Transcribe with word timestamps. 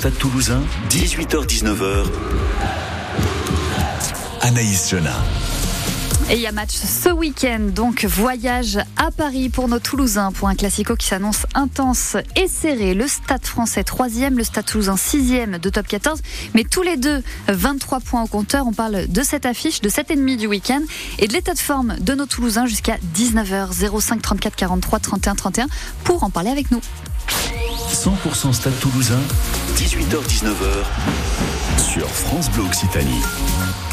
Stade 0.00 0.16
Toulousain, 0.16 0.62
18h-19h. 0.88 2.06
Anaïs 4.40 4.88
Jona. 4.88 5.12
Et 6.30 6.36
il 6.36 6.40
y 6.40 6.46
a 6.46 6.52
match 6.52 6.70
ce 6.70 7.10
week-end, 7.10 7.68
donc 7.74 8.06
voyage 8.06 8.78
à 8.96 9.10
Paris 9.10 9.50
pour 9.50 9.68
nos 9.68 9.78
Toulousains 9.78 10.32
pour 10.32 10.48
un 10.48 10.54
classico 10.54 10.96
qui 10.96 11.06
s'annonce 11.06 11.44
intense 11.54 12.16
et 12.34 12.48
serré. 12.48 12.94
Le 12.94 13.06
Stade 13.08 13.44
français 13.44 13.82
3e, 13.82 14.36
le 14.36 14.42
Stade 14.42 14.64
Toulousain 14.64 14.94
6e 14.94 15.58
de 15.58 15.68
top 15.68 15.86
14, 15.86 16.22
mais 16.54 16.64
tous 16.64 16.80
les 16.80 16.96
deux 16.96 17.22
23 17.48 18.00
points 18.00 18.22
au 18.22 18.26
compteur. 18.26 18.66
On 18.66 18.72
parle 18.72 19.06
de 19.06 19.22
cette 19.22 19.44
affiche, 19.44 19.82
de 19.82 19.90
cette 19.90 20.10
ennemie 20.10 20.38
du 20.38 20.46
week-end 20.46 20.80
et 21.18 21.28
de 21.28 21.34
l'état 21.34 21.52
de 21.52 21.58
forme 21.58 21.96
de 22.00 22.14
nos 22.14 22.24
Toulousains 22.24 22.64
jusqu'à 22.64 22.96
19h 23.14 24.00
05 24.00 24.22
34 24.22 24.56
43 24.56 24.98
31 24.98 25.34
31 25.34 25.66
pour 26.04 26.24
en 26.24 26.30
parler 26.30 26.48
avec 26.48 26.70
nous. 26.70 26.80
100% 27.90 28.52
Stade 28.52 28.78
Toulousain, 28.78 29.18
18h-19h 29.74 30.84
sur 31.76 32.08
France 32.08 32.48
Bleu 32.50 32.62
Occitanie 32.62 33.20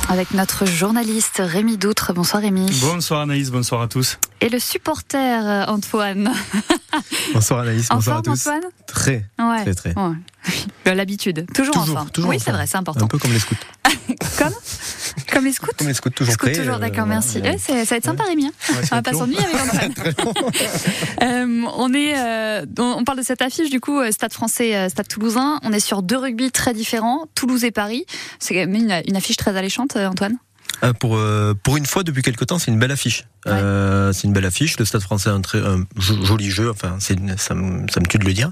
avec 0.10 0.34
notre 0.34 0.66
journaliste 0.66 1.42
Rémi 1.44 1.78
Doutre. 1.78 2.14
Bonsoir 2.14 2.42
Rémi. 2.42 2.66
Bonsoir 2.82 3.22
Anaïs, 3.22 3.50
bonsoir 3.50 3.82
à 3.82 3.88
tous. 3.88 4.20
Et 4.40 4.50
le 4.50 4.60
supporter 4.60 5.46
euh, 5.46 5.66
Antoine. 5.66 6.32
bonsoir 7.34 7.62
Anaïs, 7.62 7.90
bonsoir 7.90 8.20
à 8.20 8.22
tous. 8.22 8.48
Antoine 8.48 8.62
très, 8.86 9.26
très, 9.38 9.74
très. 9.74 9.96
L'habitude, 10.96 11.46
toujours, 11.54 11.74
toujours, 11.74 11.98
en 11.98 12.06
Toujours 12.06 12.30
oui, 12.30 12.40
c'est 12.40 12.52
vrai, 12.52 12.68
c'est 12.68 12.78
important. 12.78 13.06
Un 13.06 13.08
peu 13.08 13.18
comme 13.18 13.34
les 13.34 13.40
scouts. 13.40 13.56
comme? 14.38 14.54
Comme 15.32 15.46
les 15.46 15.52
scouts 15.52 15.72
Comme 15.78 15.88
les 15.88 15.94
scouts, 15.94 16.10
toujours 16.10 16.34
scouts, 16.34 16.50
toujours, 16.50 16.80
d'accord, 16.80 17.04
euh, 17.04 17.10
merci. 17.10 17.40
Ouais, 17.40 17.58
ça 17.58 17.74
va 17.74 17.96
être 17.96 18.06
sympa, 18.06 18.24
Rémi. 18.24 18.48
Hein. 18.48 18.52
on 18.92 18.96
va 18.96 19.02
pas 19.02 19.14
s'ennuyer 19.14 19.40
avec 19.40 19.56
Antoine. 19.56 19.94
euh, 21.24 21.66
on, 21.76 21.94
est, 21.94 22.18
euh, 22.18 22.66
on 22.78 23.04
parle 23.04 23.20
de 23.20 23.24
cette 23.24 23.42
affiche, 23.42 23.70
du 23.70 23.80
coup, 23.80 24.00
euh, 24.00 24.12
Stade 24.12 24.34
français, 24.34 24.90
Stade 24.90 25.08
toulousain. 25.08 25.60
On 25.64 25.74
est 25.74 25.80
sur 25.80 26.02
deux 26.02 26.18
rugby 26.18 26.52
très 26.52 26.74
différents, 26.74 27.26
Toulouse 27.36 27.64
et 27.64 27.72
Paris. 27.72 28.06
C'est 28.40 28.54
quand 28.54 28.60
même 28.62 28.76
une, 28.76 29.02
une 29.08 29.16
affiche 29.16 29.38
très 29.38 29.56
alléchante, 29.58 29.96
Antoine? 29.96 30.38
Euh, 30.84 30.94
pour 30.94 31.18
euh, 31.18 31.54
pour 31.62 31.78
une 31.78 31.86
fois 31.86 32.04
depuis 32.04 32.22
quelque 32.22 32.46
temps, 32.46 32.60
c'est 32.60 32.72
une 32.72 32.80
belle 32.80 32.92
affiche. 32.92 33.26
Ouais. 33.46 33.54
Euh, 33.54 34.14
c'est 34.14 34.28
une 34.28 34.34
belle 34.34 34.46
affiche. 34.46 34.78
Le 34.78 34.86
Stade 34.86 35.02
Français 35.02 35.30
a 35.30 35.34
un 35.34 35.42
très 35.42 35.60
un 35.60 35.86
joli 35.98 36.50
jeu. 36.50 36.70
Enfin, 36.70 36.98
c'est 37.00 37.18
ça 37.40 37.56
me 37.56 37.88
ça 37.90 38.00
me 38.00 38.06
tue 38.06 38.18
de 38.18 38.26
le 38.26 38.34
dire. 38.34 38.52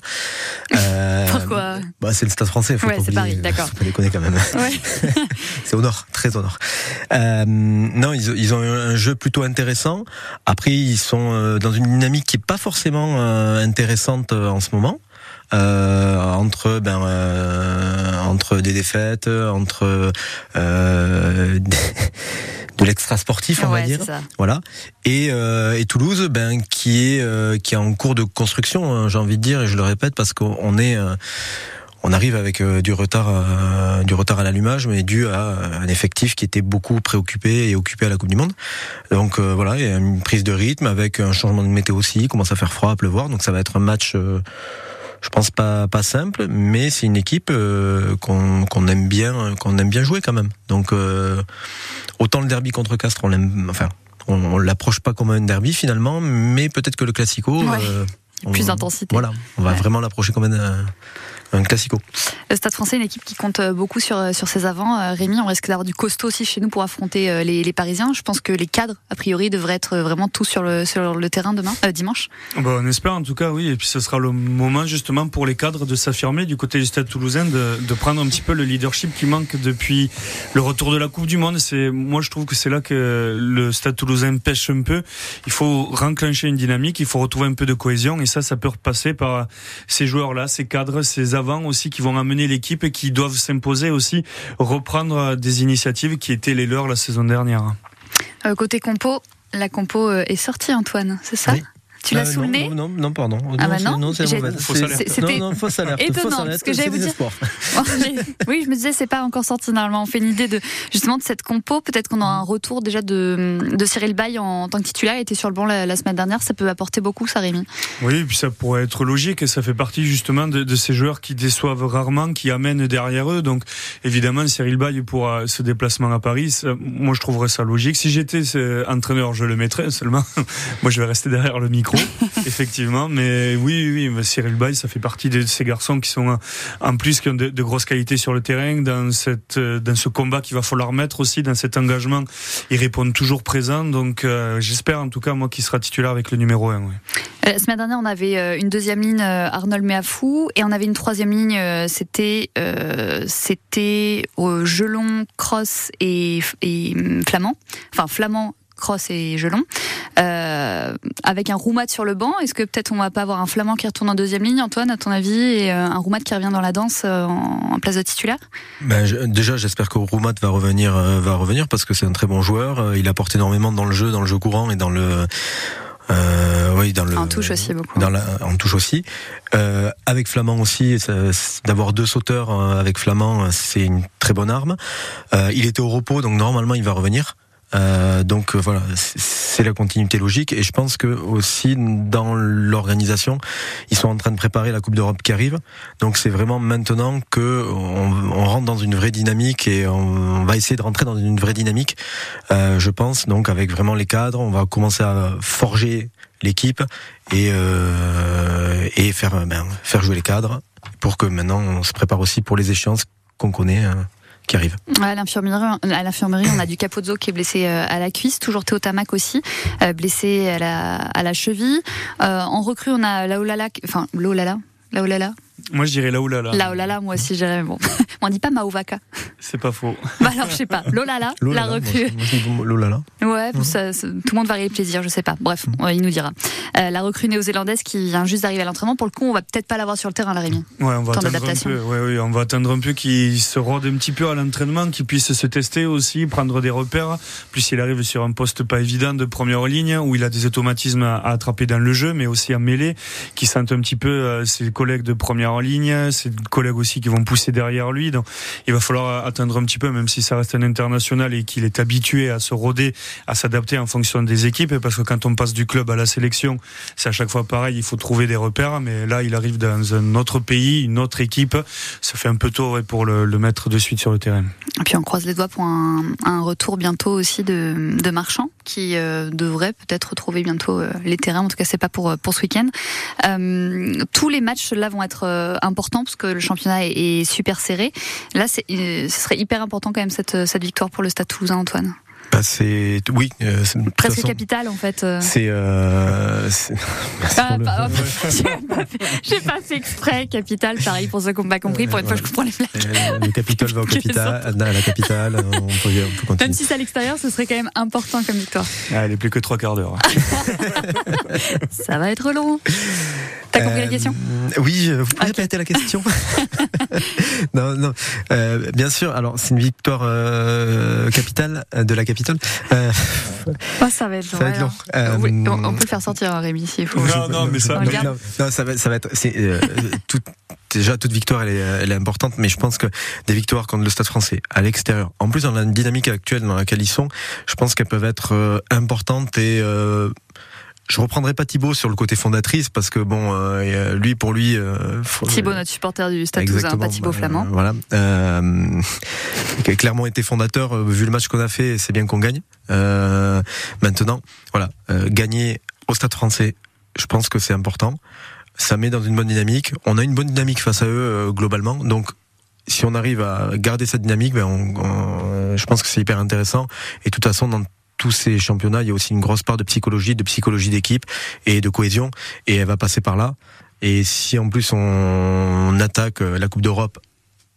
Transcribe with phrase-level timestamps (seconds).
[1.31, 1.79] Pourquoi?
[2.01, 2.77] Bah c'est le Stade Français.
[2.77, 3.67] Faut ouais, c'est Paris, d'accord.
[3.69, 4.33] Faut pas déconner quand même.
[4.33, 4.71] Ouais.
[5.65, 6.57] c'est au nord, très au nord.
[7.11, 10.05] non, ils, ils ont un jeu plutôt intéressant.
[10.45, 13.21] Après, ils sont dans une dynamique qui est pas forcément
[13.57, 14.99] intéressante en ce moment.
[15.53, 20.11] Euh, entre ben euh, entre des défaites, entre
[20.55, 21.59] euh,
[22.77, 24.03] de l'extra sportif, on ouais, va dire.
[24.03, 24.21] Ça.
[24.38, 24.61] Voilà.
[25.05, 29.09] Et, euh, et Toulouse, ben qui est euh, qui est en cours de construction, hein,
[29.09, 30.97] j'ai envie de dire, et je le répète parce qu'on est
[32.07, 36.45] on arrive avec du retard, du retard à l'allumage, mais dû à un effectif qui
[36.45, 38.53] était beaucoup préoccupé et occupé à la Coupe du Monde.
[39.09, 42.19] Donc voilà, il y a une prise de rythme avec un changement de météo aussi,
[42.19, 44.16] il commence à faire froid, à pleuvoir, donc ça va être un match
[45.25, 49.75] je pense pas pas simple, mais c'est une équipe euh, qu'on qu'on aime bien qu'on
[49.79, 50.49] aime bien jouer quand même.
[50.67, 51.41] Donc euh,
[52.19, 53.89] autant le derby contre Castres, on l'aime, enfin
[54.27, 57.77] on, on l'approche pas comme un derby finalement, mais peut-être que le classico, ouais.
[57.81, 58.05] euh,
[58.45, 59.07] on, plus d'intensité.
[59.16, 59.77] Voilà, on va ouais.
[59.77, 60.85] vraiment l'approcher comme un,
[61.55, 61.97] un classico.
[62.49, 65.13] Le Stade français, une équipe qui compte beaucoup sur, sur ses avants.
[65.16, 68.13] Rémi, on risque d'avoir du costaud aussi chez nous pour affronter les, les, Parisiens.
[68.13, 71.29] Je pense que les cadres, a priori, devraient être vraiment tous sur le, sur le
[71.29, 72.29] terrain demain, euh, dimanche.
[72.55, 73.67] Bah, on espère en tout cas, oui.
[73.67, 76.85] Et puis ce sera le moment justement pour les cadres de s'affirmer du côté du
[76.85, 80.09] Stade toulousain, de, de, prendre un petit peu le leadership qui manque depuis
[80.53, 81.57] le retour de la Coupe du Monde.
[81.59, 85.03] C'est, moi, je trouve que c'est là que le Stade toulousain pêche un peu.
[85.45, 88.19] Il faut renclencher une dynamique, il faut retrouver un peu de cohésion.
[88.21, 89.47] Et ça, ça peut repasser par
[89.88, 93.89] ces joueurs-là, ces cadres, ces avants aussi qui vont amener l'équipe et qui doivent s'imposer
[93.89, 94.23] aussi,
[94.59, 97.75] reprendre des initiatives qui étaient les leurs la saison dernière.
[98.45, 99.22] Euh, côté compo,
[99.53, 101.53] la compo est sortie, Antoine, c'est ça?
[101.53, 101.63] Oui.
[102.05, 103.39] Tu l'as euh, sous le nez non, non, non, pardon.
[103.57, 104.55] Ah bah non, non c'est mauvaise.
[104.59, 105.99] C'était non, non, fausse alerte.
[106.01, 107.13] étonnant, fausse alerte, parce que j'allais vous dire.
[108.47, 110.03] oui, je me disais, c'est pas encore sorti normalement.
[110.03, 110.59] On fait une idée de
[110.94, 111.81] justement de cette compo.
[111.81, 115.15] Peut-être qu'on aura un retour déjà de, de Cyril Bay en, en, tant que titulaire.
[115.15, 116.44] Il était sur le banc la, la, semaine dernière.
[116.44, 117.65] Ça peut apporter beaucoup, ça, Rémi.
[118.03, 119.41] Oui, et puis ça pourrait être logique.
[119.41, 123.31] Et ça fait partie justement de, de, ces joueurs qui déçoivent rarement, qui amènent derrière
[123.31, 123.41] eux.
[123.41, 123.63] Donc,
[124.03, 127.95] évidemment, Cyril Bay pour ce déplacement à Paris, ça, moi, je trouverais ça logique.
[127.95, 128.44] Si j'étais
[128.88, 129.89] entraîneur, je le mettrais.
[129.89, 130.23] Seulement,
[130.83, 131.94] moi, je vais rester derrière le micro.
[132.45, 136.38] Effectivement, mais oui, oui, Cyril Bay, ça fait partie de ces garçons qui sont
[136.81, 140.09] en plus qui ont de, de, grosses qualités sur le terrain, dans cette, dans ce
[140.09, 142.23] combat qu'il va falloir mettre aussi, dans cet engagement,
[142.69, 143.83] ils répondent toujours présents.
[143.83, 146.79] Donc, euh, j'espère en tout cas moi qu'il sera titulaire avec le numéro 1.
[146.79, 146.94] Oui.
[147.44, 151.29] La semaine dernière, on avait une deuxième ligne Arnold Meafou et on avait une troisième
[151.29, 151.88] ligne.
[151.88, 156.95] C'était euh, c'était Gelon, Cross et, et
[157.27, 157.56] Flamand.
[157.94, 159.63] Enfin Flamand, Cross et Gelon,
[160.19, 160.94] euh,
[161.24, 162.34] avec un Roumat sur le banc.
[162.40, 164.90] Est-ce que peut-être on va pas avoir un Flamand qui retourne en deuxième ligne, Antoine,
[164.91, 167.80] à ton avis, et euh, un Roumat qui revient dans la danse euh, en, en,
[167.80, 168.38] place de titulaire?
[168.81, 172.28] Ben, je, Déjà, j'espère que Roumat va revenir, va revenir parce que c'est un très
[172.28, 172.96] bon joueur.
[172.96, 175.28] Il apporte énormément dans le jeu, dans le jeu courant et dans le
[176.09, 177.18] euh, oui, dans le.
[177.18, 178.00] En touche aussi beaucoup.
[178.00, 179.03] Dans la, en touche aussi.
[179.53, 180.97] Euh, avec Flamand aussi,
[181.66, 184.75] d'avoir deux sauteurs avec Flamand, c'est une très bonne arme.
[185.33, 187.36] Euh, il était au repos, donc normalement il va revenir.
[187.75, 193.38] Euh, donc voilà, c'est la continuité logique et je pense que aussi dans l'organisation,
[193.92, 195.60] ils sont en train de préparer la Coupe d'Europe qui arrive.
[196.00, 200.45] Donc c'est vraiment maintenant que on, on, rentre dans une vraie dynamique et on, on,
[200.45, 201.98] va essayer de rentrer dans une vraie dynamique.
[202.51, 206.10] Euh, je pense donc avec vraiment les cadres, on va commencer à forger
[206.42, 206.81] l'équipe
[207.31, 210.62] et euh, et faire ben, faire jouer les cadres
[211.00, 213.04] pour que maintenant on se prépare aussi pour les échéances
[213.38, 213.83] qu'on connaît.
[214.47, 214.75] Qui arrive.
[215.01, 219.12] À l'infirmerie, on a du Capozzo qui est blessé à la cuisse, toujours Théo Tamac
[219.13, 219.42] aussi,
[219.95, 221.81] blessé à la, à la cheville.
[222.21, 224.57] Euh, en recrue, on a Laolala, enfin Laolala,
[224.92, 225.33] La Olala
[225.72, 226.52] Moi, je dirais la Oulala.
[226.54, 227.63] La Olala, moi aussi, j'irais.
[227.63, 227.78] Bon,
[228.22, 229.00] on dit pas Mauvaka.
[229.40, 229.96] C'est pas faux.
[230.22, 230.84] Bah alors, je sais pas.
[230.92, 232.07] L'Olala, la recrue.
[232.63, 233.02] Lolala.
[233.22, 235.36] Ouais, ça- ça- tout le monde varie le plaisir, je sais pas.
[235.40, 236.31] Bref, ouais, il nous dira.
[236.78, 238.96] Euh, la recrue néo-zélandaise qui vient juste d'arriver à l'entraînement.
[238.96, 240.63] Pour le coup, on va peut-être pas l'avoir sur le terrain, la Rémi.
[240.80, 241.80] Ouais, on va attendre un peu.
[241.80, 244.90] Ouais, ouais, on va attendre un peu qu'il se rôde un petit peu à l'entraînement,
[244.90, 247.18] qu'il puisse se tester aussi, prendre des repères.
[247.52, 250.46] Plus il arrive sur un poste pas évident de première ligne où il a des
[250.46, 252.96] automatismes à, à attraper dans le jeu, mais aussi à mêler,
[253.36, 257.09] qui sentent un petit peu euh, ses collègues de première ligne, ses collègues aussi qui
[257.09, 258.12] vont pousser derrière lui.
[258.68, 261.63] Il va falloir attendre un petit peu, même si ça reste un international et qu'il
[261.63, 262.94] est habitué à se rôder,
[263.27, 266.06] à s'adapter en fonction des équipes, parce que quand on passe du club à la
[266.06, 266.57] sélection,
[266.95, 269.94] c'est à chaque fois pareil, il faut trouver des repères, mais là, il arrive dans
[269.94, 271.57] un autre pays, une autre équipe.
[272.01, 274.45] Ça fait un peu tôt pour le, mettre de suite sur le terrain.
[274.80, 278.50] Et puis on croise les doigts pour un, un retour bientôt aussi de, de Marchand
[278.65, 281.45] qui euh, devrait peut-être retrouver bientôt euh, les terrains.
[281.45, 282.67] En tout cas, c'est pas pour pour ce week-end.
[283.25, 287.23] Euh, tous les matchs là vont être euh, importants parce que le championnat est, est
[287.23, 287.94] super serré.
[288.33, 291.57] Là, euh, ce serait hyper important quand même cette cette victoire pour le Stade Toulousain,
[291.57, 291.94] Antoine.
[292.31, 293.63] Bah, c'est oui, euh,
[293.95, 295.04] Presque façon, capitale en fait.
[295.04, 295.19] euh.
[295.22, 296.50] C'est euh,
[297.38, 297.88] Ah, pas-
[299.24, 301.88] j'ai pas fait- exprès, capitale, pareil pour ceux qui n'ont pas compris.
[301.88, 302.69] Pour une fois, je comprends les blagues.
[302.75, 305.36] Euh, le Capitole va au capital, à la capitale.
[305.38, 306.54] On peut, on peut Même continuer.
[306.54, 308.66] si c'est à l'extérieur, ce serait quand même important comme victoire.
[308.94, 309.98] Ah, il est plus que trois quarts d'heure.
[311.69, 312.60] Ça va être long.
[313.51, 314.13] T'as compris la question?
[314.57, 315.36] Oui, vous pouvez Ok.
[315.38, 316.04] répéter la question?
[317.54, 317.94] Non, non.
[318.74, 319.16] Bien sûr.
[319.16, 320.01] Alors, c'est une victoire
[321.12, 322.14] capitale de la capitale.
[322.73, 322.91] Euh,
[323.81, 324.39] Oh, Ça va être long.
[324.39, 324.69] ça va être alors.
[324.69, 324.73] long.
[324.95, 327.00] Euh, Oui, on, on peut le faire sortir, hein, Rémi, s'il faut.
[327.00, 329.09] Non, non, mais ça- non, non, ça va, ça va être.
[329.13, 329.59] c'est, euh,
[330.07, 330.19] tout-
[330.71, 332.88] déjà, toute victoire, elle est, elle est importante, mais je pense que
[333.27, 336.56] des victoires contre le Stade Français à l'extérieur, en plus dans la dynamique actuelle dans
[336.56, 337.07] laquelle ils sont,
[337.47, 340.09] je pense qu'elles peuvent être euh, importantes et euh,
[340.87, 344.55] je reprendrai pas Thibaut sur le côté fondatrice parce que bon, euh, lui pour lui,
[344.55, 347.45] euh, faut- Thibaut, notre supporter du Stade Toulousain, pas Thibaut bah, Flamand.
[347.49, 347.73] Voilà.
[347.93, 348.81] Euh,
[349.63, 352.19] qui a clairement été fondateur, euh, vu le match qu'on a fait, c'est bien qu'on
[352.19, 352.41] gagne.
[352.69, 353.41] Euh,
[353.81, 354.21] maintenant,
[354.53, 356.55] voilà, euh, gagner au Stade français,
[356.99, 357.97] je pense que c'est important.
[358.57, 359.73] Ça met dans une bonne dynamique.
[359.85, 360.89] On a une bonne dynamique face à eux
[361.27, 362.09] euh, globalement, donc
[362.67, 366.17] si on arrive à garder cette dynamique, ben on- on- je pense que c'est hyper
[366.19, 366.67] intéressant.
[367.03, 367.61] Et de toute façon, dans
[367.97, 371.06] tous ces championnats, il y a aussi une grosse part de psychologie, de psychologie d'équipe
[371.45, 372.12] et de cohésion,
[372.47, 373.36] et elle va passer par là.
[373.81, 377.00] Et si en plus on attaque euh, la Coupe d'Europe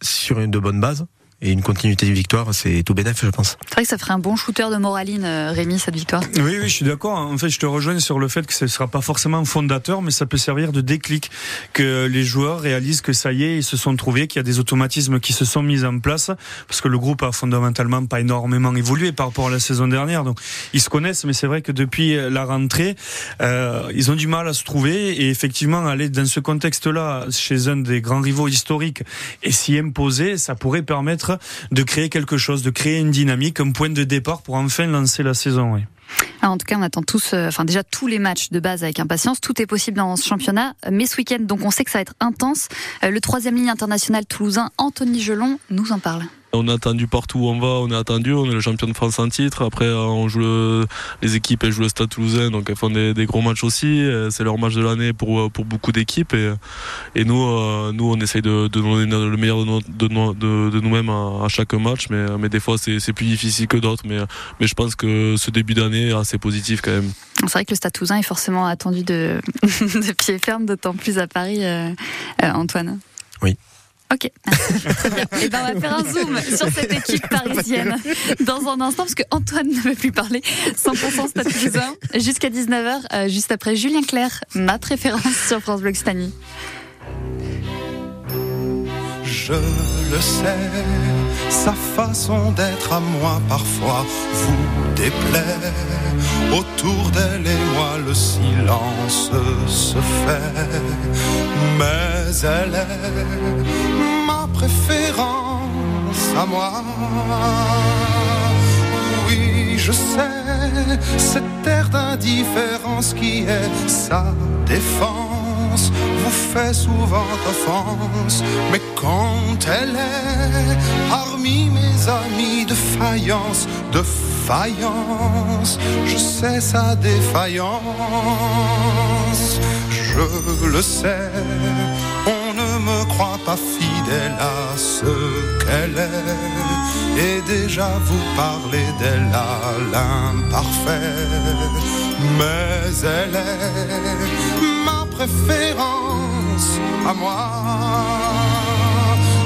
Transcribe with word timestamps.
sur 0.02 0.40
une 0.40 0.50
de 0.50 0.58
bonnes 0.58 0.81
bases 0.81 1.06
et 1.40 1.52
une 1.52 1.62
continuité 1.62 2.06
de 2.06 2.12
victoire, 2.12 2.52
c'est 2.52 2.82
tout 2.82 2.94
bénéf, 2.94 3.25
je 3.25 3.31
pense. 3.31 3.56
C'est 3.64 3.75
vrai 3.75 3.82
que 3.82 3.88
ça 3.88 3.96
ferait 3.96 4.12
un 4.12 4.19
bon 4.19 4.35
shooter 4.35 4.67
de 4.73 4.76
moraline, 4.76 5.25
euh, 5.25 5.52
Rémi, 5.52 5.79
cette 5.79 5.94
victoire. 5.94 6.20
Oui, 6.35 6.56
oui, 6.61 6.62
je 6.64 6.75
suis 6.75 6.85
d'accord. 6.85 7.17
En 7.17 7.38
fait, 7.38 7.49
je 7.49 7.61
te 7.61 7.67
rejoins 7.67 8.00
sur 8.00 8.19
le 8.19 8.26
fait 8.26 8.44
que 8.44 8.52
ce 8.52 8.64
ne 8.64 8.69
sera 8.69 8.88
pas 8.88 9.00
forcément 9.02 9.44
fondateur, 9.44 10.02
mais 10.02 10.11
ça 10.11 10.26
peut 10.26 10.37
servir 10.37 10.73
de 10.73 10.81
déclic, 10.81 11.31
que 11.73 12.06
les 12.06 12.25
joueurs 12.25 12.61
réalisent 12.61 13.02
que 13.02 13.12
ça 13.12 13.32
y 13.32 13.44
est, 13.44 13.58
ils 13.58 13.62
se 13.62 13.76
sont 13.76 13.94
trouvés, 13.94 14.26
qu'il 14.26 14.40
y 14.40 14.40
a 14.40 14.43
des 14.43 14.58
automatismes 14.58 15.20
qui 15.20 15.32
se 15.32 15.44
sont 15.44 15.62
mis 15.62 15.85
en 15.85 16.00
place, 16.00 16.32
parce 16.67 16.81
que 16.81 16.88
le 16.88 16.99
groupe 16.99 17.23
a 17.23 17.31
fondamentalement 17.31 18.05
pas 18.06 18.19
énormément 18.19 18.75
évolué 18.75 19.12
par 19.12 19.26
rapport 19.26 19.46
à 19.46 19.50
la 19.50 19.61
saison 19.61 19.87
dernière. 19.87 20.25
Donc, 20.25 20.40
ils 20.73 20.81
se 20.81 20.90
connaissent, 20.90 21.25
mais 21.25 21.35
c'est 21.35 21.46
vrai 21.46 21.62
que 21.62 21.70
depuis 21.70 22.17
la 22.17 22.44
rentrée, 22.44 22.96
euh, 23.43 23.88
ils 23.94 24.11
ont 24.11 24.17
du 24.17 24.26
mal 24.26 24.49
à 24.49 24.55
se 24.55 24.64
trouver, 24.64 25.12
et 25.12 25.31
effectivement, 25.31 25.87
aller 25.87 26.08
dans 26.08 26.26
ce 26.26 26.40
contexte-là, 26.40 27.26
chez 27.31 27.69
un 27.69 27.76
des 27.76 28.00
grands 28.00 28.20
rivaux 28.20 28.49
historiques, 28.49 29.05
et 29.44 29.52
s'y 29.52 29.79
imposer, 29.79 30.37
ça 30.37 30.56
pourrait 30.56 30.82
permettre 30.82 31.27
de 31.70 31.82
créer 31.82 32.08
quelque 32.08 32.36
chose, 32.36 32.62
de 32.62 32.70
créer 32.70 32.98
une 32.98 33.10
dynamique, 33.10 33.60
un 33.60 33.72
point 33.72 33.90
de 33.90 34.04
départ 34.04 34.42
pour 34.42 34.54
enfin 34.56 34.86
lancer 34.86 35.22
la 35.22 35.34
saison. 35.34 35.80
Alors, 36.40 36.54
en 36.54 36.58
tout 36.58 36.64
cas, 36.64 36.76
on 36.78 36.82
attend 36.82 37.02
tous, 37.02 37.32
euh, 37.34 37.48
enfin 37.48 37.64
déjà 37.64 37.84
tous 37.84 38.06
les 38.06 38.19
matchs 38.19 38.50
de 38.50 38.60
base 38.60 38.82
avec 38.82 38.98
impatience. 39.00 39.40
Tout 39.40 39.60
est 39.60 39.66
possible 39.66 39.98
dans 39.98 40.16
ce 40.16 40.26
championnat, 40.26 40.75
mais 40.90 41.06
ce 41.06 41.16
week-end, 41.16 41.40
donc 41.40 41.60
on 41.64 41.70
sait 41.70 41.84
que 41.84 41.90
ça 41.90 41.98
va 41.98 42.02
être 42.02 42.14
intense. 42.20 42.69
Euh, 43.04 43.10
le 43.10 43.20
troisième 43.20 43.56
ligne 43.56 43.70
international 43.70 44.25
toulousain, 44.26 44.70
Anthony 44.78 45.20
Gelon, 45.20 45.58
nous 45.70 45.92
en 45.92 45.98
parle. 45.98 46.25
On 46.55 46.67
est 46.67 46.73
attendu 46.73 47.06
partout 47.06 47.41
où 47.41 47.49
on 47.49 47.61
va, 47.61 47.67
on 47.67 47.91
est 47.91 47.95
attendu, 47.95 48.33
on 48.33 48.47
est 48.47 48.55
le 48.55 48.61
champion 48.62 48.87
de 48.89 48.95
France 48.95 49.19
en 49.19 49.29
titre. 49.29 49.62
Après, 49.62 49.85
euh, 49.85 49.99
on 49.99 50.29
joue 50.29 50.41
le- 50.41 50.87
les 51.21 51.37
équipes, 51.37 51.62
elles 51.65 51.73
jouent 51.73 51.83
le 51.83 51.91
Stade 51.91 52.09
Toulousain, 52.09 52.50
donc 52.50 52.71
elles 52.71 52.77
font 52.77 52.89
des, 52.89 53.12
des 53.12 53.27
gros 53.27 53.43
matchs 53.43 53.65
aussi. 53.65 54.03
C'est 54.31 54.45
leur 54.45 54.56
match 54.59 54.73
de 54.75 54.81
l'année 54.81 55.12
pour, 55.12 55.41
euh, 55.41 55.49
pour 55.50 55.67
beaucoup 55.67 55.93
d'équipes. 55.93 56.33
Et, 56.33 56.50
et 57.15 57.25
nous, 57.27 57.43
euh, 57.43 57.93
nous, 57.93 58.11
on 58.11 58.17
essaye 58.21 58.41
de, 58.41 58.62
de 58.69 58.81
donner 58.81 59.05
le 59.06 59.37
meilleur 59.37 59.61
de, 59.61 59.65
nos- 59.67 59.81
de, 59.83 60.09
de, 60.35 60.71
de 60.71 60.81
nous-mêmes 60.81 61.11
à, 61.11 61.45
à 61.45 61.49
chaque 61.49 61.75
match, 61.75 62.07
mais, 62.09 62.25
mais 62.38 62.49
des 62.49 62.61
fois, 62.61 62.76
c'est 62.78 62.99
c'est 62.99 63.12
plus 63.12 63.26
difficile 63.26 63.67
que 63.67 63.76
d'autres. 63.76 64.05
Mais, 64.07 64.19
mais 64.59 64.67
je 64.67 64.75
pense 64.75 64.95
que 64.97 65.35
ce 65.37 65.50
début 65.50 65.75
d'année 65.75 66.09
est 66.09 66.14
assez 66.14 66.38
positif 66.38 66.81
quand 66.81 66.93
même. 66.93 67.12
C'est 67.40 67.52
vrai 67.52 67.64
que 67.67 67.73
le 67.73 67.76
Stade 67.76 67.93
Toulousain 67.93 68.17
est 68.17 68.23
forcément 68.23 68.64
attendu 68.67 69.02
de, 69.05 69.40
de 69.62 70.12
pied 70.12 70.38
ferme, 70.43 70.64
d'autant 70.64 70.95
plus 70.95 71.19
à 71.19 71.26
Paris, 71.26 71.59
euh, 71.62 71.90
euh, 72.43 72.50
Antoine. 72.52 72.99
Oui. 73.43 73.57
Ok, 74.12 74.31
très 74.97 75.11
bien. 75.11 75.25
Et 75.43 75.49
ben 75.49 75.59
on 75.61 75.75
va 75.75 75.81
faire 75.81 75.99
un 75.99 76.05
zoom 76.05 76.41
sur 76.41 76.69
cette 76.73 76.93
équipe 76.93 77.29
parisienne 77.29 77.97
dans 78.41 78.67
un 78.69 78.81
instant, 78.81 79.03
parce 79.03 79.15
que 79.15 79.23
Antoine 79.31 79.69
ne 79.69 79.81
veut 79.81 79.95
plus 79.95 80.12
parler. 80.12 80.43
100% 80.83 81.29
Stade 81.29 81.49
Toulousain 81.49 81.95
jusqu'à 82.15 82.49
19h, 82.49 83.00
euh, 83.12 83.29
juste 83.29 83.53
après 83.53 83.77
Julien 83.77 84.03
Clerc, 84.03 84.45
ma 84.55 84.79
préférence 84.79 85.37
sur 85.49 85.61
France 85.61 85.83
Bleu 85.83 85.91
Occitanie. 85.91 86.33
Je 89.25 89.53
le 89.53 90.21
sais, 90.21 90.57
sa 91.50 91.73
façon 91.73 92.53
d'être 92.53 92.93
à 92.93 93.00
moi 93.00 93.41
parfois 93.49 94.07
vous 94.33 94.95
déplaît. 94.95 95.57
Autour 96.53 97.11
d'elle 97.11 97.47
et 97.47 97.75
moi 97.75 97.99
le 98.07 98.15
silence 98.15 99.31
se 99.67 99.97
fait, 99.97 100.69
mais 101.79 102.33
elle 102.43 102.75
est 102.75 103.98
préférence 104.59 106.25
à 106.37 106.45
moi. 106.45 106.73
Oui, 109.27 109.75
je 109.77 109.93
sais, 109.93 110.99
cette 111.17 111.67
air 111.67 111.88
d'indifférence 111.88 113.15
qui 113.15 113.45
est 113.59 113.71
sa 113.87 114.25
défense 114.67 115.93
vous 116.21 116.37
fait 116.53 116.75
souvent 116.75 117.31
offense, 117.53 118.43
mais 118.73 118.83
quand 118.97 119.59
elle 119.79 119.97
est 119.97 120.77
parmi 121.09 121.71
mes 121.79 121.99
amis 122.23 122.65
de 122.67 122.75
faïence, 122.75 123.69
de 123.93 124.03
faïence, 124.49 125.79
je 126.05 126.17
sais 126.17 126.61
sa 126.61 126.97
défaillance, 126.97 127.81
je 130.11 130.67
le 130.67 130.83
sais, 130.83 131.31
on 132.27 132.55
ne 132.61 132.71
me 132.88 133.05
croit 133.12 133.41
pas 133.47 133.57
fidèle 134.09 134.37
à 134.41 134.77
ce 134.77 135.12
qu'elle 135.65 135.99
est, 135.99 137.23
et 137.23 137.41
déjà 137.47 137.91
vous 138.05 138.25
parlez 138.37 138.87
d'elle 138.99 139.33
à 139.35 139.73
l'imparfait, 139.93 141.27
mais 142.38 142.91
elle 143.03 143.37
est 143.37 144.85
ma 144.85 145.05
préférence 145.17 146.71
à 147.07 147.15
moi. 147.15 147.50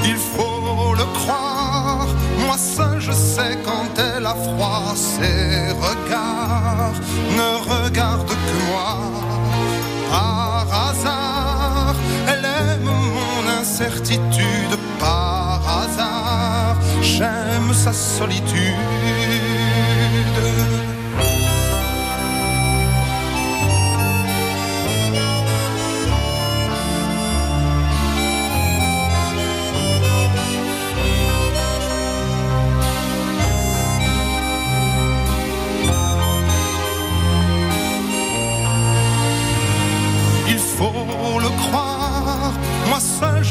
Il 0.05 0.17
faut 0.17 0.93
le 0.95 1.05
croire, 1.19 2.07
moi 2.45 2.57
seul 2.57 2.99
je 2.99 3.11
sais 3.11 3.57
quand 3.65 3.89
elle 3.97 4.25
a 4.25 4.35
froid. 4.35 4.93
Ses 4.95 5.71
regards 5.87 6.99
ne 7.37 7.49
regardent 7.73 8.27
que 8.27 8.57
moi. 8.69 8.97
Par 10.11 10.67
hasard, 10.87 11.95
elle 12.27 12.45
aime 12.45 13.02
incertitude. 13.63 14.75
Par 14.99 15.61
hasard, 15.79 16.75
j'aime 17.01 17.71
sa 17.73 17.93
solitude. 17.93 18.59
Il 40.49 40.59
faut 40.75 41.39
le 41.45 41.51
croire, 41.63 42.51
moi 42.89 42.99
seul 42.99 43.32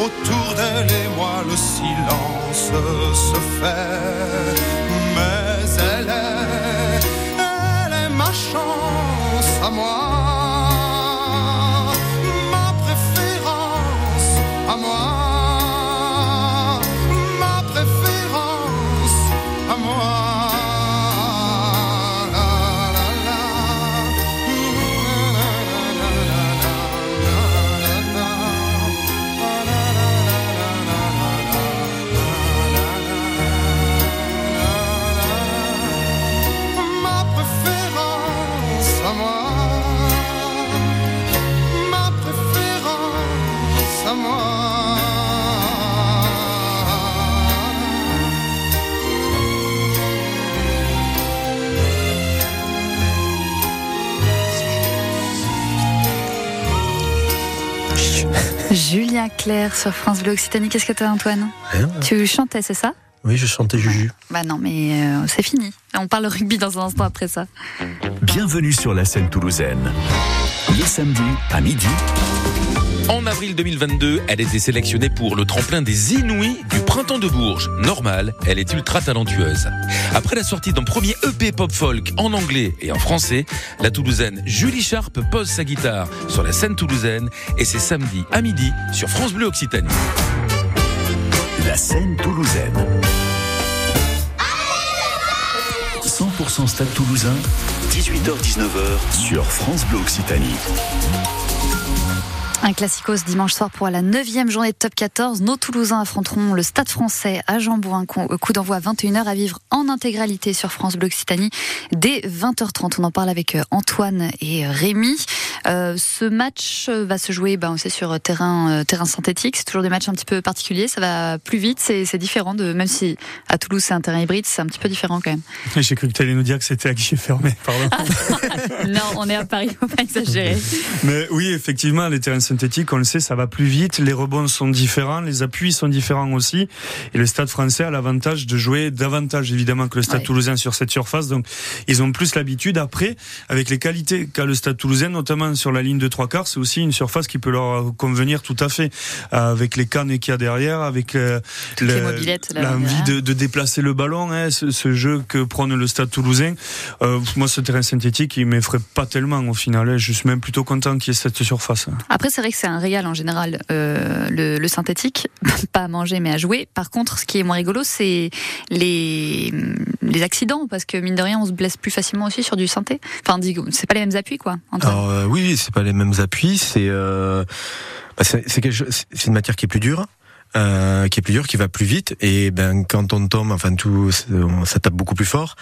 Autour 0.00 0.54
d'elle 0.56 0.90
et 0.90 1.08
moi 1.16 1.42
le 1.48 1.56
silence 1.56 2.72
se 3.14 3.40
fait. 3.58 4.56
Mais 5.14 5.62
elle 5.78 6.08
est, 6.08 7.06
elle 7.38 7.92
est 8.04 8.08
ma 8.10 8.32
chance 8.32 9.50
à 9.64 9.70
moi 9.70 10.23
Julien 58.74 59.28
Clerc 59.28 59.76
sur 59.76 59.94
France 59.94 60.22
Bleu 60.22 60.32
Occitanie. 60.32 60.68
Qu'est-ce 60.68 60.84
que 60.84 60.92
t'as, 60.92 61.08
Antoine 61.08 61.48
Rien. 61.70 61.88
Tu 62.00 62.26
chantais, 62.26 62.60
c'est 62.60 62.74
ça 62.74 62.92
Oui, 63.22 63.36
je 63.36 63.46
chantais 63.46 63.78
Juju. 63.78 64.10
Bah 64.30 64.42
non, 64.42 64.58
mais 64.60 65.00
euh, 65.00 65.26
c'est 65.28 65.42
fini. 65.42 65.72
On 65.96 66.08
parle 66.08 66.26
rugby 66.26 66.58
dans 66.58 66.78
un 66.78 66.86
instant 66.86 67.04
après 67.04 67.28
ça. 67.28 67.46
Bienvenue 68.22 68.72
sur 68.72 68.92
la 68.92 69.04
scène 69.04 69.30
toulousaine. 69.30 69.92
Le 70.70 70.84
samedi 70.84 71.22
à 71.52 71.60
midi, 71.60 71.86
En 73.08 73.26
avril 73.26 73.54
2022, 73.54 74.22
elle 74.28 74.40
était 74.40 74.58
sélectionnée 74.58 75.10
pour 75.10 75.36
le 75.36 75.44
tremplin 75.44 75.82
des 75.82 76.14
Inouïs 76.14 76.56
du 76.70 76.80
printemps 76.80 77.18
de 77.18 77.28
Bourges. 77.28 77.70
Normal, 77.78 78.34
elle 78.46 78.58
est 78.58 78.72
ultra 78.72 79.00
talentueuse. 79.00 79.68
Après 80.14 80.34
la 80.36 80.42
sortie 80.42 80.72
d'un 80.72 80.84
premier 80.84 81.14
EP 81.22 81.52
pop 81.52 81.70
folk 81.70 82.12
en 82.16 82.32
anglais 82.32 82.72
et 82.80 82.92
en 82.92 82.98
français, 82.98 83.44
la 83.80 83.90
Toulousaine 83.90 84.42
Julie 84.46 84.82
Sharp 84.82 85.20
pose 85.30 85.48
sa 85.48 85.64
guitare 85.64 86.08
sur 86.28 86.42
la 86.42 86.52
scène 86.52 86.76
toulousaine 86.76 87.28
et 87.58 87.64
c'est 87.64 87.78
samedi 87.78 88.24
à 88.32 88.40
midi 88.40 88.70
sur 88.92 89.08
France 89.08 89.32
Bleu 89.32 89.46
Occitanie. 89.46 89.88
la 91.66 91.76
scène 91.76 92.16
toulousaine. 92.16 92.72
100% 96.14 96.68
Stade 96.68 96.94
Toulousain, 96.94 97.34
18h-19h 97.90 99.18
sur 99.18 99.44
France 99.44 99.84
Bleu 99.86 99.98
Occitanie. 99.98 100.54
Un 102.66 102.72
classico 102.72 103.14
ce 103.14 103.24
dimanche 103.26 103.52
soir 103.52 103.70
pour 103.70 103.90
la 103.90 104.00
neuvième 104.00 104.50
journée 104.50 104.72
de 104.72 104.76
top 104.76 104.94
14. 104.94 105.42
Nos 105.42 105.58
Toulousains 105.58 106.00
affronteront 106.00 106.54
le 106.54 106.62
Stade 106.62 106.88
français 106.88 107.42
à 107.46 107.58
Jambouin. 107.58 108.06
Coup 108.06 108.52
d'envoi 108.54 108.76
à 108.76 108.80
21h 108.80 109.26
à 109.26 109.34
vivre 109.34 109.58
en 109.70 109.90
intégralité 109.90 110.54
sur 110.54 110.72
France 110.72 110.96
Bleu 110.96 111.08
Occitanie 111.08 111.50
dès 111.92 112.20
20h30. 112.20 112.94
On 113.00 113.04
en 113.04 113.10
parle 113.10 113.28
avec 113.28 113.54
euh, 113.54 113.62
Antoine 113.70 114.30
et 114.40 114.66
Rémi. 114.66 115.14
Euh, 115.66 115.96
ce 115.96 116.26
match 116.26 116.86
euh, 116.88 117.04
va 117.04 117.16
se 117.16 117.32
jouer, 117.32 117.56
ben, 117.56 117.76
sur 117.78 118.20
terrain, 118.20 118.70
euh, 118.70 118.84
terrain 118.84 119.06
synthétique. 119.06 119.56
C'est 119.56 119.64
toujours 119.64 119.82
des 119.82 119.88
matchs 119.88 120.08
un 120.08 120.12
petit 120.12 120.24
peu 120.24 120.42
particuliers. 120.42 120.88
Ça 120.88 121.00
va 121.00 121.38
plus 121.38 121.58
vite. 121.58 121.78
C'est 121.80 122.04
c'est 122.04 122.18
différent 122.18 122.54
de, 122.54 122.72
même 122.72 122.86
si 122.86 123.16
à 123.48 123.56
Toulouse 123.56 123.82
c'est 123.82 123.94
un 123.94 124.00
terrain 124.00 124.20
hybride, 124.20 124.44
c'est 124.46 124.60
un 124.60 124.66
petit 124.66 124.78
peu 124.78 124.88
différent 124.88 125.20
quand 125.22 125.30
même. 125.30 125.40
J'ai 125.76 125.94
cru 125.94 126.08
que 126.08 126.12
tu 126.12 126.22
allais 126.22 126.34
nous 126.34 126.42
dire 126.42 126.58
que 126.58 126.64
c'était 126.64 126.90
à 126.90 126.94
guichet 126.94 127.16
fermé, 127.16 127.54
pardon. 127.64 127.88
non, 128.88 129.00
on 129.16 129.28
est 129.28 129.36
à 129.36 129.44
Paris, 129.44 129.70
faut 129.78 129.86
pas 129.86 130.02
exagérer. 130.02 130.56
Mais 131.02 131.26
oui, 131.30 131.48
effectivement, 131.48 132.08
les 132.08 132.20
terrains 132.20 132.40
synthétiques, 132.40 132.53
on 132.92 132.96
le 132.96 133.04
sait, 133.04 133.20
ça 133.20 133.34
va 133.34 133.46
plus 133.46 133.64
vite. 133.64 133.98
Les 133.98 134.12
rebonds 134.12 134.48
sont 134.48 134.68
différents, 134.68 135.20
les 135.20 135.42
appuis 135.42 135.72
sont 135.72 135.88
différents 135.88 136.32
aussi. 136.32 136.68
Et 137.12 137.18
le 137.18 137.26
Stade 137.26 137.48
français 137.48 137.84
a 137.84 137.90
l'avantage 137.90 138.46
de 138.46 138.56
jouer 138.56 138.90
davantage, 138.90 139.52
évidemment, 139.52 139.88
que 139.88 139.96
le 139.96 140.02
Stade 140.02 140.20
Ouais. 140.20 140.26
toulousain 140.26 140.56
sur 140.56 140.74
cette 140.74 140.90
surface. 140.90 141.28
Donc, 141.28 141.46
ils 141.88 142.02
ont 142.02 142.12
plus 142.12 142.34
l'habitude. 142.34 142.78
Après, 142.78 143.16
avec 143.48 143.68
les 143.70 143.78
qualités 143.78 144.26
qu'a 144.26 144.44
le 144.44 144.54
Stade 144.54 144.76
toulousain, 144.76 145.08
notamment 145.08 145.54
sur 145.54 145.72
la 145.72 145.82
ligne 145.82 145.98
de 145.98 146.08
trois 146.08 146.28
quarts, 146.28 146.46
c'est 146.46 146.58
aussi 146.58 146.80
une 146.80 146.92
surface 146.92 147.26
qui 147.26 147.38
peut 147.38 147.50
leur 147.50 147.94
convenir 147.96 148.42
tout 148.42 148.56
à 148.60 148.68
fait. 148.68 148.90
Avec 149.32 149.76
les 149.76 149.86
cannes 149.86 150.18
qu'il 150.18 150.32
y 150.32 150.34
a 150.34 150.38
derrière, 150.38 150.80
avec 150.80 151.14
euh, 151.16 151.40
l'envie 151.80 153.02
de, 153.06 153.20
de 153.20 153.32
déplacer 153.32 153.82
le 153.82 153.92
ballon, 153.94 154.30
hein, 154.30 154.50
ce, 154.50 154.70
ce 154.70 154.92
jeu 154.94 155.22
que 155.26 155.42
prône 155.42 155.74
le 155.74 155.86
Stade 155.86 156.10
toulousain. 156.10 156.54
Euh, 157.02 157.18
moi, 157.36 157.48
ce 157.48 157.60
terrain 157.60 157.82
synthétique, 157.82 158.36
il 158.36 158.46
m'effraie 158.46 158.78
pas 158.94 159.06
tellement 159.06 159.40
au 159.48 159.54
final. 159.54 159.88
hein. 159.88 159.96
Je 159.98 160.12
suis 160.12 160.28
même 160.28 160.40
plutôt 160.40 160.64
content 160.64 160.98
qu'il 160.98 161.12
y 161.12 161.16
ait 161.16 161.18
cette 161.18 161.42
surface. 161.42 161.86
Après, 162.08 162.30
c'est 162.30 162.40
vrai 162.44 162.52
que 162.52 162.58
c'est 162.58 162.66
un 162.66 162.78
régal 162.78 163.06
en 163.06 163.14
général, 163.14 163.62
euh, 163.70 164.28
le, 164.28 164.58
le 164.58 164.68
synthétique, 164.68 165.28
pas 165.72 165.80
à 165.80 165.88
manger 165.88 166.20
mais 166.20 166.30
à 166.30 166.36
jouer. 166.36 166.68
Par 166.74 166.90
contre, 166.90 167.18
ce 167.18 167.24
qui 167.24 167.38
est 167.38 167.42
moins 167.42 167.56
rigolo, 167.56 167.80
c'est 167.82 168.30
les, 168.70 169.52
les 170.02 170.22
accidents, 170.22 170.66
parce 170.68 170.84
que 170.84 170.98
mine 170.98 171.14
de 171.14 171.22
rien, 171.22 171.38
on 171.40 171.46
se 171.46 171.52
blesse 171.52 171.76
plus 171.76 171.90
facilement 171.90 172.26
aussi 172.26 172.42
sur 172.42 172.56
du 172.56 172.66
synthé. 172.66 173.00
Enfin, 173.26 173.40
c'est 173.70 173.86
pas 173.86 173.94
les 173.94 174.00
mêmes 174.00 174.16
appuis, 174.16 174.38
quoi. 174.38 174.56
Alors 174.80 175.08
euh, 175.08 175.24
oui, 175.24 175.56
c'est 175.56 175.72
pas 175.72 175.82
les 175.82 175.92
mêmes 175.92 176.12
appuis, 176.18 176.58
c'est 176.58 176.88
euh, 176.88 177.44
bah, 178.16 178.24
c'est 178.24 178.48
c'est 178.48 178.62
c'est 178.70 179.26
une 179.26 179.32
matière 179.32 179.56
qui 179.56 179.64
est 179.64 179.68
plus 179.68 179.80
dure. 179.80 180.06
Euh, 180.56 181.08
qui 181.08 181.20
est 181.20 181.22
plus 181.22 181.32
dure, 181.32 181.46
qui 181.46 181.56
va 181.56 181.68
plus 181.68 181.84
vite, 181.86 182.14
et 182.20 182.50
ben 182.50 182.84
quand 182.84 183.12
on 183.12 183.26
tombe, 183.28 183.50
enfin 183.52 183.74
tout, 183.74 184.10
ça 184.12 184.78
tape 184.80 184.92
beaucoup 184.94 185.14
plus 185.14 185.24
fort. 185.24 185.56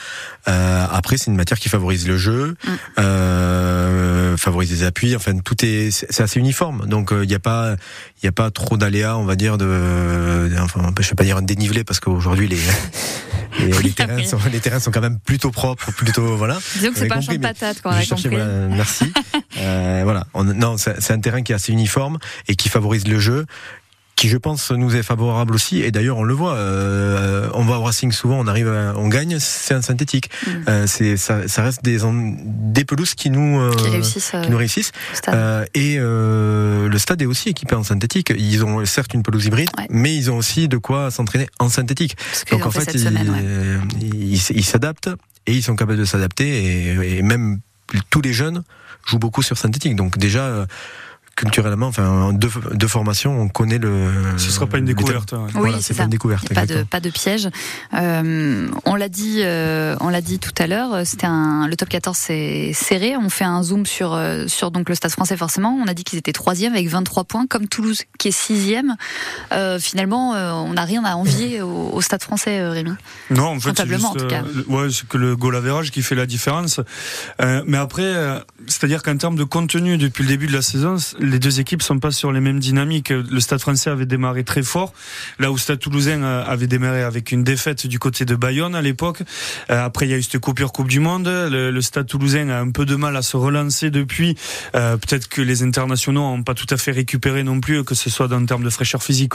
Euh, 0.48 0.86
après, 0.90 1.16
c'est 1.16 1.30
une 1.30 1.36
matière 1.36 1.58
qui 1.58 1.68
favorise 1.68 2.06
le 2.06 2.16
jeu, 2.18 2.56
Mm. 2.64 2.70
euh, 2.98 4.36
favorise 4.36 4.70
les 4.70 4.84
appuis. 4.84 5.14
Enfin, 5.16 5.38
tout 5.38 5.64
est, 5.64 5.90
c'est 5.90 6.20
assez 6.22 6.38
uniforme. 6.40 6.86
Donc 6.86 7.10
il 7.12 7.28
n'y 7.28 7.34
a 7.34 7.38
pas, 7.38 7.76
il 8.22 8.26
y 8.26 8.28
a 8.28 8.32
pas 8.32 8.50
trop 8.50 8.76
d'aléas, 8.76 9.16
on 9.16 9.24
va 9.24 9.36
dire 9.36 9.58
de, 9.58 10.50
enfin, 10.60 10.90
je 11.00 11.08
vais 11.08 11.14
pas 11.14 11.24
dire 11.24 11.36
un 11.36 11.42
dénivelé 11.42 11.84
parce 11.84 12.00
qu'aujourd'hui 12.00 12.48
les 12.48 12.56
les, 13.60 13.72
Oui, 13.76 13.84
les 13.84 13.90
terrains 13.92 14.24
sont, 14.24 14.38
les 14.50 14.60
terrains 14.60 14.80
sont 14.80 14.90
quand 14.90 15.00
même 15.00 15.18
plutôt 15.18 15.50
propres, 15.50 15.90
plutôt 15.92 16.36
voilà. 16.36 16.58
Disons 16.76 16.92
que 16.92 16.98
c'est 16.98 17.06
pas 17.06 17.16
un 17.16 17.18
compris, 17.18 17.34
champ 17.34 17.40
de 17.40 17.46
patates, 17.46 17.82
quoi, 17.82 17.92
compris. 18.08 18.28
voilà, 18.28 18.46
merci. 18.68 19.12
Euh, 19.58 20.00
voilà. 20.04 20.26
On- 20.32 20.44
non, 20.44 20.76
c'est 20.78 21.10
un 21.10 21.20
terrain 21.20 21.42
qui 21.42 21.52
est 21.52 21.54
assez 21.54 21.72
uniforme 21.72 22.18
et 22.48 22.56
qui 22.56 22.70
favorise 22.70 23.06
le 23.06 23.20
jeu. 23.20 23.44
Qui 24.14 24.28
je 24.28 24.36
pense 24.36 24.70
nous 24.70 24.94
est 24.94 25.02
favorable 25.02 25.54
aussi 25.54 25.82
et 25.82 25.90
d'ailleurs 25.90 26.18
on 26.18 26.22
le 26.22 26.34
voit 26.34 26.54
euh, 26.54 27.48
on 27.54 27.64
va 27.64 27.78
au 27.78 27.82
Racing 27.82 28.12
souvent 28.12 28.38
on 28.38 28.46
arrive 28.46 28.68
à, 28.68 28.94
on 28.96 29.08
gagne 29.08 29.38
c'est 29.40 29.74
un 29.74 29.82
synthétique 29.82 30.30
Mm. 30.46 30.50
Euh, 30.68 30.86
c'est 30.86 31.16
ça, 31.16 31.46
ça 31.48 31.62
reste 31.62 31.82
des 31.84 31.98
des 32.02 32.84
pelouses 32.84 33.14
qui 33.14 33.30
nous 33.30 33.60
euh, 33.60 33.74
Qui 33.74 33.88
réussissent. 33.88 34.32
euh, 34.34 34.42
qui 34.42 34.50
nous 34.50 34.56
réussissent 34.56 34.92
stade. 35.14 35.34
Euh, 35.34 35.64
et 35.74 35.96
euh, 35.98 36.88
le 36.88 36.98
stade 36.98 37.20
est 37.22 37.26
aussi 37.26 37.48
équipé 37.48 37.74
en 37.74 37.82
synthétique 37.82 38.32
ils 38.36 38.64
ont 38.64 38.84
certes 38.84 39.14
une 39.14 39.22
pelouse 39.22 39.46
hybride 39.46 39.70
Ouais. 39.78 39.86
mais 39.90 40.14
ils 40.14 40.30
ont 40.30 40.36
aussi 40.36 40.68
de 40.68 40.76
quoi 40.76 41.10
s'entraîner 41.10 41.48
en 41.58 41.68
synthétique 41.68 42.16
donc 42.50 42.66
en 42.66 42.70
fait 42.70 42.80
fait 42.84 42.92
cette 42.92 43.00
semaine, 43.00 43.30
ouais. 43.30 44.08
ils 44.14 44.64
s'adaptent 44.64 45.10
et 45.46 45.52
ils 45.54 45.62
sont 45.62 45.74
capables 45.76 45.98
de 45.98 46.04
s'adapter 46.04 46.46
et, 46.92 47.18
et 47.18 47.22
même 47.22 47.60
tous 48.10 48.20
les 48.20 48.32
jeunes 48.32 48.62
jouent 49.06 49.18
beaucoup 49.18 49.42
sur 49.42 49.58
synthétique 49.58 49.96
donc 49.96 50.18
déjà 50.18 50.42
euh, 50.44 50.66
culturellement 51.36 51.86
enfin 51.86 52.32
de, 52.32 52.48
de 52.74 52.86
formation 52.86 53.40
on 53.40 53.48
connaît 53.48 53.78
le 53.78 54.10
Ce 54.36 54.50
sera 54.50 54.66
pas 54.66 54.78
une 54.78 54.84
découverte. 54.84 55.32
Oui, 55.32 55.50
voilà, 55.54 55.80
c'est 55.80 55.94
pas 55.96 56.04
une 56.04 56.10
découverte. 56.10 56.52
Pas 56.52 56.66
de, 56.66 56.82
pas 56.82 57.00
de 57.00 57.10
piège. 57.10 57.48
Euh, 57.94 58.68
on 58.84 58.94
l'a 58.94 59.08
dit, 59.08 59.40
euh, 59.42 59.96
on 60.00 60.08
l'a 60.08 60.20
dit 60.20 60.38
tout 60.38 60.52
à 60.58 60.66
l'heure. 60.66 60.92
euh, 60.94 61.02
C'était 61.04 61.26
un, 61.26 61.66
le 61.68 61.76
top 61.76 61.88
14 61.88 62.16
c'est 62.16 62.72
serré. 62.74 63.16
On 63.16 63.28
fait 63.30 63.44
un 63.44 63.62
zoom 63.62 63.86
sur 63.86 64.18
sur 64.46 64.70
donc 64.70 64.88
le 64.88 64.94
Stade 64.94 65.10
Français 65.12 65.36
forcément. 65.36 65.76
On 65.82 65.86
a 65.88 65.94
dit 65.94 66.04
qu'ils 66.04 66.18
étaient 66.18 66.32
troisième 66.32 66.72
avec 66.74 66.88
23 66.88 67.24
points, 67.24 67.46
comme 67.46 67.66
Toulouse 67.68 68.02
qui 68.18 68.28
est 68.28 68.32
sixième. 68.32 68.96
Euh, 69.52 69.78
finalement, 69.78 70.34
euh, 70.34 70.52
on 70.52 70.74
n'a 70.74 70.84
rien 70.84 71.04
à 71.04 71.14
envier 71.14 71.62
au, 71.62 71.90
au 71.92 72.00
Stade 72.00 72.22
Français, 72.22 72.66
Rémi. 72.68 72.92
Non, 73.30 73.46
en 73.56 73.60
fait, 73.60 73.70
c'est 73.76 73.86
juste, 73.86 74.04
en 74.04 74.14
tout 74.14 74.26
cas. 74.26 74.42
euh, 74.44 74.64
ouais, 74.68 74.90
c'est 74.90 75.06
que 75.08 75.16
le 75.18 75.36
goal 75.36 75.56
average 75.56 75.90
qui 75.90 76.02
fait 76.02 76.14
la 76.14 76.26
différence. 76.26 76.80
Euh, 77.40 77.62
mais 77.66 77.78
après, 77.78 78.02
euh, 78.04 78.38
c'est-à-dire 78.66 79.02
qu'en 79.02 79.16
termes 79.16 79.36
de 79.36 79.44
contenu, 79.44 79.98
depuis 79.98 80.22
le 80.22 80.28
début 80.28 80.46
de 80.46 80.52
la 80.52 80.62
saison, 80.62 80.96
les 81.32 81.38
deux 81.38 81.60
équipes 81.60 81.82
sont 81.82 81.98
pas 81.98 82.10
sur 82.10 82.30
les 82.30 82.40
mêmes 82.40 82.60
dynamiques. 82.60 83.08
Le 83.08 83.40
Stade 83.40 83.60
Français 83.60 83.90
avait 83.90 84.06
démarré 84.06 84.44
très 84.44 84.62
fort, 84.62 84.92
là 85.38 85.50
où 85.50 85.54
le 85.54 85.60
Stade 85.60 85.78
Toulousain 85.78 86.22
euh, 86.22 86.44
avait 86.44 86.66
démarré 86.66 87.02
avec 87.02 87.32
une 87.32 87.42
défaite 87.42 87.86
du 87.86 87.98
côté 87.98 88.24
de 88.24 88.36
Bayonne 88.36 88.74
à 88.74 88.82
l'époque. 88.82 89.22
Euh, 89.70 89.84
après, 89.84 90.06
il 90.06 90.10
y 90.10 90.14
a 90.14 90.18
eu 90.18 90.22
cette 90.22 90.38
coupure 90.40 90.72
Coupe 90.72 90.88
du 90.88 91.00
Monde. 91.00 91.26
Le, 91.26 91.80
Stade 91.80 92.06
Toulousain 92.06 92.50
a 92.50 92.60
un 92.60 92.70
peu 92.70 92.84
de 92.84 92.94
mal 92.96 93.16
à 93.16 93.22
se 93.22 93.36
relancer 93.36 93.90
depuis. 93.90 94.36
Euh, 94.76 94.96
Peut-être 94.98 95.28
que 95.28 95.40
les 95.40 95.62
internationaux 95.62 96.20
n'ont 96.20 96.42
pas 96.42 96.54
tout 96.54 96.66
à 96.70 96.76
fait 96.76 96.92
récupéré 96.92 97.42
non 97.42 97.60
plus, 97.60 97.82
que 97.82 97.94
ce 97.94 98.10
soit 98.10 98.28
dans 98.28 98.38
le 98.38 98.46
terme 98.46 98.62
de 98.62 98.70
fraîcheur 98.70 99.02
physique 99.02 99.34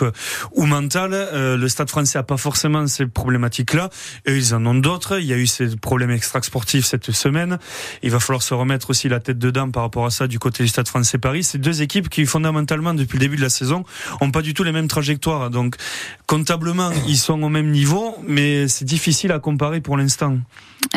ou 0.52 0.66
mentale. 0.66 1.30
Le 1.34 1.68
Stade 1.68 1.90
Français 1.90 2.20
a 2.20 2.24
pas 2.24 2.38
forcément 2.38 2.86
ces 2.88 3.08
problématiques-là. 3.08 3.90
Et 4.26 4.36
ils 4.36 4.54
en 4.54 4.66
ont 4.66 4.76
d'autres. 4.76 5.20
Il 5.20 5.26
y 5.26 5.34
a 5.34 5.38
eu 5.38 5.48
ces 5.48 5.76
problèmes 5.76 6.12
extra-sportifs 6.12 6.86
cette 6.86 7.12
semaine. 7.12 7.58
Il 8.04 8.12
va 8.12 8.20
falloir 8.20 8.44
se 8.44 8.54
remettre 8.54 8.92
aussi 8.92 9.10
la 9.10 9.20
tête 9.20 9.40
dedans 9.40 9.72
par 9.72 9.84
rapport 9.84 10.06
à 10.06 10.12
ça 10.12 10.28
du 10.28 10.40
côté 10.40 10.64
du 10.64 10.70
Stade 10.70 10.88
français 10.88 11.18
Paris. 11.18 11.44
C'est 11.44 11.58
deux 11.58 11.77
équipes 11.82 12.10
qui 12.10 12.26
fondamentalement 12.26 12.94
depuis 12.94 13.18
le 13.18 13.22
début 13.22 13.38
de 13.38 13.42
la 13.42 13.50
saison 13.50 13.84
ont 14.22 14.32
pas 14.32 14.42
du 14.42 14.54
tout 14.54 14.64
les 14.64 14.72
mêmes 14.72 14.88
trajectoires. 14.88 15.50
Donc 15.50 15.76
comptablement 16.26 16.92
ils 17.08 17.18
sont 17.18 17.42
au 17.44 17.50
même 17.50 17.72
niveau, 17.72 18.16
mais 18.28 18.68
c'est 18.68 18.86
difficile 18.86 19.32
à 19.32 19.40
comparer 19.40 19.82
pour 19.82 19.98
l'instant. 19.98 20.38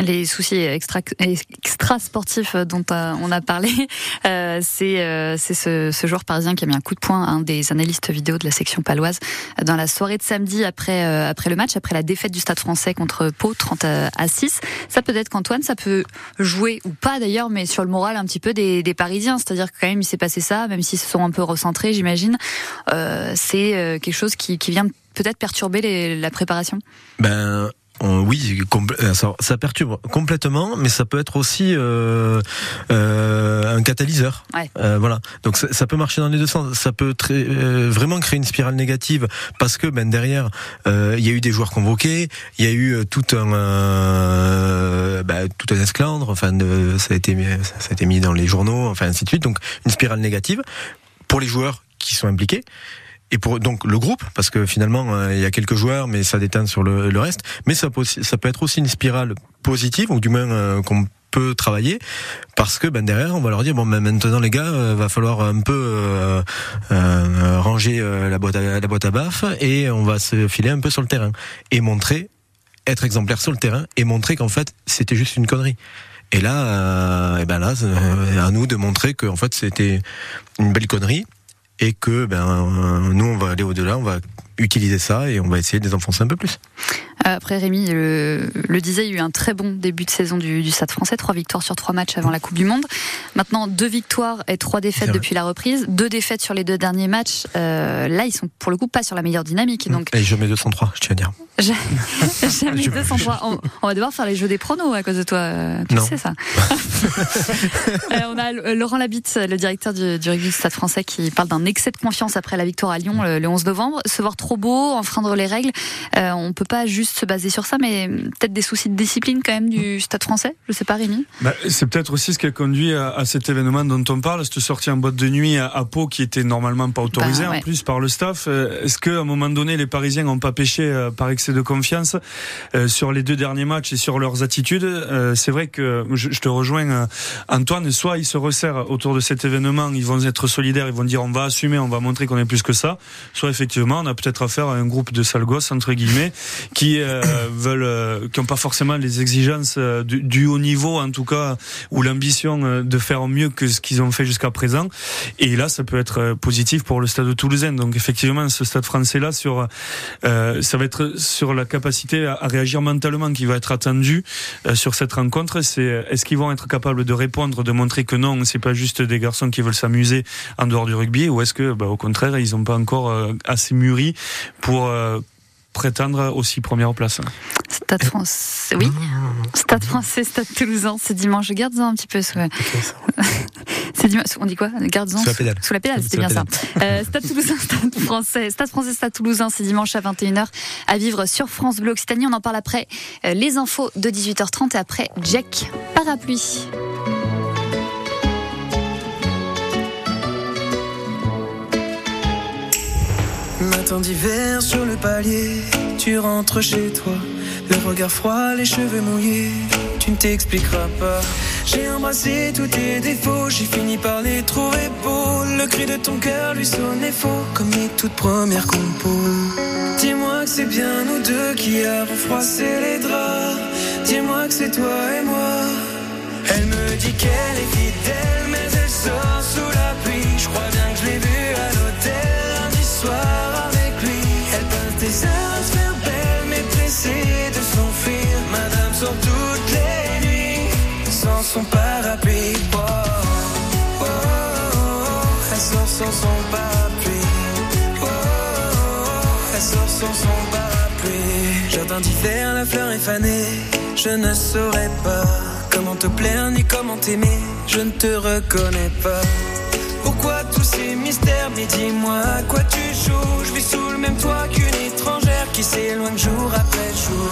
Les 0.01 0.25
soucis 0.25 0.55
extra, 0.55 1.01
extra 1.19 1.99
sportifs 1.99 2.55
dont 2.55 2.83
euh, 2.91 3.13
on 3.21 3.31
a 3.31 3.41
parlé, 3.41 3.69
euh, 4.25 4.59
c'est 4.61 5.01
euh, 5.01 5.37
ce, 5.37 5.91
ce 5.91 6.07
joueur 6.07 6.23
parisien 6.23 6.55
qui 6.55 6.63
a 6.63 6.67
mis 6.67 6.75
un 6.75 6.81
coup 6.81 6.95
de 6.95 6.99
poing 6.99 7.23
à 7.23 7.29
un 7.29 7.41
des 7.41 7.71
analystes 7.71 8.09
vidéo 8.09 8.37
de 8.37 8.45
la 8.45 8.51
section 8.51 8.81
paloise 8.81 9.19
dans 9.63 9.75
la 9.75 9.87
soirée 9.87 10.17
de 10.17 10.23
samedi 10.23 10.63
après 10.63 11.05
euh, 11.05 11.29
après 11.29 11.49
le 11.49 11.55
match, 11.55 11.75
après 11.75 11.93
la 11.93 12.03
défaite 12.03 12.31
du 12.31 12.39
Stade 12.39 12.59
Français 12.59 12.93
contre 12.93 13.31
Pau 13.37 13.53
30 13.53 13.85
à 13.85 14.27
6. 14.27 14.61
Ça 14.89 15.01
peut 15.01 15.15
être 15.15 15.29
qu'Antoine, 15.29 15.61
ça 15.61 15.75
peut 15.75 16.03
jouer 16.39 16.79
ou 16.85 16.89
pas 16.89 17.19
d'ailleurs, 17.19 17.49
mais 17.49 17.65
sur 17.65 17.83
le 17.83 17.89
moral 17.89 18.15
un 18.15 18.25
petit 18.25 18.39
peu 18.39 18.53
des, 18.53 18.83
des 18.83 18.93
Parisiens. 18.93 19.37
C'est-à-dire 19.37 19.71
que 19.71 19.77
quand 19.79 19.87
même 19.87 20.01
il 20.01 20.05
s'est 20.05 20.17
passé 20.17 20.41
ça, 20.41 20.67
même 20.67 20.81
s'ils 20.81 20.99
se 20.99 21.07
sont 21.07 21.23
un 21.23 21.31
peu 21.31 21.43
recentrés, 21.43 21.93
j'imagine. 21.93 22.37
Euh, 22.93 23.33
c'est 23.35 23.75
euh, 23.75 23.99
quelque 23.99 24.13
chose 24.13 24.35
qui, 24.35 24.57
qui 24.57 24.71
vient 24.71 24.85
peut-être 25.13 25.37
perturber 25.37 25.81
les, 25.81 26.19
la 26.19 26.29
préparation. 26.31 26.79
Ben 27.19 27.69
oui, 28.03 28.61
compl- 28.69 28.95
euh, 29.03 29.13
ça, 29.13 29.33
ça 29.39 29.57
perturbe 29.59 29.97
complètement, 30.09 30.75
mais 30.75 30.89
ça 30.89 31.05
peut 31.05 31.19
être 31.19 31.35
aussi 31.35 31.75
euh, 31.75 32.41
euh, 32.91 33.77
un 33.77 33.83
catalyseur. 33.83 34.43
Ouais. 34.55 34.71
Euh, 34.79 34.97
voilà. 34.97 35.19
Donc 35.43 35.55
ça, 35.55 35.67
ça 35.71 35.85
peut 35.85 35.97
marcher 35.97 36.19
dans 36.21 36.29
les 36.29 36.39
deux 36.39 36.47
sens. 36.47 36.75
Ça 36.77 36.93
peut 36.93 37.13
très, 37.13 37.45
euh, 37.47 37.89
vraiment 37.91 38.19
créer 38.19 38.37
une 38.37 38.43
spirale 38.43 38.73
négative 38.73 39.27
parce 39.59 39.77
que 39.77 39.85
ben 39.85 40.09
derrière 40.09 40.49
euh, 40.87 41.15
il 41.17 41.23
y 41.25 41.29
a 41.29 41.31
eu 41.33 41.41
des 41.41 41.51
joueurs 41.51 41.69
convoqués, 41.69 42.27
il 42.57 42.65
y 42.65 42.67
a 42.67 42.71
eu 42.71 42.93
euh, 42.95 43.03
tout 43.05 43.35
un 43.35 43.53
euh, 43.53 45.23
ben, 45.23 45.47
tout 45.57 45.73
un 45.73 45.79
esclandre. 45.79 46.29
Enfin, 46.29 46.53
de- 46.53 46.95
ça 46.97 47.13
a 47.13 47.17
été 47.17 47.35
mis- 47.35 47.45
ça 47.79 47.89
a 47.89 47.93
été 47.93 48.05
mis 48.05 48.19
dans 48.19 48.33
les 48.33 48.47
journaux, 48.47 48.87
enfin 48.89 49.07
ainsi 49.07 49.23
de 49.25 49.29
suite. 49.29 49.43
Donc 49.43 49.57
une 49.85 49.91
spirale 49.91 50.19
négative 50.19 50.61
pour 51.27 51.39
les 51.39 51.47
joueurs 51.47 51.83
qui 51.99 52.15
sont 52.15 52.27
impliqués 52.27 52.63
et 53.31 53.37
pour 53.37 53.59
donc 53.59 53.85
le 53.85 53.97
groupe 53.97 54.23
parce 54.33 54.49
que 54.49 54.65
finalement 54.65 55.13
euh, 55.13 55.33
il 55.33 55.39
y 55.39 55.45
a 55.45 55.51
quelques 55.51 55.75
joueurs 55.75 56.07
mais 56.07 56.23
ça 56.23 56.37
déteint 56.37 56.65
sur 56.65 56.83
le, 56.83 57.09
le 57.09 57.19
reste. 57.19 57.41
Mais 57.65 57.75
ça 57.75 57.89
peut 57.89 58.03
ça 58.03 58.37
peut 58.37 58.49
être 58.49 58.63
aussi 58.63 58.79
une 58.79 58.87
spirale 58.87 59.35
positive 59.63 60.11
ou 60.11 60.19
du 60.19 60.29
moins 60.29 60.49
euh, 60.49 60.81
qu'on 60.81 61.05
peut 61.31 61.55
travailler 61.55 61.99
parce 62.55 62.77
que 62.77 62.87
ben 62.87 63.03
derrière 63.03 63.33
on 63.33 63.41
va 63.41 63.49
leur 63.49 63.63
dire 63.63 63.73
bon 63.73 63.85
ben 63.85 64.01
maintenant 64.01 64.39
les 64.39 64.49
gars 64.49 64.65
euh, 64.65 64.95
va 64.95 65.09
falloir 65.09 65.41
un 65.41 65.61
peu 65.61 65.73
euh, 65.73 66.43
euh, 66.91 67.61
ranger 67.61 67.99
euh, 67.99 68.29
la 68.29 68.37
boîte 68.37 68.57
à, 68.57 68.79
la 68.79 68.87
boîte 68.87 69.05
à 69.05 69.11
baf 69.11 69.45
et 69.61 69.89
on 69.89 70.03
va 70.03 70.19
se 70.19 70.47
filer 70.47 70.69
un 70.69 70.79
peu 70.79 70.89
sur 70.89 71.01
le 71.01 71.07
terrain. 71.07 71.31
Et 71.71 71.81
montrer 71.81 72.29
être 72.85 73.05
exemplaire 73.05 73.39
sur 73.39 73.51
le 73.51 73.57
terrain 73.57 73.85
et 73.95 74.03
montrer 74.03 74.35
qu'en 74.35 74.49
fait 74.49 74.73
c'était 74.85 75.15
juste 75.15 75.37
une 75.37 75.47
connerie. 75.47 75.77
Et 76.33 76.41
là 76.41 77.39
et 77.39 77.45
ben 77.45 77.59
là 77.59 77.73
à 78.43 78.51
nous 78.51 78.67
de 78.67 78.75
montrer 78.75 79.13
que 79.13 79.25
en 79.25 79.35
fait 79.35 79.53
c'était 79.53 80.01
une 80.59 80.73
belle 80.73 80.87
connerie 80.87 81.25
et 81.81 81.93
que 81.93 82.25
ben 82.25 82.47
euh, 82.47 83.13
nous 83.13 83.25
on 83.25 83.37
va 83.37 83.49
aller 83.49 83.63
au-delà, 83.63 83.97
on 83.97 84.03
va 84.03 84.19
utiliser 84.57 84.99
ça 84.99 85.29
et 85.29 85.39
on 85.39 85.47
va 85.47 85.57
essayer 85.57 85.79
de 85.79 85.85
les 85.85 85.93
enfoncer 85.93 86.23
un 86.23 86.27
peu 86.27 86.35
plus. 86.35 86.59
Après 87.23 87.57
Rémi 87.57 87.87
le, 87.87 88.49
le 88.67 88.81
disait, 88.81 89.05
il 89.07 89.11
y 89.11 89.15
a 89.15 89.17
eu 89.17 89.21
un 89.21 89.29
très 89.31 89.53
bon 89.53 89.73
début 89.73 90.05
de 90.05 90.09
saison 90.09 90.37
du, 90.37 90.61
du 90.63 90.71
Stade 90.71 90.91
français, 90.91 91.17
trois 91.17 91.33
victoires 91.35 91.63
sur 91.63 91.75
trois 91.75 91.93
matchs 91.93 92.17
avant 92.17 92.29
la 92.31 92.39
Coupe 92.39 92.55
du 92.55 92.65
Monde. 92.65 92.85
Maintenant 93.35 93.67
deux 93.67 93.87
victoires 93.87 94.43
et 94.47 94.57
trois 94.57 94.81
défaites 94.81 95.11
depuis 95.11 95.35
la 95.35 95.43
reprise, 95.43 95.85
deux 95.87 96.09
défaites 96.09 96.41
sur 96.41 96.53
les 96.53 96.63
deux 96.63 96.77
derniers 96.77 97.07
matchs. 97.07 97.43
Euh, 97.55 98.07
là 98.07 98.25
ils 98.25 98.31
sont 98.33 98.49
pour 98.59 98.71
le 98.71 98.77
coup 98.77 98.87
pas 98.87 99.03
sur 99.03 99.15
la 99.15 99.21
meilleure 99.21 99.43
dynamique. 99.43 99.89
Donc 99.89 100.09
Et 100.13 100.23
je 100.23 100.35
mets 100.35 100.47
203, 100.47 100.91
je 100.95 100.99
tiens 100.99 101.11
à 101.11 101.15
dire. 101.15 101.31
jamais 101.59 102.81
Je- 102.81 102.89
203. 102.89 103.39
On, 103.43 103.57
on 103.81 103.87
va 103.87 103.93
devoir 103.93 104.13
faire 104.13 104.25
les 104.25 104.35
jeux 104.35 104.47
des 104.47 104.57
pronos 104.57 104.93
à 104.93 105.03
cause 105.03 105.17
de 105.17 105.23
toi. 105.23 105.37
euh, 105.37 105.83
Tu 105.89 105.95
Non. 105.95 106.05
sais 106.05 106.17
ça. 106.17 106.33
Euh, 108.11 108.19
on 108.29 108.37
a 108.37 108.51
Laurent 108.75 108.97
Labitte, 108.97 109.39
le 109.49 109.57
directeur 109.57 109.93
du, 109.93 110.19
du 110.19 110.29
rugby 110.29 110.45
du 110.45 110.51
Stade 110.51 110.71
français, 110.71 111.03
qui 111.03 111.31
parle 111.31 111.47
d'un 111.47 111.65
excès 111.65 111.91
de 111.91 111.97
confiance 111.97 112.37
après 112.37 112.57
la 112.57 112.65
victoire 112.65 112.91
à 112.91 112.97
Lyon 112.99 113.21
le, 113.23 113.39
le 113.39 113.47
11 113.47 113.65
novembre. 113.65 114.01
Se 114.05 114.21
voir 114.21 114.35
trop 114.35 114.57
beau, 114.57 114.91
enfreindre 114.91 115.35
les 115.35 115.45
règles. 115.47 115.71
Euh, 116.17 116.31
on 116.31 116.53
peut 116.53 116.65
pas 116.65 116.85
juste 116.85 117.10
se 117.11 117.25
baser 117.25 117.49
sur 117.49 117.65
ça, 117.65 117.77
mais 117.79 118.07
peut-être 118.07 118.53
des 118.53 118.61
soucis 118.61 118.89
de 118.89 118.95
discipline 118.95 119.41
quand 119.43 119.51
même 119.53 119.69
du 119.69 119.99
Stade 119.99 120.23
français. 120.23 120.55
Je 120.67 120.73
sais 120.73 120.85
pas, 120.85 120.95
Rémi. 120.95 121.25
Bah, 121.41 121.53
c'est 121.69 121.85
peut-être 121.87 122.13
aussi 122.13 122.33
ce 122.33 122.39
qui 122.39 122.45
a 122.47 122.51
conduit 122.51 122.93
à, 122.93 123.09
à 123.09 123.25
cet 123.25 123.49
événement 123.49 123.83
dont 123.85 124.03
on 124.09 124.21
parle, 124.21 124.43
cette 124.45 124.59
sortie 124.59 124.89
en 124.89 124.97
boîte 124.97 125.15
de 125.15 125.29
nuit 125.29 125.57
à, 125.57 125.67
à 125.67 125.85
Pau 125.85 126.07
qui 126.07 126.21
était 126.23 126.43
normalement 126.43 126.89
pas 126.91 127.01
autorisée 127.01 127.43
Bah, 127.43 127.51
ouais. 127.51 127.57
en 127.57 127.61
plus 127.61 127.83
par 127.83 127.99
le 127.99 128.07
staff. 128.07 128.45
Euh, 128.47 128.83
Est-ce 128.83 128.97
qu'à 128.97 129.19
un 129.19 129.23
moment 129.23 129.49
donné, 129.49 129.77
les 129.77 129.87
Parisiens 129.87 130.23
n'ont 130.23 130.39
pas 130.39 130.51
péché 130.51 130.83
euh, 130.83 131.11
par 131.11 131.29
excès 131.29 131.53
de 131.53 131.61
confiance 131.61 132.15
euh, 132.75 132.87
sur 132.87 133.11
les 133.11 133.23
deux 133.23 133.35
derniers 133.35 133.65
matchs 133.65 133.93
et 133.93 133.97
sur 133.97 134.19
leurs 134.19 134.43
attitudes? 134.43 134.83
Euh, 134.83 135.35
C'est 135.35 135.51
vrai 135.51 135.67
que 135.67 136.05
je, 136.13 136.29
je 136.31 136.39
te 136.39 136.49
rejoins, 136.49 136.89
euh, 136.89 137.05
Antoine. 137.49 137.91
Soit 137.91 138.17
ils 138.17 138.25
se 138.25 138.37
resserrent 138.37 138.89
autour 138.89 139.13
de 139.15 139.19
cet 139.19 139.43
événement, 139.45 139.91
ils 139.93 140.05
vont 140.05 140.23
être 140.23 140.47
solidaires, 140.47 140.87
ils 140.87 140.93
vont 140.93 141.03
dire 141.03 141.23
on 141.23 141.31
va 141.31 141.45
assumer, 141.45 141.77
on 141.79 141.87
va 141.89 141.99
montrer 141.99 142.25
qu'on 142.27 142.37
est 142.37 142.45
plus 142.45 142.61
que 142.63 142.73
ça. 142.73 142.97
Soit 143.33 143.49
effectivement, 143.49 143.99
on 143.99 144.05
a 144.05 144.13
peut-être 144.13 144.43
affaire 144.43 144.67
à 144.67 144.75
un 144.75 144.85
groupe 144.85 145.11
de 145.11 145.23
sales 145.23 145.45
gosses 145.45 145.71
entre 145.71 145.93
guillemets 145.93 146.31
qui 146.73 147.00
euh, 147.03 147.21
veulent, 147.51 147.83
euh, 147.83 148.27
qui 148.31 148.39
n'ont 148.39 148.45
pas 148.45 148.55
forcément 148.55 148.97
les 148.97 149.21
exigences 149.21 149.75
euh, 149.77 150.03
du, 150.03 150.45
haut 150.45 150.59
niveau 150.59 150.99
en 150.99 151.11
tout 151.11 151.25
cas 151.25 151.57
ou 151.91 152.01
l'ambition 152.01 152.81
de 152.83 152.97
faire 152.97 153.27
mieux 153.27 153.49
que 153.49 153.67
ce 153.67 153.81
qu'ils 153.81 154.01
ont 154.01 154.11
fait 154.11 154.25
jusqu'à 154.25 154.51
présent. 154.51 154.87
Et 155.39 155.55
là, 155.55 155.69
ça 155.69 155.83
peut 155.83 155.99
être 155.99 156.33
positif 156.33 156.83
pour 156.83 157.01
le 157.01 157.07
stade 157.07 157.27
de 157.27 157.33
Toulousain. 157.33 157.73
Donc 157.73 157.95
effectivement, 157.95 158.49
ce 158.49 158.65
stade 158.65 158.85
français-là, 158.85 159.31
sur, 159.31 159.67
ça 160.23 160.77
va 160.77 160.85
être 160.85 161.13
sur 161.17 161.53
la 161.53 161.65
capacité 161.65 162.25
à, 162.25 162.35
réagir 162.41 162.81
mentalement 162.81 163.31
qui 163.33 163.45
va 163.45 163.55
être 163.55 163.71
attendu 163.71 164.23
euh, 164.65 164.75
sur 164.75 164.95
cette 164.95 165.13
rencontre. 165.13 165.61
C'est 165.61 166.05
est-ce 166.09 166.25
qu'ils 166.25 166.37
vont 166.37 166.51
être 166.51 166.67
capables 166.67 167.05
de 167.05 167.13
répondre, 167.13 167.63
de 167.63 167.71
montrer 167.71 168.03
que 168.03 168.15
non, 168.15 168.43
c'est 168.45 168.59
pas 168.59 168.73
juste 168.73 169.01
des 169.01 169.19
garçons 169.19 169.49
qui 169.49 169.61
veulent 169.61 169.73
s'amuser 169.73 170.23
en 170.57 170.67
dehors 170.67 170.85
du 170.85 170.95
rugby, 170.95 171.29
ou 171.29 171.41
est-ce 171.41 171.53
que, 171.53 171.73
bah, 171.73 171.87
au 171.87 171.97
contraire, 171.97 172.37
ils 172.37 172.51
n'ont 172.51 172.63
pas 172.63 172.77
encore 172.77 173.13
assez 173.45 173.73
mûri 173.73 174.15
pour 174.61 174.91
euh, 175.71 175.79
prétendre 175.79 176.35
aussi 176.35 176.61
première 176.61 176.93
place. 176.93 177.21
Stade 177.69 178.03
français. 178.03 178.75
Oui. 178.75 178.91
Stade 179.53 179.83
français, 179.83 180.23
Stade 180.23 180.45
toulousain. 180.55 180.97
C'est 181.01 181.13
dimanche. 181.13 181.51
Garde-en 181.51 181.89
un 181.89 181.95
petit 181.95 182.07
peu. 182.07 182.21
Sous... 182.21 182.39
C'est 183.93 184.07
dimanche. 184.07 184.25
On 184.39 184.45
dit 184.45 184.55
quoi? 184.55 184.69
Garde-en 184.79 185.17
Sous 185.17 185.27
la 185.27 185.33
pédale. 185.33 185.55
Sous 185.61 185.73
la 185.73 185.79
pédale, 185.79 186.03
c'était 186.03 186.17
Sous 186.17 186.21
bien 186.21 186.29
ça. 186.29 186.43
Euh, 186.81 187.03
Stade 187.03 187.27
toulousain, 187.27 187.55
Stade 187.59 187.99
français. 187.99 188.49
Stade 188.49 188.69
français, 188.69 188.93
Stade 188.93 189.13
toulousain. 189.13 189.49
C'est 189.49 189.63
dimanche 189.63 189.95
à 189.95 190.01
21h 190.01 190.45
à 190.87 190.97
vivre 190.97 191.25
sur 191.25 191.49
France 191.49 191.77
Bleu 191.77 191.91
Occitanie. 191.91 192.27
On 192.27 192.33
en 192.33 192.41
parle 192.41 192.55
après 192.55 192.87
euh, 193.25 193.33
les 193.33 193.57
infos 193.57 193.91
de 193.95 194.09
18h30 194.09 194.75
et 194.75 194.79
après 194.79 195.09
Jack 195.21 195.69
Parapluie. 195.95 196.67
Matin 203.69 203.99
d'hiver 203.99 204.61
sur 204.61 204.83
le 204.85 204.95
palier, 204.95 205.61
tu 205.97 206.17
rentres 206.17 206.61
chez 206.61 206.91
toi. 206.91 207.13
Le 207.69 207.87
regard 207.87 208.11
froid, 208.11 208.55
les 208.55 208.65
cheveux 208.65 209.01
mouillés, 209.01 209.51
tu 209.99 210.11
ne 210.11 210.15
t'expliqueras 210.15 210.87
pas. 210.99 211.21
J'ai 211.65 211.87
embrassé 211.89 212.51
tous 212.55 212.67
tes 212.67 212.99
défauts, 212.99 213.49
j'ai 213.49 213.65
fini 213.65 213.97
par 213.97 214.21
les 214.23 214.41
trouver 214.41 214.89
beaux. 215.03 215.43
Le 215.57 215.67
cri 215.67 215.85
de 215.85 215.97
ton 215.97 216.17
cœur 216.17 216.55
lui 216.55 216.65
sonnait 216.65 217.11
faux, 217.11 217.45
comme 217.53 217.69
les 217.71 217.87
toutes 217.97 218.15
premières 218.15 218.65
compos. 218.65 219.29
Dis-moi 219.99 220.43
que 220.45 220.49
c'est 220.49 220.65
bien 220.65 221.05
nous 221.05 221.21
deux 221.21 221.53
qui 221.55 221.83
avons 221.85 222.15
froissé 222.15 222.65
les 222.81 222.99
draps. 222.99 223.59
Dis-moi 224.05 224.47
que 224.47 224.53
c'est 224.53 224.71
toi 224.71 224.99
et 225.19 225.23
moi. 225.23 225.53
Elle 226.49 226.65
me 226.65 226.95
dit 226.97 227.13
qu'elle 227.13 227.57
est 227.63 227.75
fidèle, 227.77 228.45
mais 228.49 228.67
elle 228.73 228.89
sort 228.89 229.43
sous 229.53 229.69
la 229.69 229.93
pluie. 230.03 230.27
Je 230.37 230.47
sans 246.11 246.21
son. 246.21 246.27
Oh, 248.01 248.03
oh, 248.03 248.05
oh. 248.05 249.59
sort 249.59 249.89
sans 249.89 250.13
son. 250.13 250.27
Jardin 251.69 252.01
d'hiver, 252.01 252.53
la 252.53 252.65
fleur 252.65 252.91
est 252.91 252.99
fanée. 252.99 253.45
Je 253.95 254.09
ne 254.09 254.33
saurais 254.33 254.91
pas 255.03 255.23
comment 255.71 255.95
te 255.95 256.07
plaire 256.07 256.51
ni 256.51 256.63
comment 256.63 256.97
t'aimer. 256.97 257.39
Je 257.67 257.79
ne 257.79 257.91
te 257.91 258.07
reconnais 258.07 258.91
pas. 259.01 259.21
Pourquoi 260.03 260.43
tous 260.53 260.63
ces 260.63 260.95
mystères? 260.95 261.49
Mais 261.55 261.65
dis-moi 261.65 262.19
à 262.39 262.43
quoi 262.43 262.61
tu 262.63 262.79
joues? 262.79 263.43
Je 263.45 263.53
vis 263.53 263.63
sous 263.71 263.89
le 263.89 263.97
même 263.97 264.17
toit 264.17 264.47
qu'une 264.51 264.81
étrangère 264.87 265.47
qui 265.53 265.63
s'éloigne 265.63 266.17
jour 266.17 266.51
après 266.53 266.91
jour. 267.05 267.31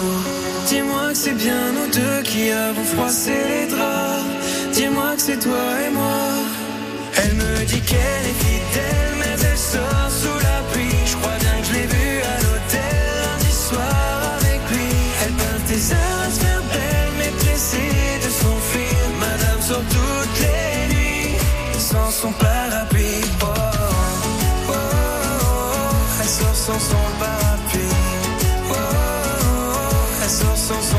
Dis-moi 0.67 1.09
que 1.09 1.17
c'est 1.17 1.37
bien 1.37 1.71
nous 1.75 1.91
deux 1.91 2.21
qui 2.23 2.51
avons 2.51 2.83
froissé 2.83 3.33
les 3.49 3.67
draps. 3.67 4.23
Dis-moi 4.73 5.15
que 5.15 5.21
c'est 5.21 5.39
toi 5.39 5.65
et 5.85 5.91
moi. 5.91 6.58
Elle 7.21 7.33
me 7.35 7.65
dit 7.65 7.81
qu'elle 7.81 8.25
est 8.31 8.39
fidèle, 8.45 9.13
mais 9.19 9.35
elle 9.49 9.57
sort 9.57 10.09
sous 10.21 10.39
la 10.47 10.57
pluie. 10.71 10.95
Je 11.05 11.15
crois 11.17 11.37
bien 11.39 11.55
que 11.61 11.67
je 11.67 11.73
l'ai 11.73 11.87
vue 11.87 12.21
à 12.33 12.35
l'hôtel 12.43 12.97
lundi 13.23 13.51
soir 13.51 14.21
avec 14.39 14.61
lui. 14.71 14.89
Elle 15.23 15.33
peint 15.33 15.61
des 15.67 15.91
heures 15.91 16.21
à 16.27 16.31
se 16.31 16.39
faire 16.39 16.63
belle, 16.73 17.11
mais 17.17 17.31
pressée 17.41 18.19
de 18.23 18.29
s'enfuir. 18.39 18.99
Madame 19.19 19.61
sort 19.61 19.85
toutes 19.89 20.39
les 20.45 20.95
nuits 20.95 21.35
sans 21.77 22.09
son 22.11 22.31
parapluie. 22.31 23.21
Oh, 23.41 23.45
oh, 23.47 24.69
oh, 24.69 24.73
oh. 24.73 25.95
elle 26.21 26.27
sort 26.27 26.55
sans 26.55 26.79
son 26.79 27.05
parapluie. 27.19 27.95
Oh, 28.69 28.73
oh, 28.73 30.23
elle 30.23 30.29
sort 30.29 30.57
sans 30.57 30.81
son. 30.81 30.98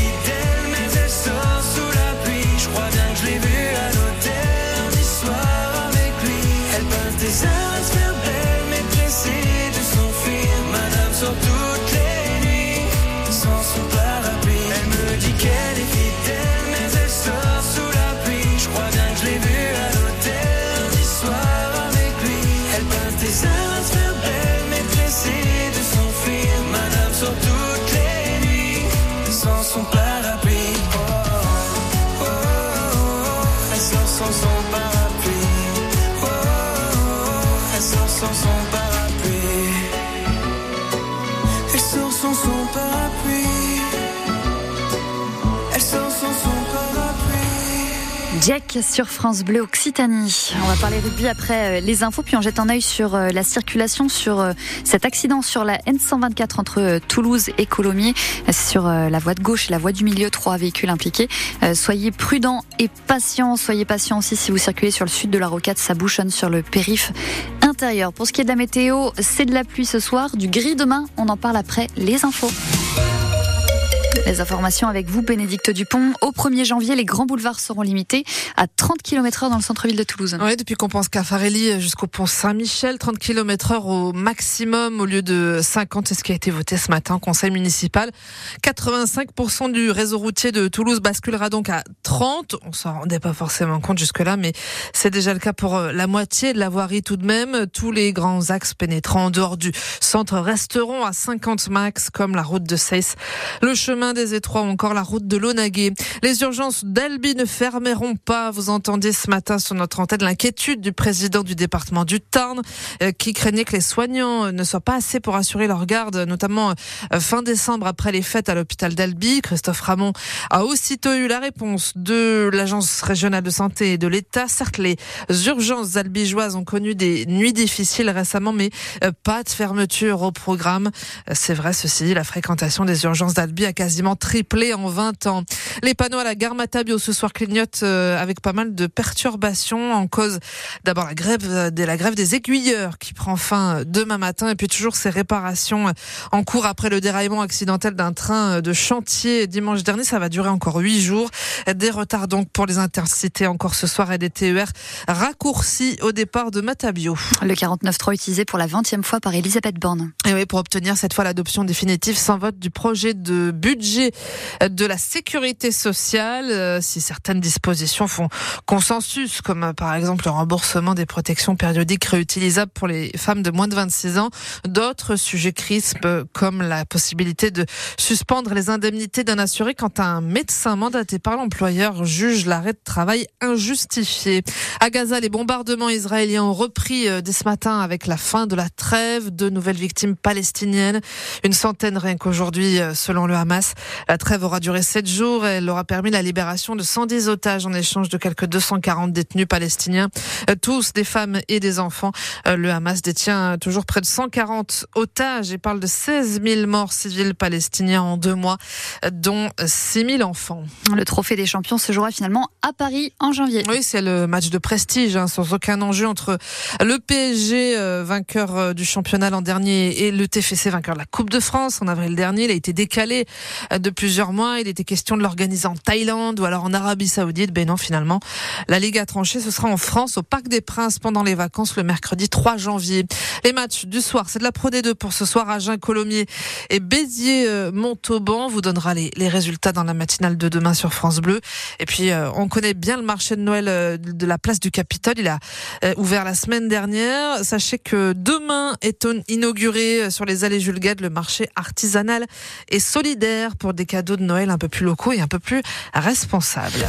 Jack 48.41 48.79
sur 48.81 49.07
France 49.07 49.43
Bleu 49.43 49.61
Occitanie. 49.61 50.51
On 50.63 50.67
va 50.67 50.75
parler 50.75 50.97
rugby 50.99 51.27
après 51.27 51.77
euh, 51.77 51.79
les 51.79 52.01
infos, 52.01 52.23
puis 52.23 52.35
on 52.35 52.41
jette 52.41 52.57
un 52.57 52.69
œil 52.69 52.81
sur 52.81 53.13
euh, 53.13 53.29
la 53.29 53.43
circulation, 53.43 54.09
sur 54.09 54.39
euh, 54.39 54.53
cet 54.83 55.05
accident 55.05 55.43
sur 55.43 55.63
la 55.63 55.77
N124 55.79 56.59
entre 56.59 56.99
Toulouse 57.07 57.51
et 57.59 57.67
Colomiers, 57.67 58.15
sur 58.51 58.87
la 58.87 59.19
voie 59.19 59.35
de 59.35 59.43
gauche 59.43 59.69
et 59.69 59.71
la 59.71 59.77
voie 59.77 59.91
du 59.91 60.03
milieu, 60.03 60.31
trois 60.31 60.57
véhicules 60.57 60.89
impliqués. 60.89 61.27
Soyez 61.73 62.09
prudents 62.11 62.63
et 62.79 62.89
patients. 63.05 63.57
Soyez 63.57 63.85
patients 63.85 64.17
aussi 64.17 64.35
si 64.35 64.49
vous 64.49 64.57
circulez 64.57 64.91
sur 64.91 65.05
le 65.05 65.11
sud 65.11 65.29
de 65.29 65.37
la 65.37 65.47
rocade, 65.47 65.77
ça 65.77 65.93
bouchonne 65.93 66.31
sur 66.31 66.49
le 66.49 66.63
périph' 66.63 67.11
intérieur. 67.61 68.11
Pour 68.11 68.25
ce 68.25 68.33
qui 68.33 68.41
est 68.41 68.45
de 68.45 68.49
la 68.49 68.55
météo, 68.55 69.11
c'est 69.19 69.45
de 69.45 69.53
la 69.53 69.63
pluie 69.63 69.85
ce 69.85 69.99
soir, 69.99 70.35
du 70.35 70.47
gris 70.47 70.75
demain. 70.75 71.05
On 71.17 71.29
en 71.29 71.37
parle 71.37 71.57
après 71.57 71.87
les 71.95 72.25
infos. 72.25 72.51
Les 74.25 74.41
informations 74.41 74.87
avec 74.87 75.09
vous, 75.09 75.21
Bénédicte 75.21 75.71
Dupont. 75.71 76.13
Au 76.21 76.31
1er 76.31 76.65
janvier, 76.65 76.95
les 76.95 77.05
grands 77.05 77.25
boulevards 77.25 77.59
seront 77.59 77.81
limités 77.81 78.23
à 78.57 78.67
30 78.67 79.01
km 79.01 79.43
heure 79.43 79.49
dans 79.49 79.57
le 79.57 79.61
centre-ville 79.61 79.95
de 79.95 80.03
Toulouse. 80.03 80.37
Oui, 80.41 80.55
depuis 80.55 80.75
qu'on 80.75 80.89
pense 80.89 81.09
Caffarelli 81.09 81.79
jusqu'au 81.79 82.07
pont 82.07 82.25
Saint-Michel, 82.25 82.97
30 82.97 83.17
km 83.17 83.71
heure 83.71 83.87
au 83.87 84.13
maximum 84.13 84.99
au 84.99 85.05
lieu 85.05 85.21
de 85.21 85.59
50, 85.61 86.07
c'est 86.07 86.15
ce 86.15 86.23
qui 86.23 86.31
a 86.31 86.35
été 86.35 86.51
voté 86.51 86.77
ce 86.77 86.91
matin 86.91 87.15
au 87.15 87.19
conseil 87.19 87.51
municipal. 87.51 88.11
85% 88.63 89.71
du 89.71 89.91
réseau 89.91 90.17
routier 90.17 90.51
de 90.51 90.67
Toulouse 90.67 90.99
basculera 90.99 91.49
donc 91.49 91.69
à 91.69 91.83
30. 92.03 92.55
On 92.65 92.73
s'en 92.73 92.99
rendait 92.99 93.19
pas 93.19 93.33
forcément 93.33 93.79
compte 93.79 93.97
jusque-là, 93.97 94.37
mais 94.37 94.53
c'est 94.93 95.11
déjà 95.11 95.33
le 95.33 95.39
cas 95.39 95.53
pour 95.53 95.75
euh, 95.75 95.91
la 95.91 96.07
moitié 96.07 96.53
de 96.53 96.59
la 96.59 96.69
voirie 96.69 97.01
tout 97.01 97.17
de 97.17 97.25
même. 97.25 97.65
Tous 97.73 97.91
les 97.91 98.13
grands 98.13 98.49
axes 98.49 98.73
pénétrants 98.73 99.25
en 99.25 99.29
dehors 99.29 99.57
du 99.57 99.71
centre 99.99 100.37
resteront 100.37 101.05
à 101.05 101.13
50 101.13 101.69
max, 101.69 102.09
comme 102.09 102.35
la 102.35 102.43
route 102.43 102.63
de 102.63 102.75
Seyss, 102.75 103.15
le 103.61 103.73
chemin 103.73 104.00
des 104.01 104.33
Étroits 104.33 104.63
ou 104.63 104.65
encore 104.65 104.93
la 104.93 105.03
route 105.03 105.27
de 105.27 105.37
Launaguet. 105.37 105.93
Les 106.23 106.41
urgences 106.41 106.83
d'Albi 106.83 107.35
ne 107.35 107.45
fermeront 107.45 108.15
pas. 108.15 108.51
Vous 108.51 108.69
entendez 108.69 109.11
ce 109.11 109.29
matin 109.29 109.59
sur 109.59 109.75
notre 109.75 109.99
antenne 109.99 110.23
l'inquiétude 110.23 110.81
du 110.81 110.91
président 110.91 111.43
du 111.43 111.55
département 111.55 112.03
du 112.03 112.19
Tarn 112.19 112.61
euh, 113.03 113.11
qui 113.11 113.33
craignait 113.33 113.63
que 113.63 113.73
les 113.73 113.81
soignants 113.81 114.51
ne 114.51 114.63
soient 114.63 114.81
pas 114.81 114.95
assez 114.95 115.19
pour 115.19 115.35
assurer 115.35 115.67
leur 115.67 115.85
garde, 115.85 116.17
notamment 116.17 116.73
euh, 117.13 117.19
fin 117.19 117.43
décembre 117.43 117.87
après 117.87 118.11
les 118.11 118.21
fêtes 118.21 118.49
à 118.49 118.55
l'hôpital 118.55 118.95
d'Albi. 118.95 119.41
Christophe 119.41 119.81
Ramon 119.81 120.13
a 120.49 120.65
aussitôt 120.65 121.13
eu 121.13 121.27
la 121.27 121.39
réponse 121.39 121.93
de 121.95 122.49
l'agence 122.51 123.01
régionale 123.01 123.43
de 123.43 123.49
santé 123.49 123.93
et 123.93 123.97
de 123.97 124.07
l'État. 124.07 124.47
Certes, 124.47 124.79
les 124.79 124.97
urgences 125.45 125.95
albigeoises 125.95 126.55
ont 126.55 126.63
connu 126.63 126.95
des 126.95 127.25
nuits 127.27 127.53
difficiles 127.53 128.09
récemment, 128.09 128.51
mais 128.51 128.71
euh, 129.03 129.11
pas 129.23 129.43
de 129.43 129.49
fermeture 129.49 130.23
au 130.23 130.31
programme. 130.31 130.89
C'est 131.31 131.53
vrai, 131.53 131.73
ceci 131.73 132.05
dit, 132.05 132.13
la 132.13 132.23
fréquentation 132.23 132.85
des 132.85 133.03
urgences 133.03 133.33
d'Albi 133.35 133.65
a 133.65 133.73
quasiment 133.91 134.15
triplé 134.15 134.73
en 134.73 134.87
20 134.87 135.27
ans. 135.27 135.43
Les 135.83 135.93
panneaux 135.93 136.19
à 136.19 136.23
la 136.23 136.33
gare 136.33 136.55
Matabio 136.55 136.97
ce 136.97 137.11
soir 137.11 137.33
clignotent 137.33 137.83
avec 137.83 138.39
pas 138.39 138.53
mal 138.53 138.73
de 138.73 138.87
perturbations 138.87 139.91
en 139.93 140.07
cause 140.07 140.39
d'abord 140.85 141.07
la 141.07 141.13
grève 141.13 141.73
de 141.73 141.83
la 141.83 141.97
grève 141.97 142.15
des 142.15 142.35
aiguilleurs 142.35 142.97
qui 142.99 143.13
prend 143.13 143.35
fin 143.35 143.83
demain 143.85 144.17
matin 144.17 144.47
et 144.47 144.55
puis 144.55 144.69
toujours 144.69 144.95
ces 144.95 145.09
réparations 145.09 145.91
en 146.31 146.43
cours 146.45 146.65
après 146.65 146.87
le 146.87 147.01
déraillement 147.01 147.41
accidentel 147.41 147.93
d'un 147.93 148.13
train 148.13 148.61
de 148.61 148.71
chantier 148.71 149.45
dimanche 149.47 149.83
dernier. 149.83 150.05
Ça 150.05 150.19
va 150.19 150.29
durer 150.29 150.47
encore 150.47 150.77
huit 150.77 151.01
jours. 151.01 151.29
Des 151.75 151.89
retards 151.89 152.29
donc 152.29 152.49
pour 152.49 152.67
les 152.67 152.77
intercités 152.77 153.45
encore 153.45 153.75
ce 153.75 153.87
soir 153.87 154.09
et 154.13 154.17
des 154.17 154.29
TER 154.29 154.67
raccourcis 155.09 155.97
au 156.01 156.13
départ 156.13 156.51
de 156.51 156.61
Matabio. 156.61 157.17
Le 157.41 157.53
49.3 157.53 158.13
utilisé 158.13 158.45
pour 158.45 158.57
la 158.57 158.67
20e 158.67 159.03
fois 159.03 159.19
par 159.19 159.35
Elisabeth 159.35 159.75
Borne. 159.75 160.13
Et 160.25 160.33
oui, 160.33 160.45
pour 160.45 160.59
obtenir 160.59 160.95
cette 160.95 161.13
fois 161.13 161.25
l'adoption 161.25 161.65
définitive 161.65 162.17
sans 162.17 162.37
vote 162.37 162.57
du 162.57 162.69
projet 162.69 163.13
de 163.13 163.51
budget 163.51 163.80
budget 163.81 164.11
de 164.69 164.85
la 164.85 164.99
sécurité 164.99 165.71
sociale. 165.71 166.81
Si 166.83 167.01
certaines 167.01 167.39
dispositions 167.39 168.07
font 168.07 168.29
consensus, 168.67 169.41
comme 169.41 169.73
par 169.75 169.95
exemple 169.95 170.25
le 170.25 170.31
remboursement 170.31 170.93
des 170.93 171.07
protections 171.07 171.55
périodiques 171.55 172.05
réutilisables 172.05 172.71
pour 172.71 172.87
les 172.87 173.11
femmes 173.17 173.41
de 173.41 173.49
moins 173.49 173.67
de 173.67 173.73
26 173.73 174.19
ans, 174.19 174.29
d'autres 174.65 175.15
sujets 175.15 175.51
crispent 175.51 176.25
comme 176.31 176.61
la 176.61 176.85
possibilité 176.85 177.49
de 177.49 177.65
suspendre 177.97 178.53
les 178.53 178.69
indemnités 178.69 179.23
d'un 179.23 179.39
assuré 179.39 179.73
quand 179.73 179.99
un 179.99 180.21
médecin 180.21 180.75
mandaté 180.75 181.17
par 181.17 181.37
l'employeur 181.37 182.05
juge 182.05 182.45
l'arrêt 182.45 182.73
de 182.73 182.79
travail 182.83 183.25
injustifié. 183.41 184.43
À 184.79 184.91
Gaza, 184.91 185.19
les 185.19 185.29
bombardements 185.29 185.89
israéliens 185.89 186.43
ont 186.43 186.53
repris 186.53 187.07
euh, 187.07 187.21
dès 187.21 187.31
ce 187.31 187.45
matin 187.45 187.79
avec 187.79 188.05
la 188.05 188.17
fin 188.17 188.45
de 188.45 188.55
la 188.55 188.69
trêve. 188.69 189.31
De 189.31 189.49
nouvelles 189.49 189.77
victimes 189.77 190.15
palestiniennes, 190.15 191.01
une 191.43 191.53
centaine 191.53 191.97
rien 191.97 192.17
qu'aujourd'hui 192.17 192.79
euh, 192.79 192.93
selon 192.93 193.25
le 193.25 193.35
Hamas. 193.35 193.70
La 194.07 194.17
trêve 194.17 194.43
aura 194.43 194.59
duré 194.59 194.81
sept 194.81 195.07
jours 195.07 195.45
et 195.45 195.57
elle 195.57 195.69
aura 195.69 195.83
permis 195.83 196.11
la 196.11 196.21
libération 196.21 196.75
de 196.75 196.83
110 196.83 197.29
otages 197.29 197.65
en 197.65 197.73
échange 197.73 198.09
de 198.09 198.17
quelques 198.17 198.45
240 198.45 199.11
détenus 199.11 199.47
palestiniens, 199.47 200.09
euh, 200.49 200.55
tous 200.59 200.93
des 200.93 201.03
femmes 201.03 201.39
et 201.47 201.59
des 201.59 201.79
enfants. 201.79 202.11
Le 202.45 202.71
Hamas 202.71 203.01
détient 203.01 203.57
toujours 203.59 203.85
près 203.85 204.01
de 204.01 204.05
140 204.05 204.85
otages 204.95 205.51
et 205.51 205.57
parle 205.57 205.79
de 205.79 205.87
16 205.87 206.41
000 206.43 206.67
morts 206.67 206.93
civils 206.93 207.35
palestiniens 207.35 208.01
en 208.01 208.17
deux 208.17 208.35
mois, 208.35 208.57
dont 209.11 209.49
6 209.63 210.17
000 210.17 210.21
enfants. 210.21 210.63
Le 210.95 211.05
trophée 211.05 211.35
des 211.35 211.45
champions 211.45 211.77
se 211.77 211.91
jouera 211.91 212.11
finalement 212.11 212.49
à 212.61 212.73
Paris 212.73 213.13
en 213.19 213.31
janvier. 213.31 213.63
Oui, 213.67 213.83
c'est 213.83 214.01
le 214.01 214.27
match 214.27 214.49
de 214.49 214.57
prestige, 214.57 215.15
hein, 215.15 215.27
sans 215.27 215.53
aucun 215.53 215.81
enjeu 215.81 216.07
entre 216.07 216.37
le 216.79 216.99
PSG, 216.99 217.77
euh, 217.77 218.03
vainqueur 218.03 218.55
euh, 218.55 218.73
du 218.73 218.85
championnat 218.85 219.29
l'an 219.29 219.41
dernier, 219.41 220.03
et 220.03 220.11
le 220.11 220.27
TFC, 220.27 220.69
vainqueur 220.69 220.95
de 220.95 220.99
la 220.99 221.05
Coupe 221.05 221.29
de 221.29 221.39
France 221.39 221.81
en 221.81 221.87
avril 221.87 222.15
dernier. 222.15 222.45
Il 222.45 222.51
a 222.51 222.53
été 222.53 222.73
décalé 222.73 223.25
euh, 223.25 223.60
de 223.69 223.89
plusieurs 223.89 224.33
mois. 224.33 224.59
Il 224.59 224.67
était 224.67 224.83
question 224.83 225.17
de 225.17 225.21
l'organiser 225.21 225.67
en 225.67 225.75
Thaïlande 225.75 226.39
ou 226.39 226.45
alors 226.45 226.63
en 226.63 226.73
Arabie 226.73 227.07
Saoudite. 227.07 227.51
Ben 227.51 227.67
non, 227.67 227.77
finalement, 227.77 228.19
la 228.67 228.79
Ligue 228.79 228.97
a 228.97 229.05
tranché. 229.05 229.39
Ce 229.39 229.51
sera 229.51 229.67
en 229.67 229.77
France, 229.77 230.17
au 230.17 230.23
Parc 230.23 230.47
des 230.47 230.61
Princes, 230.61 230.99
pendant 230.99 231.23
les 231.23 231.35
vacances, 231.35 231.75
le 231.75 231.83
mercredi 231.83 232.29
3 232.29 232.57
janvier. 232.57 233.05
Les 233.43 233.53
matchs 233.53 233.85
du 233.85 234.01
soir, 234.01 234.29
c'est 234.29 234.39
de 234.39 234.43
la 234.43 234.51
Pro 234.51 234.69
D2 234.69 234.93
pour 234.93 235.13
ce 235.13 235.25
soir. 235.25 235.49
Agen, 235.49 235.77
Colomiers 235.77 236.25
et 236.69 236.79
Béziers-Montauban 236.79 238.47
vous 238.47 238.61
donnera 238.61 238.93
les, 238.93 239.11
les 239.15 239.27
résultats 239.27 239.71
dans 239.71 239.83
la 239.83 239.93
matinale 239.93 240.37
de 240.37 240.49
demain 240.49 240.73
sur 240.73 240.93
France 240.93 241.19
Bleu. 241.19 241.41
Et 241.79 241.85
puis, 241.85 242.11
on 242.35 242.47
connaît 242.47 242.73
bien 242.73 242.97
le 242.97 243.03
marché 243.03 243.35
de 243.35 243.41
Noël 243.41 243.99
de 243.99 244.25
la 244.25 244.37
place 244.37 244.59
du 244.59 244.71
Capitole. 244.71 245.15
Il 245.17 245.27
a 245.27 245.39
ouvert 245.97 246.23
la 246.23 246.35
semaine 246.35 246.67
dernière. 246.67 247.43
Sachez 247.43 247.79
que 247.79 248.13
demain 248.13 248.75
est 248.81 249.07
inauguré 249.27 250.09
sur 250.11 250.25
les 250.25 250.43
allées 250.43 250.59
Jules 250.59 250.79
Gade 250.79 251.01
le 251.01 251.09
marché 251.09 251.49
artisanal 251.55 252.25
et 252.69 252.79
solidaire 252.79 253.50
pour 253.55 253.73
des 253.73 253.85
cadeaux 253.85 254.17
de 254.17 254.23
Noël 254.23 254.49
un 254.49 254.57
peu 254.57 254.67
plus 254.67 254.85
locaux 254.85 255.11
et 255.11 255.21
un 255.21 255.27
peu 255.27 255.39
plus 255.39 255.61
responsables. 255.93 256.85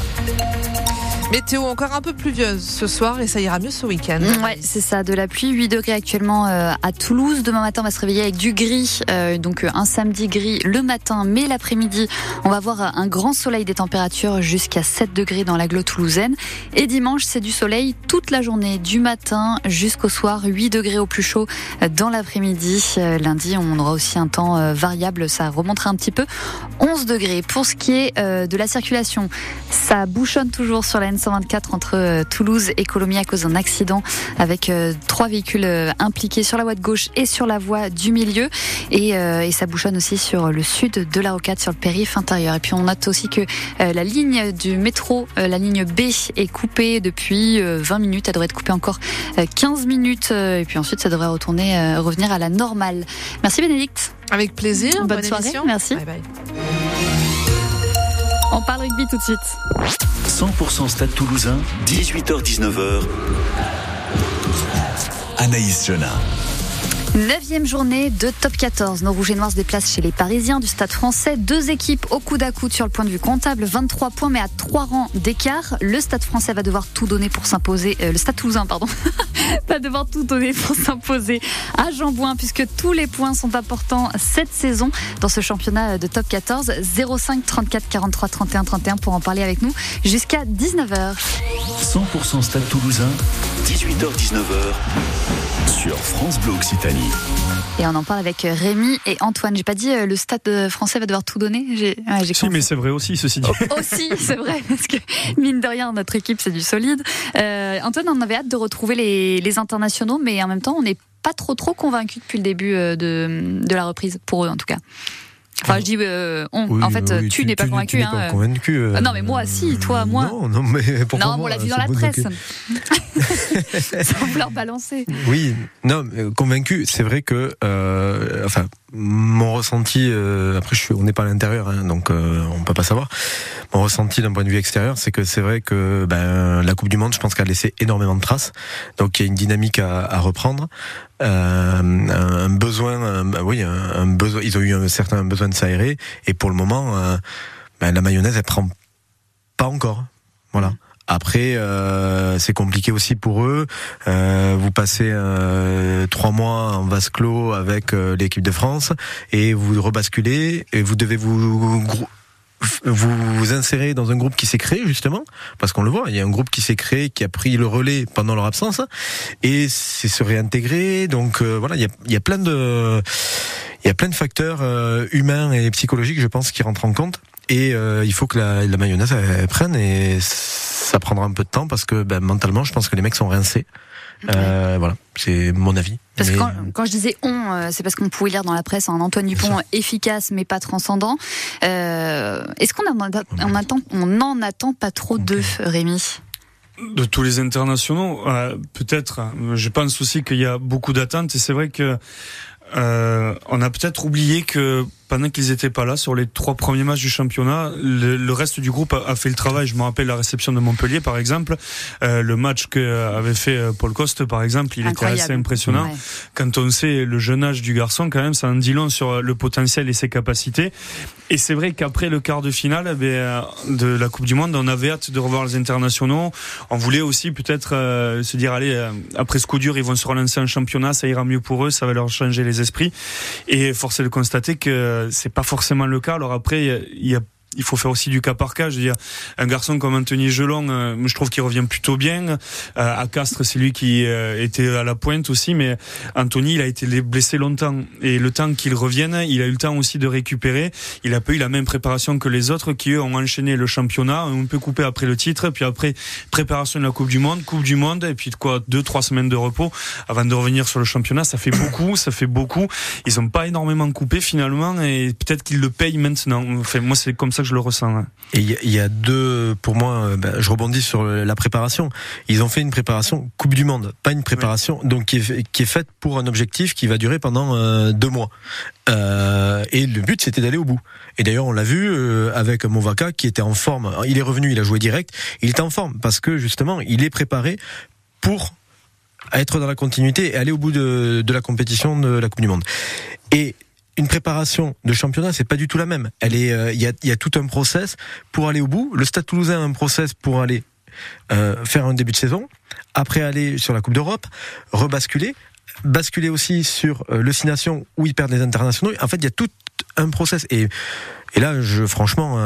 Météo 1.32 1.62
encore 1.62 1.94
un 1.94 2.02
peu 2.02 2.12
pluvieuse 2.12 2.62
ce 2.62 2.86
soir 2.86 3.22
et 3.22 3.26
ça 3.26 3.40
ira 3.40 3.58
mieux 3.58 3.70
ce 3.70 3.86
week-end. 3.86 4.20
Ouais, 4.44 4.58
c'est 4.60 4.82
ça, 4.82 5.02
de 5.02 5.14
la 5.14 5.28
pluie, 5.28 5.48
8 5.48 5.68
degrés 5.68 5.92
actuellement 5.92 6.46
euh, 6.46 6.72
à 6.82 6.92
Toulouse. 6.92 7.42
Demain 7.42 7.62
matin, 7.62 7.80
on 7.80 7.84
va 7.84 7.90
se 7.90 8.00
réveiller 8.00 8.20
avec 8.20 8.36
du 8.36 8.52
gris, 8.52 9.00
euh, 9.08 9.38
donc 9.38 9.64
euh, 9.64 9.70
un 9.72 9.86
samedi 9.86 10.28
gris 10.28 10.58
le 10.62 10.82
matin, 10.82 11.24
mais 11.24 11.46
l'après-midi, 11.46 12.06
on 12.44 12.50
va 12.50 12.56
avoir 12.56 12.98
un 12.98 13.06
grand 13.06 13.32
soleil 13.32 13.64
des 13.64 13.72
températures 13.72 14.42
jusqu'à 14.42 14.82
7 14.82 15.14
degrés 15.14 15.44
dans 15.44 15.56
l'agglo 15.56 15.82
toulousaine. 15.82 16.34
Et 16.74 16.86
dimanche, 16.86 17.22
c'est 17.24 17.40
du 17.40 17.50
soleil 17.50 17.94
toute 18.08 18.30
la 18.30 18.42
journée, 18.42 18.76
du 18.76 19.00
matin 19.00 19.56
jusqu'au 19.64 20.10
soir, 20.10 20.42
8 20.44 20.68
degrés 20.68 20.98
au 20.98 21.06
plus 21.06 21.22
chaud 21.22 21.46
dans 21.96 22.10
l'après-midi. 22.10 22.96
Lundi, 22.98 23.56
on 23.56 23.78
aura 23.78 23.92
aussi 23.92 24.18
un 24.18 24.28
temps 24.28 24.74
variable, 24.74 25.30
ça 25.30 25.48
remontera 25.48 25.88
un 25.88 25.94
petit 25.94 26.10
peu, 26.10 26.26
11 26.80 27.06
degrés. 27.06 27.40
Pour 27.40 27.64
ce 27.64 27.74
qui 27.74 27.92
est 27.92 28.12
de 28.20 28.56
la 28.56 28.66
circulation, 28.66 29.30
ça 29.70 30.04
bouchonne 30.04 30.50
toujours 30.50 30.84
sur 30.84 31.00
la 31.00 31.06
124 31.22 31.74
entre 31.74 31.94
euh, 31.94 32.24
Toulouse 32.28 32.70
et 32.76 32.84
Colomiers 32.84 33.18
à 33.18 33.24
cause 33.24 33.42
d'un 33.42 33.54
accident 33.54 34.02
avec 34.38 34.68
euh, 34.68 34.92
trois 35.06 35.28
véhicules 35.28 35.64
euh, 35.64 35.92
impliqués 35.98 36.42
sur 36.42 36.58
la 36.58 36.64
voie 36.64 36.74
de 36.74 36.80
gauche 36.80 37.10
et 37.16 37.26
sur 37.26 37.46
la 37.46 37.58
voie 37.58 37.90
du 37.90 38.12
milieu. 38.12 38.48
Et, 38.90 39.10
et 39.10 39.52
ça 39.52 39.66
bouchonne 39.66 39.96
aussi 39.96 40.18
sur 40.18 40.52
le 40.52 40.62
sud 40.62 41.08
de 41.10 41.20
la 41.20 41.32
rocade, 41.32 41.58
sur 41.58 41.72
le 41.72 41.76
périph' 41.76 42.16
intérieur. 42.16 42.54
Et 42.54 42.60
puis 42.60 42.74
on 42.74 42.82
note 42.82 43.08
aussi 43.08 43.28
que 43.28 43.42
la 43.78 44.04
ligne 44.04 44.52
du 44.52 44.76
métro, 44.76 45.26
la 45.36 45.58
ligne 45.58 45.84
B, 45.84 46.00
est 46.36 46.50
coupée 46.50 47.00
depuis 47.00 47.60
20 47.60 47.98
minutes. 47.98 48.28
Elle 48.28 48.34
devrait 48.34 48.46
être 48.46 48.52
coupée 48.52 48.72
encore 48.72 48.98
15 49.54 49.86
minutes. 49.86 50.30
Et 50.30 50.64
puis 50.66 50.78
ensuite, 50.78 51.00
ça 51.00 51.08
devrait 51.08 51.28
retourner, 51.28 51.96
revenir 51.96 52.32
à 52.32 52.38
la 52.38 52.48
normale. 52.48 53.04
Merci 53.42 53.62
Bénédicte. 53.62 54.14
Avec 54.30 54.54
plaisir. 54.54 54.92
Bonne, 54.98 55.06
Bonne 55.08 55.22
soirée. 55.22 55.52
Merci. 55.66 55.94
Bye 55.96 56.04
bye. 56.04 56.81
On 58.54 58.60
parle 58.60 58.82
rugby 58.82 59.06
tout 59.06 59.16
de 59.16 59.22
suite. 59.22 59.58
100% 60.28 60.86
Stade 60.86 61.14
Toulousain, 61.14 61.56
18h-19h. 61.86 63.02
Anaïs 65.38 65.86
Jeunin. 65.86 66.06
Neuvième 67.14 67.66
journée 67.66 68.08
de 68.08 68.32
top 68.40 68.56
14. 68.56 69.02
Nos 69.02 69.12
Rouges 69.12 69.32
et 69.32 69.34
Noirs 69.34 69.50
se 69.50 69.56
déplacent 69.56 69.92
chez 69.92 70.00
les 70.00 70.12
Parisiens 70.12 70.60
du 70.60 70.66
Stade 70.66 70.90
français. 70.90 71.36
Deux 71.36 71.68
équipes 71.68 72.06
au 72.10 72.20
coude 72.20 72.42
à 72.42 72.52
coude 72.52 72.72
sur 72.72 72.86
le 72.86 72.90
point 72.90 73.04
de 73.04 73.10
vue 73.10 73.18
comptable. 73.18 73.64
23 73.64 74.08
points 74.10 74.30
mais 74.30 74.40
à 74.40 74.48
trois 74.56 74.86
rangs 74.86 75.10
d'écart. 75.12 75.76
Le 75.82 76.00
Stade 76.00 76.24
français 76.24 76.54
va 76.54 76.62
devoir 76.62 76.86
tout 76.86 77.06
donner 77.06 77.28
pour 77.28 77.44
s'imposer. 77.44 77.98
Euh, 78.00 78.12
le 78.12 78.18
Stade 78.18 78.36
toulousain, 78.36 78.64
pardon. 78.64 78.86
va 79.68 79.78
devoir 79.78 80.06
tout 80.06 80.22
donner 80.24 80.54
pour 80.54 80.74
s'imposer 80.74 81.42
à 81.76 81.90
Jean-Bouin 81.90 82.34
puisque 82.34 82.64
tous 82.78 82.92
les 82.92 83.06
points 83.06 83.34
sont 83.34 83.54
importants 83.54 84.08
cette 84.18 84.50
saison 84.50 84.90
dans 85.20 85.28
ce 85.28 85.42
championnat 85.42 85.98
de 85.98 86.06
top 86.06 86.26
14. 86.26 86.72
05 87.18 87.44
34 87.44 87.88
43 87.90 88.28
31 88.30 88.64
31 88.64 88.96
pour 88.96 89.12
en 89.12 89.20
parler 89.20 89.42
avec 89.42 89.60
nous 89.60 89.74
jusqu'à 90.02 90.46
19h. 90.46 91.14
100% 91.78 92.40
Stade 92.40 92.66
Toulousain, 92.70 93.10
18h-19h 93.66 95.51
sur 95.66 95.98
France 95.98 96.40
Bleu 96.40 96.52
Occitanie. 96.52 97.10
Et 97.78 97.86
on 97.86 97.94
en 97.94 98.02
parle 98.02 98.20
avec 98.20 98.42
Rémi 98.42 98.98
et 99.06 99.16
Antoine. 99.20 99.56
J'ai 99.56 99.64
pas 99.64 99.74
dit 99.74 99.90
euh, 99.90 100.06
le 100.06 100.16
stade 100.16 100.68
français 100.68 100.98
va 100.98 101.06
devoir 101.06 101.24
tout 101.24 101.38
donner. 101.38 101.66
J'ai, 101.74 101.96
ouais, 102.06 102.34
si, 102.34 102.48
mais 102.48 102.60
c'est 102.60 102.74
vrai 102.74 102.90
aussi, 102.90 103.16
ceci 103.16 103.40
dit. 103.40 103.50
aussi, 103.78 104.10
c'est 104.18 104.36
vrai, 104.36 104.62
parce 104.68 104.86
que 104.86 104.96
mine 105.40 105.60
de 105.60 105.68
rien, 105.68 105.92
notre 105.92 106.16
équipe 106.16 106.40
c'est 106.40 106.50
du 106.50 106.60
solide. 106.60 107.02
Euh, 107.36 107.78
Antoine, 107.82 108.08
on 108.08 108.20
avait 108.20 108.36
hâte 108.36 108.48
de 108.48 108.56
retrouver 108.56 108.94
les, 108.94 109.40
les 109.40 109.58
internationaux, 109.58 110.18
mais 110.22 110.42
en 110.42 110.48
même 110.48 110.62
temps, 110.62 110.74
on 110.78 110.82
n'est 110.82 110.98
pas 111.22 111.32
trop 111.32 111.54
trop 111.54 111.74
convaincu 111.74 112.18
depuis 112.18 112.38
le 112.38 112.44
début 112.44 112.74
euh, 112.74 112.96
de, 112.96 113.60
de 113.62 113.74
la 113.74 113.86
reprise 113.86 114.18
pour 114.26 114.44
eux 114.44 114.48
en 114.48 114.56
tout 114.56 114.66
cas. 114.66 114.78
Enfin, 115.62 115.78
je 115.78 115.84
dis 115.84 115.96
euh, 116.00 116.46
on. 116.52 116.82
en 116.82 116.90
fait, 116.90 117.28
tu, 117.28 117.44
n'es 117.44 117.56
pas 117.56 117.66
convaincu. 117.66 117.98
Tu 117.98 118.02
hein, 118.02 118.10
pas 118.10 118.30
convaincu. 118.30 118.76
Euh, 118.76 118.94
ah 118.96 119.00
non, 119.00 119.12
mais 119.12 119.22
moi, 119.22 119.46
si, 119.46 119.76
toi, 119.78 120.04
moi. 120.06 120.26
Non, 120.26 120.48
non, 120.48 120.62
mais 120.62 120.82
pourquoi 121.06 121.30
Non, 121.30 121.36
moi, 121.36 121.46
on 121.46 121.48
l'a 121.48 121.58
vu 121.58 121.68
dans 121.68 121.76
la 121.76 121.86
presse. 121.86 122.20
Sans 124.02 124.26
vouloir 124.26 124.50
balancer. 124.50 125.06
Oui, 125.28 125.54
non, 125.84 126.04
convaincu. 126.36 126.84
C'est 126.86 127.02
vrai 127.02 127.22
que, 127.22 127.54
euh, 127.62 128.44
enfin, 128.44 128.66
mon 128.92 129.54
ressenti. 129.54 130.08
Euh, 130.10 130.58
après, 130.58 130.76
je 130.76 130.80
suis, 130.80 130.94
on 130.94 131.02
n'est 131.02 131.12
pas 131.12 131.22
à 131.22 131.26
l'intérieur, 131.26 131.68
hein, 131.68 131.84
donc 131.84 132.10
euh, 132.10 132.44
on 132.54 132.62
peut 132.62 132.74
pas 132.74 132.82
savoir. 132.82 133.08
Mon 133.74 133.82
ressenti 133.82 134.22
d'un 134.22 134.32
point 134.32 134.44
de 134.44 134.50
vue 134.50 134.58
extérieur, 134.58 134.98
c'est 134.98 135.10
que 135.10 135.24
c'est 135.24 135.40
vrai 135.40 135.60
que 135.60 136.06
ben, 136.08 136.62
la 136.62 136.74
Coupe 136.74 136.88
du 136.88 136.96
Monde, 136.96 137.14
je 137.14 137.18
pense 137.18 137.34
qu'elle 137.34 137.46
a 137.46 137.48
laissé 137.48 137.74
énormément 137.80 138.14
de 138.14 138.20
traces. 138.20 138.52
Donc, 138.98 139.18
il 139.18 139.22
y 139.22 139.24
a 139.24 139.28
une 139.28 139.34
dynamique 139.34 139.78
à, 139.78 140.04
à 140.04 140.20
reprendre. 140.20 140.68
Euh, 141.22 141.80
un 141.80 142.50
besoin, 142.50 143.24
oui, 143.42 143.62
un, 143.62 144.06
besoin. 144.06 144.40
Ils 144.42 144.58
ont 144.58 144.60
eu 144.60 144.74
un 144.74 144.88
certain 144.88 145.24
besoin 145.24 145.48
de 145.48 145.54
s'aérer, 145.54 145.96
et 146.26 146.34
pour 146.34 146.50
le 146.50 146.56
moment, 146.56 146.96
euh, 146.96 147.16
ben, 147.80 147.94
la 147.94 148.00
mayonnaise, 148.00 148.36
elle 148.36 148.42
prend 148.42 148.68
pas 149.56 149.66
encore. 149.66 150.04
Voilà. 150.52 150.72
Après, 151.12 151.56
euh, 151.56 152.38
c'est 152.38 152.54
compliqué 152.54 152.90
aussi 152.90 153.16
pour 153.16 153.44
eux. 153.44 153.66
Euh, 154.08 154.56
vous 154.58 154.70
passez 154.70 155.10
euh, 155.12 156.06
trois 156.06 156.30
mois 156.30 156.78
en 156.78 156.86
vase 156.86 157.10
clos 157.10 157.52
avec 157.52 157.92
l'équipe 157.92 158.42
de 158.42 158.50
France 158.50 158.94
et 159.30 159.52
vous 159.52 159.82
rebasculez 159.82 160.64
et 160.72 160.80
vous 160.80 160.96
devez 160.96 161.16
vous 161.16 161.84
vous 162.84 163.36
vous 163.36 163.52
insérez 163.52 163.92
dans 163.92 164.10
un 164.10 164.16
groupe 164.16 164.36
qui 164.36 164.46
s'est 164.46 164.56
créé 164.56 164.86
justement, 164.86 165.24
parce 165.58 165.72
qu'on 165.72 165.82
le 165.82 165.90
voit, 165.90 166.04
il 166.08 166.16
y 166.16 166.20
a 166.20 166.24
un 166.24 166.30
groupe 166.30 166.48
qui 166.48 166.62
s'est 166.62 166.76
créé, 166.76 167.10
qui 167.10 167.24
a 167.24 167.28
pris 167.28 167.58
le 167.58 167.66
relais 167.66 168.06
pendant 168.14 168.34
leur 168.34 168.46
absence, 168.46 168.80
et 169.42 169.68
c'est 169.68 170.08
se 170.08 170.22
réintégrer. 170.22 171.08
Donc 171.08 171.42
euh, 171.42 171.58
voilà, 171.58 171.76
il 171.76 171.82
y 171.82 171.84
a, 171.84 171.88
il 172.06 172.12
y 172.12 172.16
a 172.16 172.20
plein 172.20 172.38
de, 172.38 173.02
il 173.84 173.88
y 173.88 173.90
a 173.90 173.94
plein 173.94 174.08
de 174.08 174.14
facteurs 174.14 174.62
humains 175.12 175.52
et 175.52 175.70
psychologiques, 175.72 176.20
je 176.20 176.28
pense, 176.28 176.52
qui 176.52 176.62
rentrent 176.62 176.86
en 176.86 176.94
compte. 176.94 177.20
Et 177.52 177.74
euh, 177.74 178.02
il 178.02 178.14
faut 178.14 178.26
que 178.26 178.38
la, 178.38 178.64
la 178.64 178.76
mayonnaise 178.78 179.12
elle, 179.12 179.46
prenne, 179.46 179.76
et 179.76 180.16
ça 180.20 180.98
prendra 180.98 181.26
un 181.26 181.32
peu 181.32 181.44
de 181.44 181.48
temps 181.50 181.68
parce 181.68 181.84
que 181.84 182.02
ben, 182.02 182.18
mentalement, 182.20 182.64
je 182.64 182.72
pense 182.72 182.88
que 182.88 182.96
les 182.96 183.02
mecs 183.02 183.14
sont 183.14 183.28
rincés. 183.28 183.66
Euh, 184.34 184.76
voilà, 184.78 184.96
c'est 185.16 185.52
mon 185.52 185.76
avis. 185.76 185.98
Parce 186.16 186.30
que 186.30 186.38
quand, 186.38 186.50
quand, 186.72 186.86
je 186.86 186.92
disais 186.92 187.14
on, 187.22 187.52
euh, 187.52 187.68
c'est 187.70 187.82
parce 187.82 187.94
qu'on 187.94 188.08
pouvait 188.08 188.30
lire 188.30 188.42
dans 188.42 188.54
la 188.54 188.62
presse 188.62 188.88
un 188.88 189.00
Antoine 189.00 189.26
Dupont 189.26 189.58
efficace 189.72 190.30
mais 190.30 190.46
pas 190.46 190.60
transcendant. 190.60 191.18
Euh, 191.62 192.42
Est-ce 192.58 192.72
qu'on 192.72 192.84
on 192.90 193.54
attend, 193.54 193.80
on 193.90 194.06
n'en 194.06 194.40
attend 194.40 194.72
pas 194.72 194.90
trop 194.90 195.16
okay. 195.16 195.24
d'eux, 195.24 195.42
Rémi? 195.58 196.20
De 196.96 197.04
tous 197.04 197.22
les 197.22 197.38
internationaux, 197.38 198.26
euh, 198.28 198.56
peut-être. 198.72 199.20
Je 199.54 199.68
pense 199.68 200.00
aussi 200.00 200.22
qu'il 200.22 200.38
y 200.38 200.46
a 200.46 200.56
beaucoup 200.56 200.94
d'attentes 200.94 201.34
et 201.34 201.38
c'est 201.38 201.52
vrai 201.52 201.68
que 201.68 201.98
euh, 202.76 203.34
on 203.48 203.60
a 203.60 203.70
peut-être 203.70 204.06
oublié 204.06 204.42
que 204.42 204.86
pendant 205.12 205.28
qu'ils 205.28 205.50
étaient 205.50 205.68
pas 205.68 205.84
là 205.84 205.98
sur 205.98 206.14
les 206.14 206.26
trois 206.26 206.54
premiers 206.54 206.84
matchs 206.84 207.02
du 207.02 207.10
championnat, 207.10 207.70
le, 207.76 208.32
reste 208.32 208.60
du 208.60 208.70
groupe 208.70 208.94
a, 208.94 209.14
fait 209.14 209.28
le 209.28 209.34
travail. 209.34 209.66
Je 209.66 209.74
me 209.74 209.82
rappelle 209.82 210.06
la 210.06 210.16
réception 210.16 210.54
de 210.54 210.58
Montpellier, 210.58 211.02
par 211.02 211.18
exemple, 211.18 211.56
euh, 212.02 212.22
le 212.22 212.34
match 212.36 212.68
que 212.68 213.12
avait 213.14 213.34
fait 213.34 213.58
euh, 213.58 213.72
Paul 213.72 213.92
Coste, 213.92 214.24
par 214.24 214.42
exemple, 214.42 214.78
il 214.78 214.86
était 214.86 215.04
assez 215.04 215.34
impressionnant. 215.34 215.94
Quand 216.32 216.56
on 216.56 216.70
sait 216.70 217.04
le 217.04 217.18
jeune 217.18 217.44
âge 217.44 217.60
du 217.60 217.74
garçon, 217.74 218.08
quand 218.08 218.22
même, 218.22 218.32
ça 218.32 218.48
en 218.48 218.54
dit 218.54 218.72
long 218.72 218.88
sur 218.88 219.20
le 219.20 219.34
potentiel 219.34 219.86
et 219.90 219.92
ses 219.92 220.08
capacités. 220.08 220.72
Et 221.28 221.36
c'est 221.36 221.54
vrai 221.54 221.72
qu'après 221.72 222.08
le 222.08 222.20
quart 222.20 222.40
de 222.40 222.50
finale 222.50 222.96
eh 222.98 223.70
de 223.70 223.86
la 223.86 224.08
Coupe 224.08 224.24
du 224.24 224.34
Monde, 224.34 224.56
on 224.56 224.66
avait 224.66 224.90
hâte 224.90 225.10
de 225.10 225.18
revoir 225.18 225.44
les 225.44 225.56
internationaux. 225.56 226.32
On 226.70 226.76
voulait 226.78 227.00
aussi 227.02 227.32
peut-être 227.32 227.70
se 228.22 228.36
dire, 228.38 228.52
allez, 228.52 228.90
après 229.16 229.38
ce 229.38 229.46
coup 229.46 229.58
dur, 229.58 229.76
ils 229.76 229.84
vont 229.84 229.96
se 229.96 230.08
relancer 230.08 230.40
en 230.40 230.46
championnat, 230.46 230.94
ça 230.94 231.06
ira 231.06 231.24
mieux 231.24 231.40
pour 231.40 231.66
eux, 231.66 231.70
ça 231.70 231.84
va 231.84 231.92
leur 231.92 232.08
changer 232.08 232.44
les 232.44 232.60
esprits. 232.62 232.92
Et 233.48 233.72
force 233.72 234.00
est 234.00 234.04
de 234.04 234.08
constater 234.08 234.56
que 234.56 235.01
c'est 235.10 235.30
pas 235.30 235.42
forcément 235.42 235.86
le 235.86 236.00
cas. 236.00 236.14
Alors 236.14 236.32
après, 236.32 236.64
il 236.64 237.06
y 237.06 237.16
a 237.16 237.20
il 237.56 237.62
faut 237.62 237.76
faire 237.76 237.90
aussi 237.90 238.10
du 238.10 238.20
cas 238.20 238.34
par 238.34 238.54
cas. 238.54 238.70
Je 238.70 238.76
veux 238.76 238.82
dire, 238.82 238.94
un 239.38 239.46
garçon 239.46 239.78
comme 239.78 239.94
Anthony 239.94 240.30
Gelon, 240.30 240.68
euh, 240.68 240.96
je 241.06 241.14
trouve 241.14 241.30
qu'il 241.30 241.42
revient 241.42 241.64
plutôt 241.68 241.96
bien. 241.96 242.28
Euh, 242.28 242.36
à 242.76 243.06
Castres, 243.06 243.44
c'est 243.44 243.58
lui 243.58 243.72
qui 243.72 244.06
euh, 244.06 244.42
était 244.42 244.68
à 244.68 244.84
la 244.84 244.94
pointe 244.94 245.30
aussi, 245.30 245.54
mais 245.54 245.76
Anthony, 246.14 246.54
il 246.54 246.60
a 246.60 246.66
été 246.66 246.86
blessé 247.02 247.38
longtemps. 247.38 247.76
Et 248.00 248.18
le 248.18 248.30
temps 248.30 248.54
qu'il 248.54 248.74
revienne, 248.74 249.22
il 249.28 249.42
a 249.42 249.46
eu 249.46 249.50
le 249.50 249.56
temps 249.56 249.76
aussi 249.76 249.98
de 249.98 250.06
récupérer. 250.06 250.72
Il 251.04 251.14
a 251.14 251.20
pas 251.20 251.32
eu 251.32 251.38
la 251.38 251.48
même 251.48 251.64
préparation 251.64 252.18
que 252.18 252.28
les 252.28 252.50
autres 252.50 252.72
qui, 252.72 252.90
eux, 252.92 253.02
ont 253.02 253.14
enchaîné 253.14 253.56
le 253.56 253.66
championnat, 253.66 254.22
un 254.22 254.46
peu 254.46 254.58
coupé 254.58 254.82
après 254.82 255.06
le 255.06 255.16
titre, 255.16 255.50
puis 255.50 255.64
après, 255.64 255.94
préparation 256.30 256.80
de 256.80 256.84
la 256.84 256.92
Coupe 256.92 257.08
du 257.08 257.18
Monde, 257.18 257.44
Coupe 257.44 257.62
du 257.62 257.76
Monde, 257.76 258.04
et 258.04 258.14
puis 258.14 258.30
quoi, 258.30 258.62
deux, 258.68 258.82
trois 258.82 259.02
semaines 259.02 259.28
de 259.28 259.36
repos 259.36 259.72
avant 260.08 260.24
de 260.24 260.34
revenir 260.34 260.68
sur 260.68 260.78
le 260.78 260.84
championnat. 260.84 261.24
Ça 261.24 261.38
fait 261.38 261.50
beaucoup, 261.50 261.96
ça 261.96 262.10
fait 262.10 262.26
beaucoup. 262.26 262.66
Ils 263.06 263.20
ont 263.20 263.28
pas 263.28 263.46
énormément 263.46 263.90
coupé 263.92 264.20
finalement, 264.20 264.80
et 264.80 265.12
peut-être 265.12 265.42
qu'ils 265.42 265.60
le 265.60 265.70
payent 265.70 265.98
maintenant. 265.98 266.44
Enfin, 266.58 266.80
moi, 266.80 266.96
c'est 266.96 267.14
comme 267.14 267.32
ça 267.32 267.41
je 267.44 267.54
le 267.54 267.60
ressens. 267.60 268.04
Et 268.32 268.40
il 268.40 268.70
y, 268.70 268.78
a 268.78 268.88
deux, 268.88 269.54
pour 269.60 269.74
moi, 269.74 270.04
euh, 270.04 270.16
ben, 270.16 270.34
je 270.38 270.50
rebondis 270.50 270.82
sur 270.82 271.04
la 271.04 271.34
préparation. 271.34 271.90
Ils 272.28 272.42
ont 272.42 272.48
fait 272.48 272.60
une 272.60 272.70
préparation 272.70 273.30
Coupe 273.36 273.54
du 273.54 273.64
Monde, 273.64 273.92
pas 274.02 274.12
une 274.12 274.22
préparation 274.22 274.80
donc 274.84 275.06
qui 275.06 275.16
est, 275.16 275.50
qui 275.50 275.62
est 275.62 275.66
faite 275.66 275.88
pour 276.00 276.18
un 276.18 276.26
objectif 276.26 276.74
qui 276.74 276.86
va 276.86 276.98
durer 276.98 277.18
pendant 277.18 277.54
euh, 277.54 277.92
deux 277.92 278.08
mois. 278.08 278.30
Euh, 278.88 279.64
et 279.70 279.86
le 279.86 280.00
but 280.00 280.22
c'était 280.22 280.40
d'aller 280.40 280.56
au 280.56 280.64
bout. 280.64 280.80
Et 281.18 281.22
d'ailleurs 281.22 281.46
on 281.46 281.52
l'a 281.52 281.62
vu 281.62 281.88
euh, 281.88 282.32
avec 282.34 282.64
Movaka 282.64 283.12
qui 283.12 283.26
était 283.26 283.42
en 283.42 283.54
forme. 283.54 283.94
Il 284.06 284.18
est 284.18 284.22
revenu, 284.22 284.52
il 284.52 284.58
a 284.58 284.62
joué 284.62 284.78
direct. 284.78 285.10
Il 285.40 285.50
était 285.50 285.60
en 285.60 285.70
forme 285.70 285.98
parce 286.00 286.20
que 286.20 286.38
justement 286.38 286.80
il 286.80 287.04
est 287.04 287.10
préparé 287.10 287.58
pour 288.20 288.54
être 289.32 289.60
dans 289.60 289.66
la 289.66 289.74
continuité 289.74 290.32
et 290.32 290.36
aller 290.36 290.52
au 290.52 290.58
bout 290.58 290.72
de, 290.72 291.22
de 291.24 291.32
la 291.32 291.40
compétition 291.40 291.98
de 291.98 292.08
la 292.08 292.28
Coupe 292.28 292.40
du 292.40 292.48
Monde. 292.48 292.64
Et 293.30 293.54
une 293.96 294.08
préparation 294.08 294.74
de 294.84 294.92
championnat, 294.92 295.32
c'est 295.32 295.44
pas 295.44 295.56
du 295.56 295.68
tout 295.68 295.78
la 295.78 295.86
même. 295.86 296.10
Elle 296.20 296.34
est, 296.34 296.52
euh, 296.52 296.72
il 296.72 296.80
y, 296.80 296.86
a, 296.86 296.92
y, 297.02 297.10
a, 297.10 297.16
tout 297.16 297.30
un 297.38 297.46
process 297.46 297.96
pour 298.32 298.48
aller 298.48 298.60
au 298.60 298.66
bout. 298.66 298.92
Le 298.94 299.04
Stade 299.04 299.26
Toulousain 299.26 299.60
a 299.60 299.62
un 299.62 299.72
process 299.72 300.14
pour 300.14 300.40
aller 300.40 300.62
euh, 301.30 301.62
faire 301.64 301.86
un 301.86 301.94
début 301.94 302.12
de 302.12 302.16
saison, 302.16 302.48
après 302.94 303.22
aller 303.22 303.58
sur 303.58 303.74
la 303.74 303.80
Coupe 303.80 303.94
d'Europe, 303.94 304.26
rebasculer, 304.72 305.34
basculer 305.84 306.28
aussi 306.28 306.64
sur 306.64 307.04
euh, 307.10 307.22
le 307.22 307.32
Six 307.32 307.68
où 307.96 308.06
ils 308.06 308.14
perdent 308.14 308.32
les 308.32 308.40
internationaux. 308.40 308.92
En 309.00 309.08
fait, 309.08 309.16
il 309.16 309.24
y 309.24 309.28
a 309.28 309.30
tout 309.30 309.48
un 309.96 310.08
process. 310.10 310.46
Et, 310.50 310.68
et 311.34 311.40
là, 311.40 311.60
je, 311.60 311.86
franchement, 311.86 312.38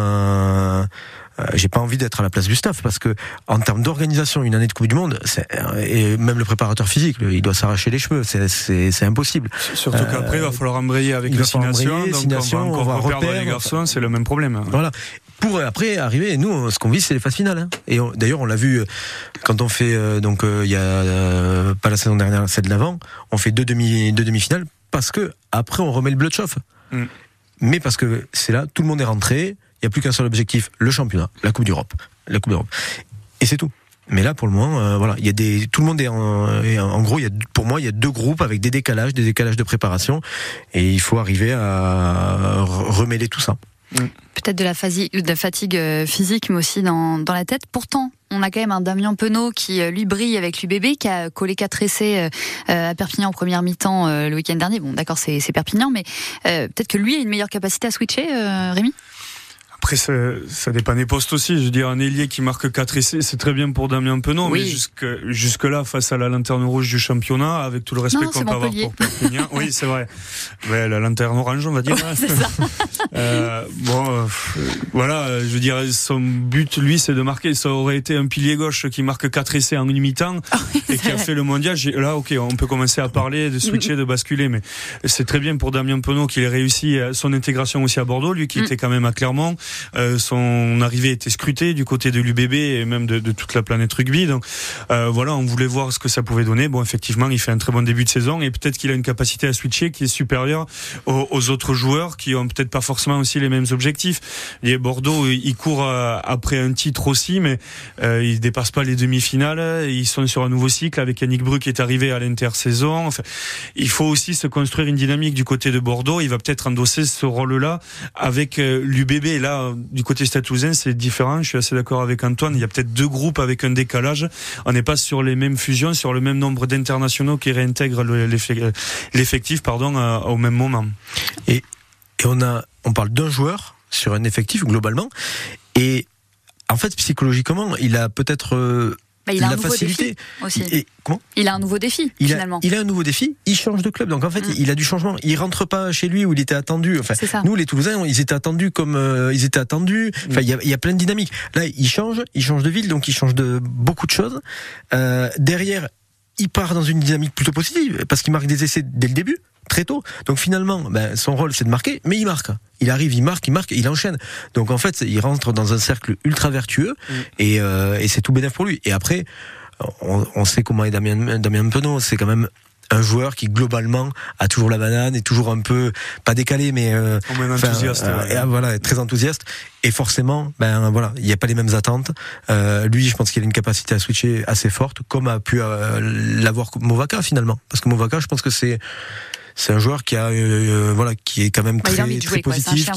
euh, 1.38 1.46
j'ai 1.54 1.68
pas 1.68 1.80
envie 1.80 1.96
d'être 1.96 2.20
à 2.20 2.22
la 2.22 2.30
place 2.30 2.46
du 2.46 2.54
staff 2.54 2.82
parce 2.82 2.98
que 2.98 3.14
en 3.46 3.58
termes 3.58 3.82
d'organisation, 3.82 4.42
une 4.42 4.54
année 4.54 4.66
de 4.66 4.72
Coupe 4.72 4.86
du 4.86 4.94
Monde, 4.94 5.18
euh, 5.38 5.84
et 5.86 6.16
même 6.16 6.38
le 6.38 6.44
préparateur 6.44 6.88
physique, 6.88 7.18
il 7.20 7.42
doit 7.42 7.54
s'arracher 7.54 7.90
les 7.90 7.98
cheveux, 7.98 8.22
c'est 8.24 9.04
impossible. 9.04 9.50
Surtout 9.74 10.04
qu'après, 10.10 10.38
il 10.38 10.42
va 10.42 10.52
falloir 10.52 10.76
embrayer 10.76 11.14
avec 11.14 11.32
les 11.32 11.38
nations, 11.38 12.72
on 12.72 12.84
va 12.84 12.94
encore 12.94 13.20
les 13.20 13.44
garçons, 13.44 13.86
c'est 13.86 14.00
le 14.00 14.08
même 14.08 14.24
problème. 14.24 14.60
Voilà 14.68 14.90
pour 15.38 15.60
après 15.60 15.98
arriver. 15.98 16.38
Nous, 16.38 16.70
ce 16.70 16.78
qu'on 16.78 16.88
vit, 16.88 17.02
c'est 17.02 17.12
les 17.12 17.20
phases 17.20 17.34
finales. 17.34 17.58
Hein. 17.58 17.68
Et 17.86 17.98
d'ailleurs, 18.14 18.40
on 18.40 18.46
l'a 18.46 18.56
vu 18.56 18.82
quand 19.44 19.60
on 19.60 19.68
fait 19.68 20.20
donc 20.20 20.42
il 20.44 20.70
y 20.70 20.76
a 20.76 21.74
pas 21.82 21.90
la 21.90 21.96
saison 21.96 22.16
dernière, 22.16 22.48
celle 22.48 22.64
de 22.64 22.70
l'avant, 22.70 22.98
on 23.30 23.36
fait 23.36 23.52
deux 23.52 23.64
demi 23.64 24.12
deux 24.12 24.24
demi-finales 24.24 24.64
parce 24.90 25.12
que 25.12 25.32
après 25.52 25.82
on 25.82 25.92
remet 25.92 26.10
le 26.10 26.16
blood 26.16 26.32
chauffe. 26.32 26.56
Mm. 26.90 27.04
Mais 27.60 27.80
parce 27.80 27.96
que 27.96 28.26
c'est 28.32 28.52
là, 28.52 28.66
tout 28.72 28.82
le 28.82 28.88
monde 28.88 29.00
est 29.00 29.04
rentré. 29.04 29.56
Il 29.86 29.90
n'y 29.90 29.92
a 29.92 30.00
plus 30.00 30.02
qu'un 30.02 30.10
seul 30.10 30.26
objectif, 30.26 30.72
le 30.78 30.90
championnat, 30.90 31.30
la 31.44 31.52
Coupe 31.52 31.64
d'Europe. 31.64 31.94
La 32.26 32.40
Coupe 32.40 32.50
d'Europe. 32.50 32.66
Et 33.40 33.46
c'est 33.46 33.56
tout. 33.56 33.70
Mais 34.08 34.24
là, 34.24 34.34
pour 34.34 34.48
le 34.48 34.52
moment, 34.52 34.80
euh, 34.80 34.98
voilà, 34.98 35.14
il 35.18 35.24
y 35.24 35.28
a 35.28 35.32
des, 35.32 35.68
tout 35.70 35.80
le 35.80 35.86
monde 35.86 36.00
est 36.00 36.08
en, 36.08 37.02
gros, 37.02 37.20
il 37.20 37.22
y 37.22 37.26
a, 37.26 37.30
pour 37.54 37.66
moi, 37.66 37.80
il 37.80 37.84
y 37.84 37.88
a 37.88 37.92
deux 37.92 38.10
groupes 38.10 38.42
avec 38.42 38.60
des 38.60 38.72
décalages, 38.72 39.14
des 39.14 39.22
décalages 39.22 39.54
de 39.54 39.62
préparation, 39.62 40.22
et 40.74 40.92
il 40.92 41.00
faut 41.00 41.18
arriver 41.18 41.52
à 41.52 42.64
remêler 42.66 43.28
tout 43.28 43.38
ça. 43.38 43.58
Mm. 43.92 44.06
Peut-être 44.34 44.56
de 44.56 44.64
la, 44.64 44.72
de 44.72 45.34
fatigue 45.36 45.76
euh, 45.76 46.04
physique, 46.04 46.50
mais 46.50 46.56
aussi 46.56 46.82
dans, 46.82 47.18
dans, 47.18 47.32
la 47.32 47.44
tête. 47.44 47.62
Pourtant, 47.70 48.10
on 48.32 48.42
a 48.42 48.50
quand 48.50 48.58
même 48.58 48.72
un 48.72 48.80
Damien 48.80 49.14
Penaud 49.14 49.52
qui, 49.52 49.80
euh, 49.80 49.92
lui, 49.92 50.04
brille 50.04 50.36
avec 50.36 50.62
l'UBB, 50.62 50.96
qui 50.98 51.06
a 51.06 51.30
collé 51.30 51.54
quatre 51.54 51.80
essais 51.80 52.28
à 52.66 52.92
Perpignan 52.96 53.28
en 53.28 53.32
première 53.32 53.62
mi-temps 53.62 54.08
le 54.08 54.34
week-end 54.34 54.56
dernier. 54.56 54.80
Bon, 54.80 54.94
d'accord, 54.94 55.16
c'est 55.16 55.52
Perpignan, 55.52 55.92
mais 55.92 56.02
peut-être 56.42 56.88
que 56.88 56.98
lui 56.98 57.14
a 57.14 57.18
une 57.18 57.28
meilleure 57.28 57.48
capacité 57.48 57.86
à 57.86 57.92
switcher, 57.92 58.26
Rémi? 58.72 58.92
Après, 59.78 59.96
ça, 59.96 60.12
ça 60.48 60.72
dépend 60.72 60.94
des 60.94 61.06
postes 61.06 61.32
aussi. 61.32 61.58
Je 61.58 61.64
veux 61.64 61.70
dire, 61.70 61.88
un 61.88 61.98
ailier 61.98 62.28
qui 62.28 62.42
marque 62.42 62.72
4 62.72 62.96
essais, 62.96 63.20
c'est 63.20 63.36
très 63.36 63.52
bien 63.52 63.70
pour 63.70 63.88
Damien 63.88 64.18
Penon, 64.20 64.48
mais 64.48 64.64
jusque, 64.64 65.06
jusque 65.26 65.64
là, 65.64 65.84
face 65.84 66.10
à 66.12 66.16
la 66.16 66.28
lanterne 66.28 66.64
rouge 66.64 66.88
du 66.88 66.98
championnat, 66.98 67.58
avec 67.58 67.84
tout 67.84 67.94
le 67.94 68.00
respect 68.00 68.24
qu'on 68.24 68.44
peut 68.44 68.50
avoir 68.50 68.70
pour 68.70 68.94
Perpignan. 68.94 69.46
oui, 69.52 69.70
c'est 69.70 69.86
vrai. 69.86 70.08
Ouais, 70.70 70.88
la 70.88 70.98
lanterne 70.98 71.38
orange, 71.38 71.66
on 71.66 71.72
va 71.72 71.82
dire. 71.82 71.96
c'est 72.16 72.28
ça. 72.28 72.48
euh, 73.14 73.64
bon, 73.82 74.06
euh, 74.10 74.24
voilà, 74.92 75.40
je 75.40 75.46
veux 75.46 75.60
dire, 75.60 75.76
son 75.92 76.20
but, 76.20 76.78
lui, 76.78 76.98
c'est 76.98 77.14
de 77.14 77.22
marquer. 77.22 77.54
Ça 77.54 77.70
aurait 77.70 77.96
été 77.96 78.16
un 78.16 78.26
pilier 78.26 78.56
gauche 78.56 78.88
qui 78.88 79.02
marque 79.02 79.30
4 79.30 79.56
essais 79.56 79.76
en 79.76 79.88
une 79.88 80.00
mi-temps 80.00 80.40
et 80.88 80.96
qui 80.96 81.10
a 81.10 81.18
fait 81.18 81.34
le 81.34 81.42
mondial. 81.42 81.76
Là, 81.94 82.16
ok, 82.16 82.34
on 82.40 82.56
peut 82.56 82.66
commencer 82.66 83.00
à 83.00 83.08
parler, 83.08 83.50
de 83.50 83.58
switcher, 83.58 83.94
de 83.94 84.04
basculer, 84.04 84.48
mais 84.48 84.62
c'est 85.04 85.26
très 85.26 85.38
bien 85.38 85.58
pour 85.58 85.70
Damien 85.70 86.00
Penon 86.00 86.26
qu'il 86.26 86.42
ait 86.42 86.48
réussi 86.48 86.98
euh, 86.98 87.12
son 87.12 87.32
intégration 87.34 87.84
aussi 87.84 88.00
à 88.00 88.04
Bordeaux, 88.04 88.32
lui 88.32 88.48
qui 88.48 88.60
mm. 88.60 88.64
était 88.64 88.76
quand 88.76 88.88
même 88.88 89.04
à 89.04 89.12
Clermont. 89.12 89.56
Euh, 89.94 90.18
son 90.18 90.80
arrivée 90.80 91.10
était 91.10 91.30
scrutée 91.30 91.74
du 91.74 91.84
côté 91.84 92.10
de 92.10 92.20
l'UBB 92.20 92.54
et 92.54 92.84
même 92.84 93.06
de, 93.06 93.18
de, 93.18 93.32
toute 93.32 93.54
la 93.54 93.62
planète 93.62 93.92
rugby. 93.92 94.26
Donc 94.26 94.44
euh, 94.90 95.08
voilà, 95.08 95.34
on 95.34 95.44
voulait 95.44 95.66
voir 95.66 95.92
ce 95.92 95.98
que 95.98 96.08
ça 96.08 96.22
pouvait 96.22 96.44
donner. 96.44 96.68
Bon, 96.68 96.82
effectivement, 96.82 97.28
il 97.28 97.38
fait 97.38 97.52
un 97.52 97.58
très 97.58 97.72
bon 97.72 97.82
début 97.82 98.04
de 98.04 98.08
saison 98.08 98.40
et 98.40 98.50
peut-être 98.50 98.78
qu'il 98.78 98.90
a 98.90 98.94
une 98.94 99.02
capacité 99.02 99.46
à 99.46 99.52
switcher 99.52 99.90
qui 99.90 100.04
est 100.04 100.08
supérieure 100.08 100.66
aux, 101.06 101.28
aux 101.30 101.50
autres 101.50 101.74
joueurs 101.74 102.16
qui 102.16 102.34
ont 102.34 102.46
peut-être 102.48 102.70
pas 102.70 102.80
forcément 102.80 103.18
aussi 103.18 103.40
les 103.40 103.48
mêmes 103.48 103.66
objectifs. 103.70 104.20
Et 104.62 104.78
Bordeaux, 104.78 105.26
il 105.26 105.54
court 105.56 105.84
euh, 105.84 106.18
après 106.24 106.58
un 106.58 106.72
titre 106.72 107.08
aussi, 107.08 107.40
mais 107.40 107.58
euh, 108.02 108.22
il 108.24 108.40
dépasse 108.40 108.70
pas 108.70 108.84
les 108.84 108.96
demi-finales. 108.96 109.90
Ils 109.90 110.06
sont 110.06 110.26
sur 110.26 110.42
un 110.42 110.48
nouveau 110.48 110.68
cycle 110.68 111.00
avec 111.00 111.20
Yannick 111.20 111.42
Bru 111.42 111.58
qui 111.58 111.68
est 111.68 111.80
arrivé 111.80 112.10
à 112.10 112.18
l'intersaison. 112.18 113.06
Enfin, 113.06 113.22
il 113.74 113.88
faut 113.88 114.04
aussi 114.04 114.34
se 114.34 114.46
construire 114.46 114.88
une 114.88 114.96
dynamique 114.96 115.34
du 115.34 115.44
côté 115.44 115.70
de 115.70 115.78
Bordeaux. 115.78 116.20
Il 116.20 116.28
va 116.28 116.38
peut-être 116.38 116.66
endosser 116.66 117.04
ce 117.04 117.26
rôle-là 117.26 117.80
avec 118.14 118.58
euh, 118.58 118.80
l'UBB. 118.84 119.26
Et 119.26 119.38
du 119.74 120.02
côté 120.02 120.26
Toulousain, 120.28 120.72
c'est 120.72 120.94
différent. 120.94 121.42
Je 121.42 121.48
suis 121.48 121.58
assez 121.58 121.74
d'accord 121.74 122.02
avec 122.02 122.22
Antoine. 122.24 122.54
Il 122.54 122.60
y 122.60 122.64
a 122.64 122.68
peut-être 122.68 122.92
deux 122.92 123.08
groupes 123.08 123.38
avec 123.38 123.64
un 123.64 123.70
décalage. 123.70 124.28
On 124.64 124.72
n'est 124.72 124.82
pas 124.82 124.96
sur 124.96 125.22
les 125.22 125.36
mêmes 125.36 125.56
fusions, 125.56 125.94
sur 125.94 126.12
le 126.12 126.20
même 126.20 126.38
nombre 126.38 126.66
d'internationaux 126.66 127.36
qui 127.36 127.52
réintègrent 127.52 128.04
l'effectif, 129.14 129.62
pardon, 129.62 129.96
euh, 129.96 130.18
au 130.20 130.36
même 130.36 130.54
moment. 130.54 130.86
Et, 131.48 131.56
et 131.56 132.24
on 132.24 132.40
a, 132.42 132.64
on 132.84 132.92
parle 132.92 133.10
d'un 133.10 133.28
joueur 133.28 133.76
sur 133.90 134.14
un 134.14 134.24
effectif 134.24 134.64
globalement. 134.64 135.08
Et 135.74 136.06
en 136.68 136.76
fait, 136.76 136.96
psychologiquement, 136.96 137.76
il 137.76 137.96
a 137.96 138.08
peut-être 138.08 138.56
euh, 138.56 138.96
bah, 139.26 139.32
il 139.32 139.42
a 139.42 139.48
un 139.48 139.56
facilité. 139.56 140.14
aussi. 140.40 140.62
Et, 140.70 140.86
comment 141.02 141.20
il 141.34 141.48
a 141.48 141.54
un 141.54 141.58
nouveau 141.58 141.78
défi 141.78 142.12
il 142.20 142.28
finalement. 142.28 142.58
A, 142.58 142.60
il 142.62 142.74
a 142.74 142.80
un 142.80 142.84
nouveau 142.84 143.02
défi. 143.02 143.36
Il 143.46 143.56
change 143.56 143.82
de 143.82 143.90
club, 143.90 144.08
donc 144.08 144.24
en 144.24 144.30
fait, 144.30 144.42
mm. 144.42 144.54
il 144.58 144.70
a 144.70 144.74
du 144.74 144.84
changement. 144.84 145.16
Il 145.22 145.36
rentre 145.36 145.64
pas 145.64 145.90
chez 145.90 146.08
lui 146.08 146.24
où 146.24 146.32
il 146.32 146.40
était 146.40 146.54
attendu. 146.54 146.98
Enfin, 147.00 147.14
nous, 147.44 147.56
les 147.56 147.66
Toulousains, 147.66 148.06
ils 148.06 148.20
étaient 148.20 148.34
attendus 148.34 148.70
comme 148.70 148.94
euh, 148.94 149.34
ils 149.34 149.44
étaient 149.44 149.58
attendus. 149.58 150.12
Enfin, 150.30 150.40
il 150.42 150.48
y, 150.48 150.68
y, 150.68 150.74
a, 150.74 150.78
plein 150.78 150.92
de 150.92 150.98
dynamiques. 150.98 151.32
Là, 151.54 151.64
il 151.66 151.88
change, 151.88 152.22
il 152.34 152.42
change 152.42 152.62
de 152.62 152.70
ville, 152.70 152.88
donc 152.88 153.08
il 153.08 153.14
change 153.14 153.34
de 153.34 153.58
beaucoup 153.60 154.06
de 154.06 154.12
choses. 154.12 154.40
Euh, 154.94 155.28
derrière, 155.38 155.88
il 156.38 156.48
part 156.48 156.74
dans 156.74 156.82
une 156.82 157.00
dynamique 157.00 157.34
plutôt 157.34 157.52
positive 157.52 158.04
parce 158.08 158.22
qu'il 158.22 158.32
marque 158.32 158.46
des 158.46 158.62
essais 158.62 158.82
dès 158.84 159.08
le 159.08 159.14
début 159.14 159.38
très 159.68 159.84
tôt. 159.84 160.02
Donc 160.26 160.38
finalement, 160.38 160.80
ben, 160.90 161.16
son 161.16 161.36
rôle 161.36 161.52
c'est 161.54 161.64
de 161.64 161.70
marquer, 161.70 162.00
mais 162.04 162.18
il 162.18 162.24
marque. 162.24 162.50
Il 162.80 162.90
arrive, 162.90 163.14
il 163.14 163.22
marque, 163.22 163.46
il 163.48 163.52
marque, 163.52 163.70
il 163.70 163.88
enchaîne. 163.88 164.18
Donc 164.54 164.70
en 164.70 164.78
fait, 164.78 165.02
il 165.02 165.20
rentre 165.20 165.52
dans 165.52 165.72
un 165.72 165.78
cercle 165.78 166.16
ultra 166.24 166.50
vertueux 166.50 166.94
mm. 167.08 167.14
et, 167.38 167.60
euh, 167.60 167.98
et 167.98 168.08
c'est 168.08 168.20
tout 168.20 168.32
bénéf 168.32 168.52
pour 168.52 168.64
lui. 168.64 168.80
Et 168.84 168.92
après, 168.92 169.24
on, 170.00 170.26
on 170.34 170.44
sait 170.44 170.62
comment 170.62 170.84
est 170.84 170.90
Damien, 170.90 171.38
Damien 171.38 171.68
Penaud. 171.68 172.00
C'est 172.00 172.16
quand 172.16 172.26
même 172.26 172.48
un 172.90 173.02
joueur 173.02 173.34
qui 173.34 173.46
globalement 173.46 174.10
a 174.38 174.48
toujours 174.48 174.70
la 174.70 174.78
banane 174.78 175.16
et 175.16 175.22
toujours 175.22 175.50
un 175.50 175.60
peu 175.60 175.92
pas 176.24 176.34
décalé 176.34 176.72
mais 176.72 176.92
euh, 176.94 177.18
enthousiaste, 177.38 178.04
euh, 178.04 178.44
voilà 178.46 178.78
très 178.78 178.98
enthousiaste 178.98 179.42
et 179.82 179.90
forcément 179.90 180.52
ben 180.58 180.90
voilà 180.90 181.12
il 181.16 181.24
n'y 181.24 181.32
a 181.32 181.36
pas 181.36 181.46
les 181.46 181.54
mêmes 181.54 181.74
attentes 181.74 182.12
euh, 182.50 182.88
lui 182.88 183.08
je 183.08 183.16
pense 183.16 183.30
qu'il 183.30 183.42
a 183.42 183.44
une 183.44 183.52
capacité 183.52 183.94
à 183.94 183.98
switcher 183.98 184.44
assez 184.46 184.70
forte 184.70 184.98
comme 185.08 185.28
a 185.28 185.40
pu 185.40 185.60
euh, 185.60 186.00
l'avoir 186.00 186.70
Movaka 186.80 187.22
finalement 187.22 187.58
parce 187.68 187.80
que 187.80 187.88
Movaka 187.88 188.20
je 188.20 188.26
pense 188.26 188.42
que 188.42 188.50
c'est 188.50 188.78
c'est 189.56 189.72
un 189.72 189.78
joueur 189.78 190.04
qui 190.04 190.16
a, 190.16 190.26
euh, 190.26 190.92
voilà, 190.94 191.14
qui 191.14 191.42
est 191.42 191.50
quand 191.50 191.62
même 191.62 191.80
très, 191.80 191.96
très 192.20 192.42
quoi. 192.42 192.52
Positif. 192.52 192.90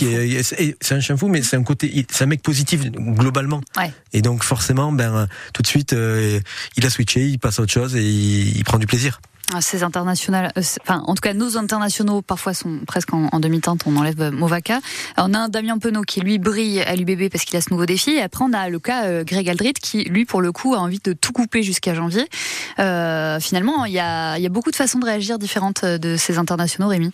c'est 0.82 0.94
un 0.94 1.00
chien 1.00 1.16
fou, 1.16 1.30
mais 1.30 1.42
c'est 1.42 1.56
un 1.56 1.64
côté, 1.64 2.06
c'est 2.12 2.26
un 2.26 2.28
mec 2.28 2.44
positif 2.44 2.82
globalement. 2.92 3.62
Ouais. 3.78 3.92
Et 4.12 4.22
donc 4.22 4.44
forcément, 4.44 4.92
ben 4.92 5.28
tout 5.54 5.62
de 5.62 5.68
suite, 5.68 5.94
euh, 5.94 6.40
il 6.76 6.86
a 6.86 6.90
switché, 6.90 7.26
il 7.26 7.40
passe 7.40 7.60
à 7.60 7.64
autre 7.64 7.72
chose 7.72 7.96
et 7.96 8.04
il, 8.04 8.58
il 8.58 8.64
prend 8.66 8.78
du 8.78 8.86
plaisir. 8.86 9.22
Ah, 9.52 9.62
Ces 9.62 9.82
internationaux, 9.82 10.38
euh, 10.38 10.62
enfin, 10.82 11.04
en 11.08 11.16
tout 11.16 11.22
cas, 11.22 11.34
nos 11.34 11.58
internationaux 11.58 12.22
parfois 12.22 12.54
sont 12.54 12.80
presque 12.86 13.14
en, 13.14 13.40
demi-teinte. 13.40 13.82
On 13.88 13.96
enlève 13.96 14.22
euh. 14.22 14.32
Alors, 14.32 15.30
on 15.30 15.34
a 15.34 15.40
un 15.40 15.50
Damien 15.50 15.80
Penaud 15.80 16.04
qui 16.04 16.22
lui 16.22 16.38
brille 16.38 16.82
à 16.82 16.96
l'UBB 16.96 17.32
parce 17.32 17.46
qu'il 17.46 17.58
a 17.58 17.62
ce 17.62 17.72
nouveau 17.72 17.88
défi. 17.88 18.12
Et 18.12 18.22
après, 18.22 18.46
on 18.46 18.54
a 18.54 18.70
le 18.70 18.78
cas 18.78 19.06
euh, 19.06 19.24
Greg 19.24 19.50
Aldrit 19.50 19.74
qui, 19.74 20.04
lui, 20.04 20.26
pour 20.26 20.42
le 20.42 20.52
coup, 20.52 20.76
a 20.76 20.78
envie 20.78 21.00
de 21.04 21.14
tout 21.14 21.32
couper 21.32 21.64
jusqu'à 21.64 21.96
janvier. 21.96 22.28
Euh, 22.78 23.40
finalement, 23.40 23.86
il 23.86 23.94
y 23.94 24.00
a, 24.00 24.38
y 24.38 24.46
a 24.46 24.50
beaucoup 24.50 24.70
de 24.70 24.76
façons 24.76 25.00
de 25.00 25.06
réagir 25.06 25.40
différentes 25.40 25.84
de 25.84 26.16
ces 26.16 26.38
internationaux, 26.38 26.88
Rémi. 26.88 27.12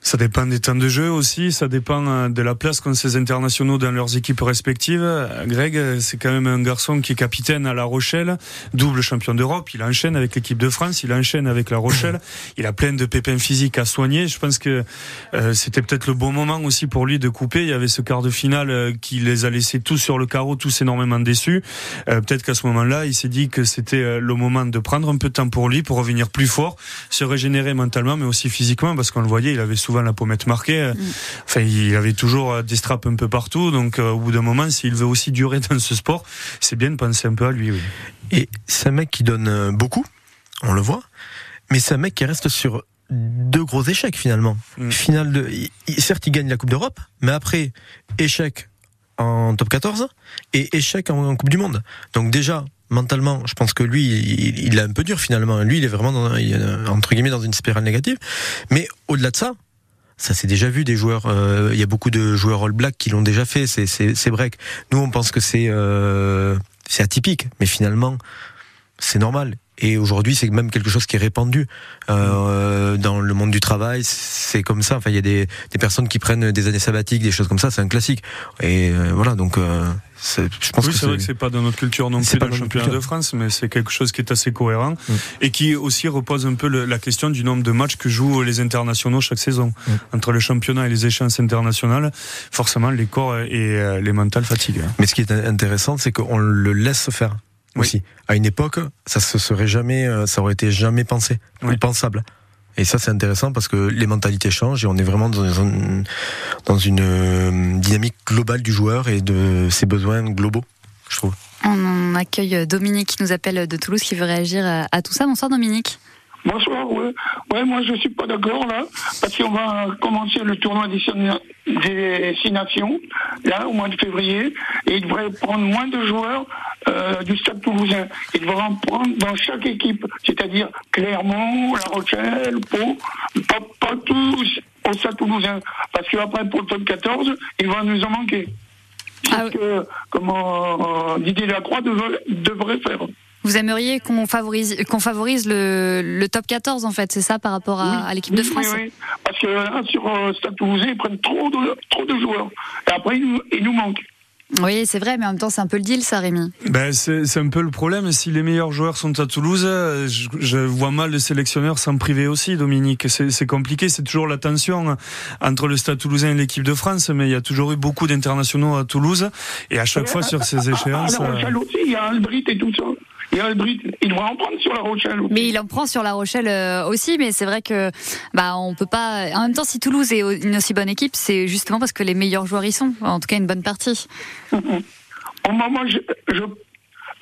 Ça 0.00 0.16
dépend 0.16 0.46
des 0.46 0.60
temps 0.60 0.74
de 0.74 0.88
jeu 0.88 1.10
aussi, 1.10 1.52
ça 1.52 1.68
dépend 1.68 2.06
euh, 2.06 2.28
de 2.28 2.40
la 2.40 2.54
place 2.54 2.80
qu'ont 2.80 2.94
ces 2.94 3.16
internationaux 3.16 3.78
dans 3.78 3.90
leurs 3.90 4.16
équipes 4.16 4.40
respectives. 4.40 5.02
Euh, 5.02 5.44
Greg, 5.46 5.76
euh, 5.76 6.00
c'est 6.00 6.16
quand 6.16 6.30
même 6.30 6.46
un 6.46 6.62
garçon 6.62 7.00
qui 7.00 7.12
est 7.12 7.16
capitaine 7.16 7.66
à 7.66 7.74
La 7.74 7.84
Rochelle, 7.84 8.38
double 8.74 9.02
champion 9.02 9.34
d'Europe. 9.34 9.68
Il 9.74 9.82
enchaîne 9.82 10.16
avec 10.16 10.34
l'équipe 10.34 10.56
de 10.56 10.70
France, 10.70 11.02
il 11.02 11.12
enchaîne 11.12 11.46
avec 11.46 11.70
La 11.70 11.78
Rochelle. 11.78 12.20
Il 12.56 12.66
a 12.66 12.72
plein 12.72 12.92
de 12.92 13.06
pépins 13.06 13.38
physiques 13.38 13.76
à 13.76 13.84
soigner. 13.84 14.28
Je 14.28 14.38
pense 14.38 14.58
que 14.58 14.84
euh, 15.34 15.52
c'était 15.52 15.82
peut-être 15.82 16.06
le 16.06 16.14
bon 16.14 16.32
moment 16.32 16.60
aussi 16.62 16.86
pour 16.86 17.04
lui 17.04 17.18
de 17.18 17.28
couper. 17.28 17.62
Il 17.62 17.68
y 17.68 17.72
avait 17.72 17.88
ce 17.88 18.00
quart 18.00 18.22
de 18.22 18.30
finale 18.30 18.94
qui 19.00 19.18
les 19.18 19.44
a 19.44 19.50
laissés 19.50 19.80
tous 19.80 19.98
sur 19.98 20.18
le 20.18 20.26
carreau, 20.26 20.56
tous 20.56 20.80
énormément 20.80 21.20
déçus. 21.20 21.62
Euh, 22.08 22.20
peut-être 22.20 22.44
qu'à 22.44 22.54
ce 22.54 22.66
moment-là, 22.68 23.04
il 23.04 23.14
s'est 23.14 23.28
dit 23.28 23.48
que 23.48 23.64
c'était 23.64 24.20
le 24.20 24.34
moment 24.34 24.64
de 24.64 24.78
prendre 24.78 25.08
un 25.08 25.16
peu 25.16 25.28
de 25.28 25.34
temps 25.34 25.48
pour 25.48 25.68
lui, 25.68 25.82
pour 25.82 25.96
revenir 25.96 26.28
plus 26.28 26.46
fort, 26.46 26.76
se 27.10 27.24
régénérer 27.24 27.74
mentalement, 27.74 28.16
mais 28.16 28.26
aussi 28.26 28.48
physiquement, 28.48 28.94
parce 28.94 29.10
qu'on 29.10 29.22
le 29.22 29.28
voyait, 29.28 29.52
il 29.52 29.60
avait 29.60 29.76
souvent 29.88 30.02
la 30.02 30.12
pommette 30.12 30.46
marquée. 30.46 30.82
Euh, 30.82 30.94
Enfin, 31.44 31.62
il 31.62 31.96
avait 31.96 32.12
toujours 32.12 32.52
euh, 32.52 32.62
des 32.62 32.76
straps 32.76 33.06
un 33.06 33.16
peu 33.16 33.26
partout. 33.26 33.70
Donc, 33.70 33.98
euh, 33.98 34.10
au 34.10 34.18
bout 34.18 34.32
d'un 34.32 34.42
moment, 34.42 34.68
s'il 34.68 34.94
veut 34.94 35.06
aussi 35.06 35.32
durer 35.32 35.60
dans 35.70 35.78
ce 35.78 35.94
sport, 35.94 36.24
c'est 36.60 36.76
bien 36.76 36.90
de 36.90 36.96
penser 36.96 37.26
un 37.26 37.34
peu 37.34 37.46
à 37.46 37.52
lui. 37.52 37.70
Oui. 37.70 37.80
Et 38.30 38.48
c'est 38.66 38.88
un 38.88 38.92
mec 38.92 39.10
qui 39.10 39.22
donne 39.22 39.48
euh, 39.48 39.72
beaucoup, 39.72 40.04
on 40.62 40.74
le 40.74 40.82
voit, 40.82 41.02
mais 41.70 41.80
c'est 41.80 41.94
un 41.94 41.98
mec 41.98 42.14
qui 42.14 42.26
reste 42.26 42.50
sur 42.50 42.84
deux 43.10 43.64
gros 43.64 43.82
échecs 43.82 44.16
finalement. 44.16 44.58
Mm. 44.76 44.90
Finale 44.90 45.32
de, 45.32 45.48
certes, 45.96 46.26
il 46.26 46.32
gagne 46.32 46.48
la 46.50 46.58
Coupe 46.58 46.68
d'Europe, 46.68 47.00
mais 47.22 47.32
après 47.32 47.72
échec 48.18 48.68
en 49.16 49.56
top 49.56 49.70
14 49.70 50.08
et 50.52 50.76
échec 50.76 51.08
en, 51.08 51.24
en 51.24 51.36
Coupe 51.36 51.48
du 51.48 51.56
Monde. 51.56 51.82
Donc 52.12 52.30
déjà 52.30 52.66
mentalement, 52.90 53.42
je 53.46 53.54
pense 53.54 53.72
que 53.72 53.82
lui, 53.82 54.04
il, 54.04 54.58
il 54.58 54.78
est 54.78 54.82
un 54.82 54.92
peu 54.92 55.04
dur 55.04 55.20
finalement. 55.20 55.62
Lui, 55.62 55.78
il 55.78 55.84
est 55.84 55.88
vraiment 55.88 56.12
dans, 56.12 56.36
il 56.36 56.52
est, 56.52 56.88
entre 56.88 57.14
guillemets 57.14 57.30
dans 57.30 57.40
une 57.40 57.54
spirale 57.54 57.84
négative. 57.84 58.18
Mais 58.70 58.86
au-delà 59.08 59.30
de 59.30 59.36
ça. 59.36 59.54
Ça 60.18 60.34
s'est 60.34 60.48
déjà 60.48 60.68
vu 60.68 60.84
des 60.84 60.96
joueurs. 60.96 61.26
euh, 61.26 61.70
Il 61.72 61.78
y 61.78 61.82
a 61.82 61.86
beaucoup 61.86 62.10
de 62.10 62.34
joueurs 62.34 62.64
All 62.64 62.72
Black 62.72 62.96
qui 62.98 63.08
l'ont 63.10 63.22
déjà 63.22 63.44
fait. 63.44 63.66
C'est 63.66 63.86
c'est 63.86 64.30
break. 64.30 64.58
Nous, 64.92 64.98
on 64.98 65.10
pense 65.10 65.30
que 65.30 65.40
euh, 65.54 66.58
c'est 66.88 67.02
atypique, 67.02 67.46
mais 67.60 67.66
finalement, 67.66 68.18
c'est 68.98 69.20
normal. 69.20 69.56
Et 69.78 69.96
aujourd'hui, 69.96 70.34
c'est 70.34 70.48
même 70.50 70.70
quelque 70.70 70.90
chose 70.90 71.06
qui 71.06 71.16
est 71.16 71.20
répandu 71.20 71.66
euh, 72.10 72.96
dans 72.96 73.20
le 73.20 73.34
monde 73.34 73.50
du 73.50 73.60
travail. 73.60 74.02
C'est 74.04 74.62
comme 74.62 74.82
ça. 74.82 74.96
Enfin, 74.96 75.10
il 75.10 75.14
y 75.16 75.18
a 75.18 75.22
des, 75.22 75.46
des 75.70 75.78
personnes 75.78 76.08
qui 76.08 76.18
prennent 76.18 76.50
des 76.50 76.66
années 76.68 76.78
sabbatiques, 76.78 77.22
des 77.22 77.30
choses 77.30 77.48
comme 77.48 77.58
ça. 77.58 77.70
C'est 77.70 77.80
un 77.80 77.88
classique. 77.88 78.22
Et 78.60 78.90
euh, 78.90 79.12
voilà. 79.14 79.34
Donc, 79.34 79.56
euh, 79.58 79.88
c'est- 80.20 80.48
je 80.60 80.70
pense 80.72 80.84
oui, 80.86 80.92
que 80.92 80.98
c'est 80.98 81.06
vrai 81.06 81.16
que 81.16 81.22
c'est 81.22 81.34
pas 81.34 81.48
dans 81.50 81.62
notre 81.62 81.76
culture 81.76 82.10
non 82.10 82.22
c'est 82.22 82.32
plus 82.32 82.38
pas 82.40 82.46
dans 82.46 82.52
le 82.52 82.58
championnat 82.58 82.84
culture. 82.86 83.00
de 83.00 83.04
France, 83.04 83.34
mais 83.34 83.50
c'est 83.50 83.68
quelque 83.68 83.90
chose 83.92 84.10
qui 84.10 84.20
est 84.20 84.32
assez 84.32 84.52
cohérent 84.52 84.94
Mm. 85.08 85.12
et 85.42 85.50
qui 85.52 85.76
aussi 85.76 86.08
repose 86.08 86.44
un 86.46 86.54
peu 86.54 86.66
le- 86.66 86.84
la 86.84 86.98
question 86.98 87.30
du 87.30 87.44
nombre 87.44 87.62
de 87.62 87.70
matchs 87.70 87.96
que 87.96 88.08
jouent 88.08 88.42
les 88.42 88.58
internationaux 88.60 89.20
chaque 89.20 89.38
saison. 89.38 89.72
Mm. 89.86 89.92
Entre 90.14 90.32
le 90.32 90.40
championnat 90.40 90.86
et 90.86 90.90
les 90.90 91.06
échéances 91.06 91.38
internationales, 91.38 92.10
forcément, 92.50 92.90
les 92.90 93.06
corps 93.06 93.38
et 93.38 93.48
euh, 93.78 94.00
les 94.00 94.12
mentales 94.12 94.44
fatiguent. 94.44 94.82
Mais 94.98 95.06
ce 95.06 95.14
qui 95.14 95.20
est 95.20 95.30
intéressant, 95.30 95.98
c'est 95.98 96.10
qu'on 96.10 96.38
le 96.38 96.72
laisse 96.72 97.10
faire 97.12 97.36
Oui. 97.78 97.86
aussi. 97.86 98.02
À 98.28 98.36
une 98.36 98.44
époque, 98.46 98.78
ça 99.06 99.20
se 99.20 99.38
serait 99.38 99.66
jamais, 99.66 100.06
euh, 100.06 100.26
ça 100.26 100.40
aurait 100.42 100.52
été 100.52 100.70
jamais 100.70 101.04
pensé 101.04 101.38
Oui. 101.62 101.74
ou 101.74 101.78
pensable. 101.78 102.24
Et 102.76 102.84
ça, 102.84 102.98
c'est 102.98 103.10
intéressant 103.10 103.52
parce 103.52 103.66
que 103.66 103.76
les 103.88 104.06
mentalités 104.06 104.50
changent 104.52 104.84
et 104.84 104.86
on 104.86 104.96
est 104.96 105.02
vraiment 105.02 105.28
dans 105.28 105.48
une, 105.52 106.04
dans 106.66 106.78
une 106.78 107.00
euh, 107.00 107.78
dynamique 107.80 108.14
globale 108.26 108.62
du 108.62 108.70
joueur 108.72 109.08
et 109.08 109.20
de 109.20 109.68
ses 109.70 109.84
besoins 109.86 110.22
globaux, 110.30 110.64
je 111.08 111.16
trouve. 111.16 111.34
On 111.64 112.14
accueille 112.14 112.66
Dominique 112.68 113.08
qui 113.16 113.22
nous 113.22 113.32
appelle 113.32 113.66
de 113.66 113.76
Toulouse 113.76 114.00
qui 114.00 114.14
veut 114.14 114.24
réagir 114.24 114.64
à, 114.64 114.86
à 114.92 115.02
tout 115.02 115.12
ça. 115.12 115.26
Bonsoir 115.26 115.50
Dominique. 115.50 115.98
Bonsoir, 116.44 116.90
ouais. 116.92 117.12
Ouais, 117.52 117.64
moi 117.64 117.82
je 117.82 117.94
suis 117.96 118.08
pas 118.10 118.26
d'accord 118.26 118.66
là, 118.66 118.84
parce 119.20 119.36
qu'on 119.36 119.50
va 119.50 119.88
commencer 120.00 120.40
le 120.42 120.56
tournoi 120.56 120.86
des, 120.88 120.98
Six- 121.00 121.12
des 121.66 122.36
Six 122.40 122.52
Nations, 122.52 122.98
là, 123.44 123.66
au 123.66 123.72
mois 123.72 123.88
de 123.88 123.96
février, 123.96 124.54
et 124.86 124.96
il 124.96 125.02
devrait 125.02 125.30
prendre 125.30 125.64
moins 125.64 125.88
de 125.88 126.06
joueurs 126.06 126.46
euh, 126.88 127.22
du 127.24 127.36
Stade 127.38 127.60
Toulousain. 127.60 128.06
Il 128.34 128.40
devrait 128.42 128.62
en 128.62 128.74
prendre 128.76 129.16
dans 129.18 129.34
chaque 129.36 129.66
équipe, 129.66 130.06
c'est-à-dire 130.24 130.68
Clermont, 130.92 131.74
La 131.74 131.92
Rochelle, 131.92 132.56
Pau, 132.70 132.96
pas, 133.48 133.58
pas 133.80 133.96
tous 134.06 134.60
au 134.88 134.92
Stade 134.94 135.16
Toulousain, 135.16 135.60
parce 135.92 136.08
qu'après 136.08 136.48
pour 136.48 136.60
le 136.62 136.66
top 136.66 136.84
14, 136.84 137.34
il 137.60 137.68
va 137.68 137.82
nous 137.82 138.02
en 138.04 138.10
manquer. 138.10 138.48
C'est 139.24 139.34
Ah 139.34 139.44
ce 139.46 139.50
que 139.50 139.86
comment 140.10 141.14
euh, 141.16 141.18
Didier 141.18 141.46
Lacroix 141.46 141.80
devrait, 141.82 142.20
devrait 142.28 142.78
faire. 142.78 143.00
Vous 143.48 143.56
aimeriez 143.56 143.98
qu'on 143.98 144.26
favorise, 144.26 144.76
qu'on 144.90 145.00
favorise 145.00 145.48
le, 145.48 146.02
le 146.04 146.28
top 146.28 146.46
14 146.46 146.84
en 146.84 146.90
fait, 146.90 147.10
c'est 147.10 147.22
ça 147.22 147.38
par 147.38 147.52
rapport 147.52 147.80
à, 147.80 147.84
Oui, 147.84 147.96
à 148.08 148.14
l'équipe 148.14 148.34
de 148.34 148.42
France 148.42 148.66
Oui, 148.74 148.82
oui. 148.84 148.92
Parce 149.24 149.38
que 149.38 149.46
là, 149.46 149.82
sur 149.88 150.06
euh, 150.06 150.34
Stade 150.34 150.54
Toulousain, 150.56 150.88
ils 150.88 150.98
prennent 150.98 151.18
trop 151.20 151.48
de, 151.48 151.74
trop 151.88 152.04
de 152.04 152.20
joueurs. 152.20 152.50
Et 152.88 152.92
après, 152.92 153.16
ils 153.16 153.26
nous, 153.26 153.40
ils 153.50 153.64
nous 153.64 153.72
manquent. 153.72 154.04
Oui, 154.62 154.86
c'est 154.86 154.98
vrai, 154.98 155.18
mais 155.18 155.26
en 155.26 155.30
même 155.30 155.38
temps, 155.38 155.50
c'est 155.50 155.60
un 155.60 155.66
peu 155.66 155.76
le 155.76 155.82
deal, 155.82 156.02
ça, 156.02 156.20
Rémi. 156.20 156.50
Ben, 156.70 156.90
c'est 156.92 157.36
un 157.38 157.48
peu 157.50 157.60
le 157.60 157.70
problème. 157.70 158.10
Si 158.12 158.30
les 158.30 158.42
meilleurs 158.42 158.72
joueurs 158.72 158.96
sont 158.96 159.20
à 159.20 159.26
Toulouse, 159.26 159.64
euh, 159.66 160.08
je, 160.08 160.28
je 160.38 160.56
vois 160.56 160.90
mal 160.90 161.10
le 161.10 161.18
sélectionneur 161.18 161.78
s'en 161.78 161.98
priver 161.98 162.26
aussi, 162.26 162.56
Dominique. 162.56 163.08
C'est 163.08 163.46
compliqué. 163.46 163.90
C'est 163.90 164.02
toujours 164.02 164.26
la 164.26 164.38
tension 164.38 164.96
entre 165.42 165.68
le 165.68 165.76
Stade 165.76 165.98
toulousain 165.98 166.30
et 166.30 166.34
l'équipe 166.34 166.64
de 166.64 166.72
France, 166.72 167.10
mais 167.10 167.28
il 167.28 167.32
y 167.32 167.34
a 167.34 167.42
toujours 167.42 167.72
eu 167.72 167.76
beaucoup 167.76 168.06
d'internationaux 168.06 168.76
à 168.76 168.84
Toulouse. 168.84 169.30
Et 169.70 169.78
à 169.78 169.84
chaque 169.84 170.08
fois 170.08 170.22
sur 170.22 170.42
ces 170.44 170.70
échéances. 170.70 171.18
Euh, 171.20 171.54
aussi, 171.54 171.76
il 171.84 171.92
y 171.92 171.94
a 171.94 172.04
Albrit 172.04 172.44
et 172.48 172.56
tout 172.56 172.72
ça. 172.74 172.84
Albrit. 173.40 173.80
Il 174.02 174.08
devrait 174.08 174.24
en 174.24 174.36
prendre 174.36 174.58
sur 174.58 174.72
La 174.72 174.80
Rochelle 174.80 175.20
aussi. 175.20 175.32
Mais 175.32 175.48
il 175.48 175.58
en 175.58 175.66
prend 175.66 175.86
sur 175.86 176.02
La 176.02 176.12
Rochelle 176.12 176.48
euh, 176.48 176.86
aussi, 176.86 177.16
mais 177.18 177.32
c'est 177.32 177.44
vrai 177.44 177.62
que 177.62 177.90
bah 178.34 178.56
on 178.56 178.74
peut 178.74 178.86
pas. 178.86 179.26
En 179.34 179.42
même 179.42 179.52
temps, 179.52 179.64
si 179.64 179.78
Toulouse 179.80 180.12
est 180.12 180.20
une 180.20 180.56
aussi 180.56 180.74
bonne 180.74 180.88
équipe, 180.88 181.14
c'est 181.14 181.46
justement 181.48 181.78
parce 181.78 181.92
que 181.92 182.02
les 182.02 182.14
meilleurs 182.14 182.46
joueurs 182.46 182.64
y 182.64 182.72
sont. 182.72 182.94
En 183.00 183.20
tout 183.20 183.26
cas, 183.26 183.36
une 183.36 183.46
bonne 183.46 183.62
partie. 183.62 184.06
Au 184.52 185.52
moment, 185.52 185.86
je, 185.86 185.98
je, 186.32 186.42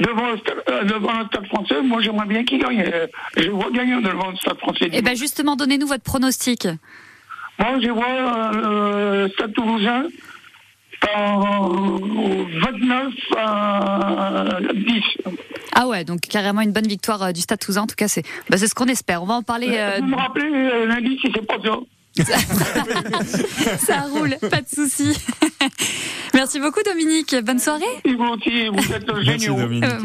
devant, 0.01 0.31
le 0.33 0.39
stade, 0.39 0.63
euh, 0.69 0.85
devant 0.85 1.19
le 1.19 1.27
stade 1.27 1.47
français, 1.47 1.83
moi 1.83 2.01
j'aimerais 2.01 2.27
bien 2.27 2.45
qu'il 2.45 2.59
gagne. 2.59 2.85
Euh, 2.93 3.07
Je 3.37 3.51
vois 3.51 3.71
gagner 3.71 4.01
devant 4.03 4.31
le 4.31 4.37
stade 4.37 4.59
français. 4.59 4.89
Et 4.93 5.03
ben 5.03 5.17
justement, 5.17 5.57
donnez-nous 5.57 5.87
votre 5.87 6.03
pronostic. 6.03 6.67
Moi, 7.59 7.79
je 7.83 7.89
vois 7.89 8.07
euh, 8.07 9.23
le 9.27 9.33
stade 9.33 9.53
toulousain 9.55 10.05
29 11.03 13.13
à 13.37 14.59
10. 14.75 15.03
Ah 15.75 15.87
ouais, 15.89 16.05
donc 16.05 16.21
carrément 16.21 16.61
une 16.63 16.73
bonne 16.73 16.87
victoire 16.87 17.23
euh, 17.23 17.33
du 17.33 17.41
Stade 17.41 17.59
Toulousain. 17.59 17.83
En 17.83 17.87
tout 17.87 17.97
cas, 17.97 18.09
c'est 18.09 18.23
bah, 18.49 18.57
c'est 18.59 18.69
ce 18.69 18.75
qu'on 18.75 18.87
espère. 18.87 19.23
On 19.23 19.27
va 19.27 19.35
en 19.35 19.43
parler. 19.43 19.69
euh, 19.73 19.99
Vous 20.01 20.07
me 20.07 20.17
rappelez 20.17 20.47
euh, 20.51 20.87
lundi 20.87 21.19
si 21.21 21.31
c'est 21.35 21.47
pas 21.47 21.57
ça. 21.63 21.79
ça 23.79 24.01
roule, 24.11 24.39
pas 24.41 24.63
de 24.63 24.69
souci. 24.75 25.13
Merci 26.35 26.61
beaucoup, 26.61 26.81
Dominique. 26.83 27.37
Bonne 27.45 27.59
soirée. 27.59 27.85
Vous 28.07 28.25
aussi, 28.25 28.69
vous 28.69 28.93
êtes 28.95 29.15
géniaux. 29.23 29.59
Euh, 29.59 29.99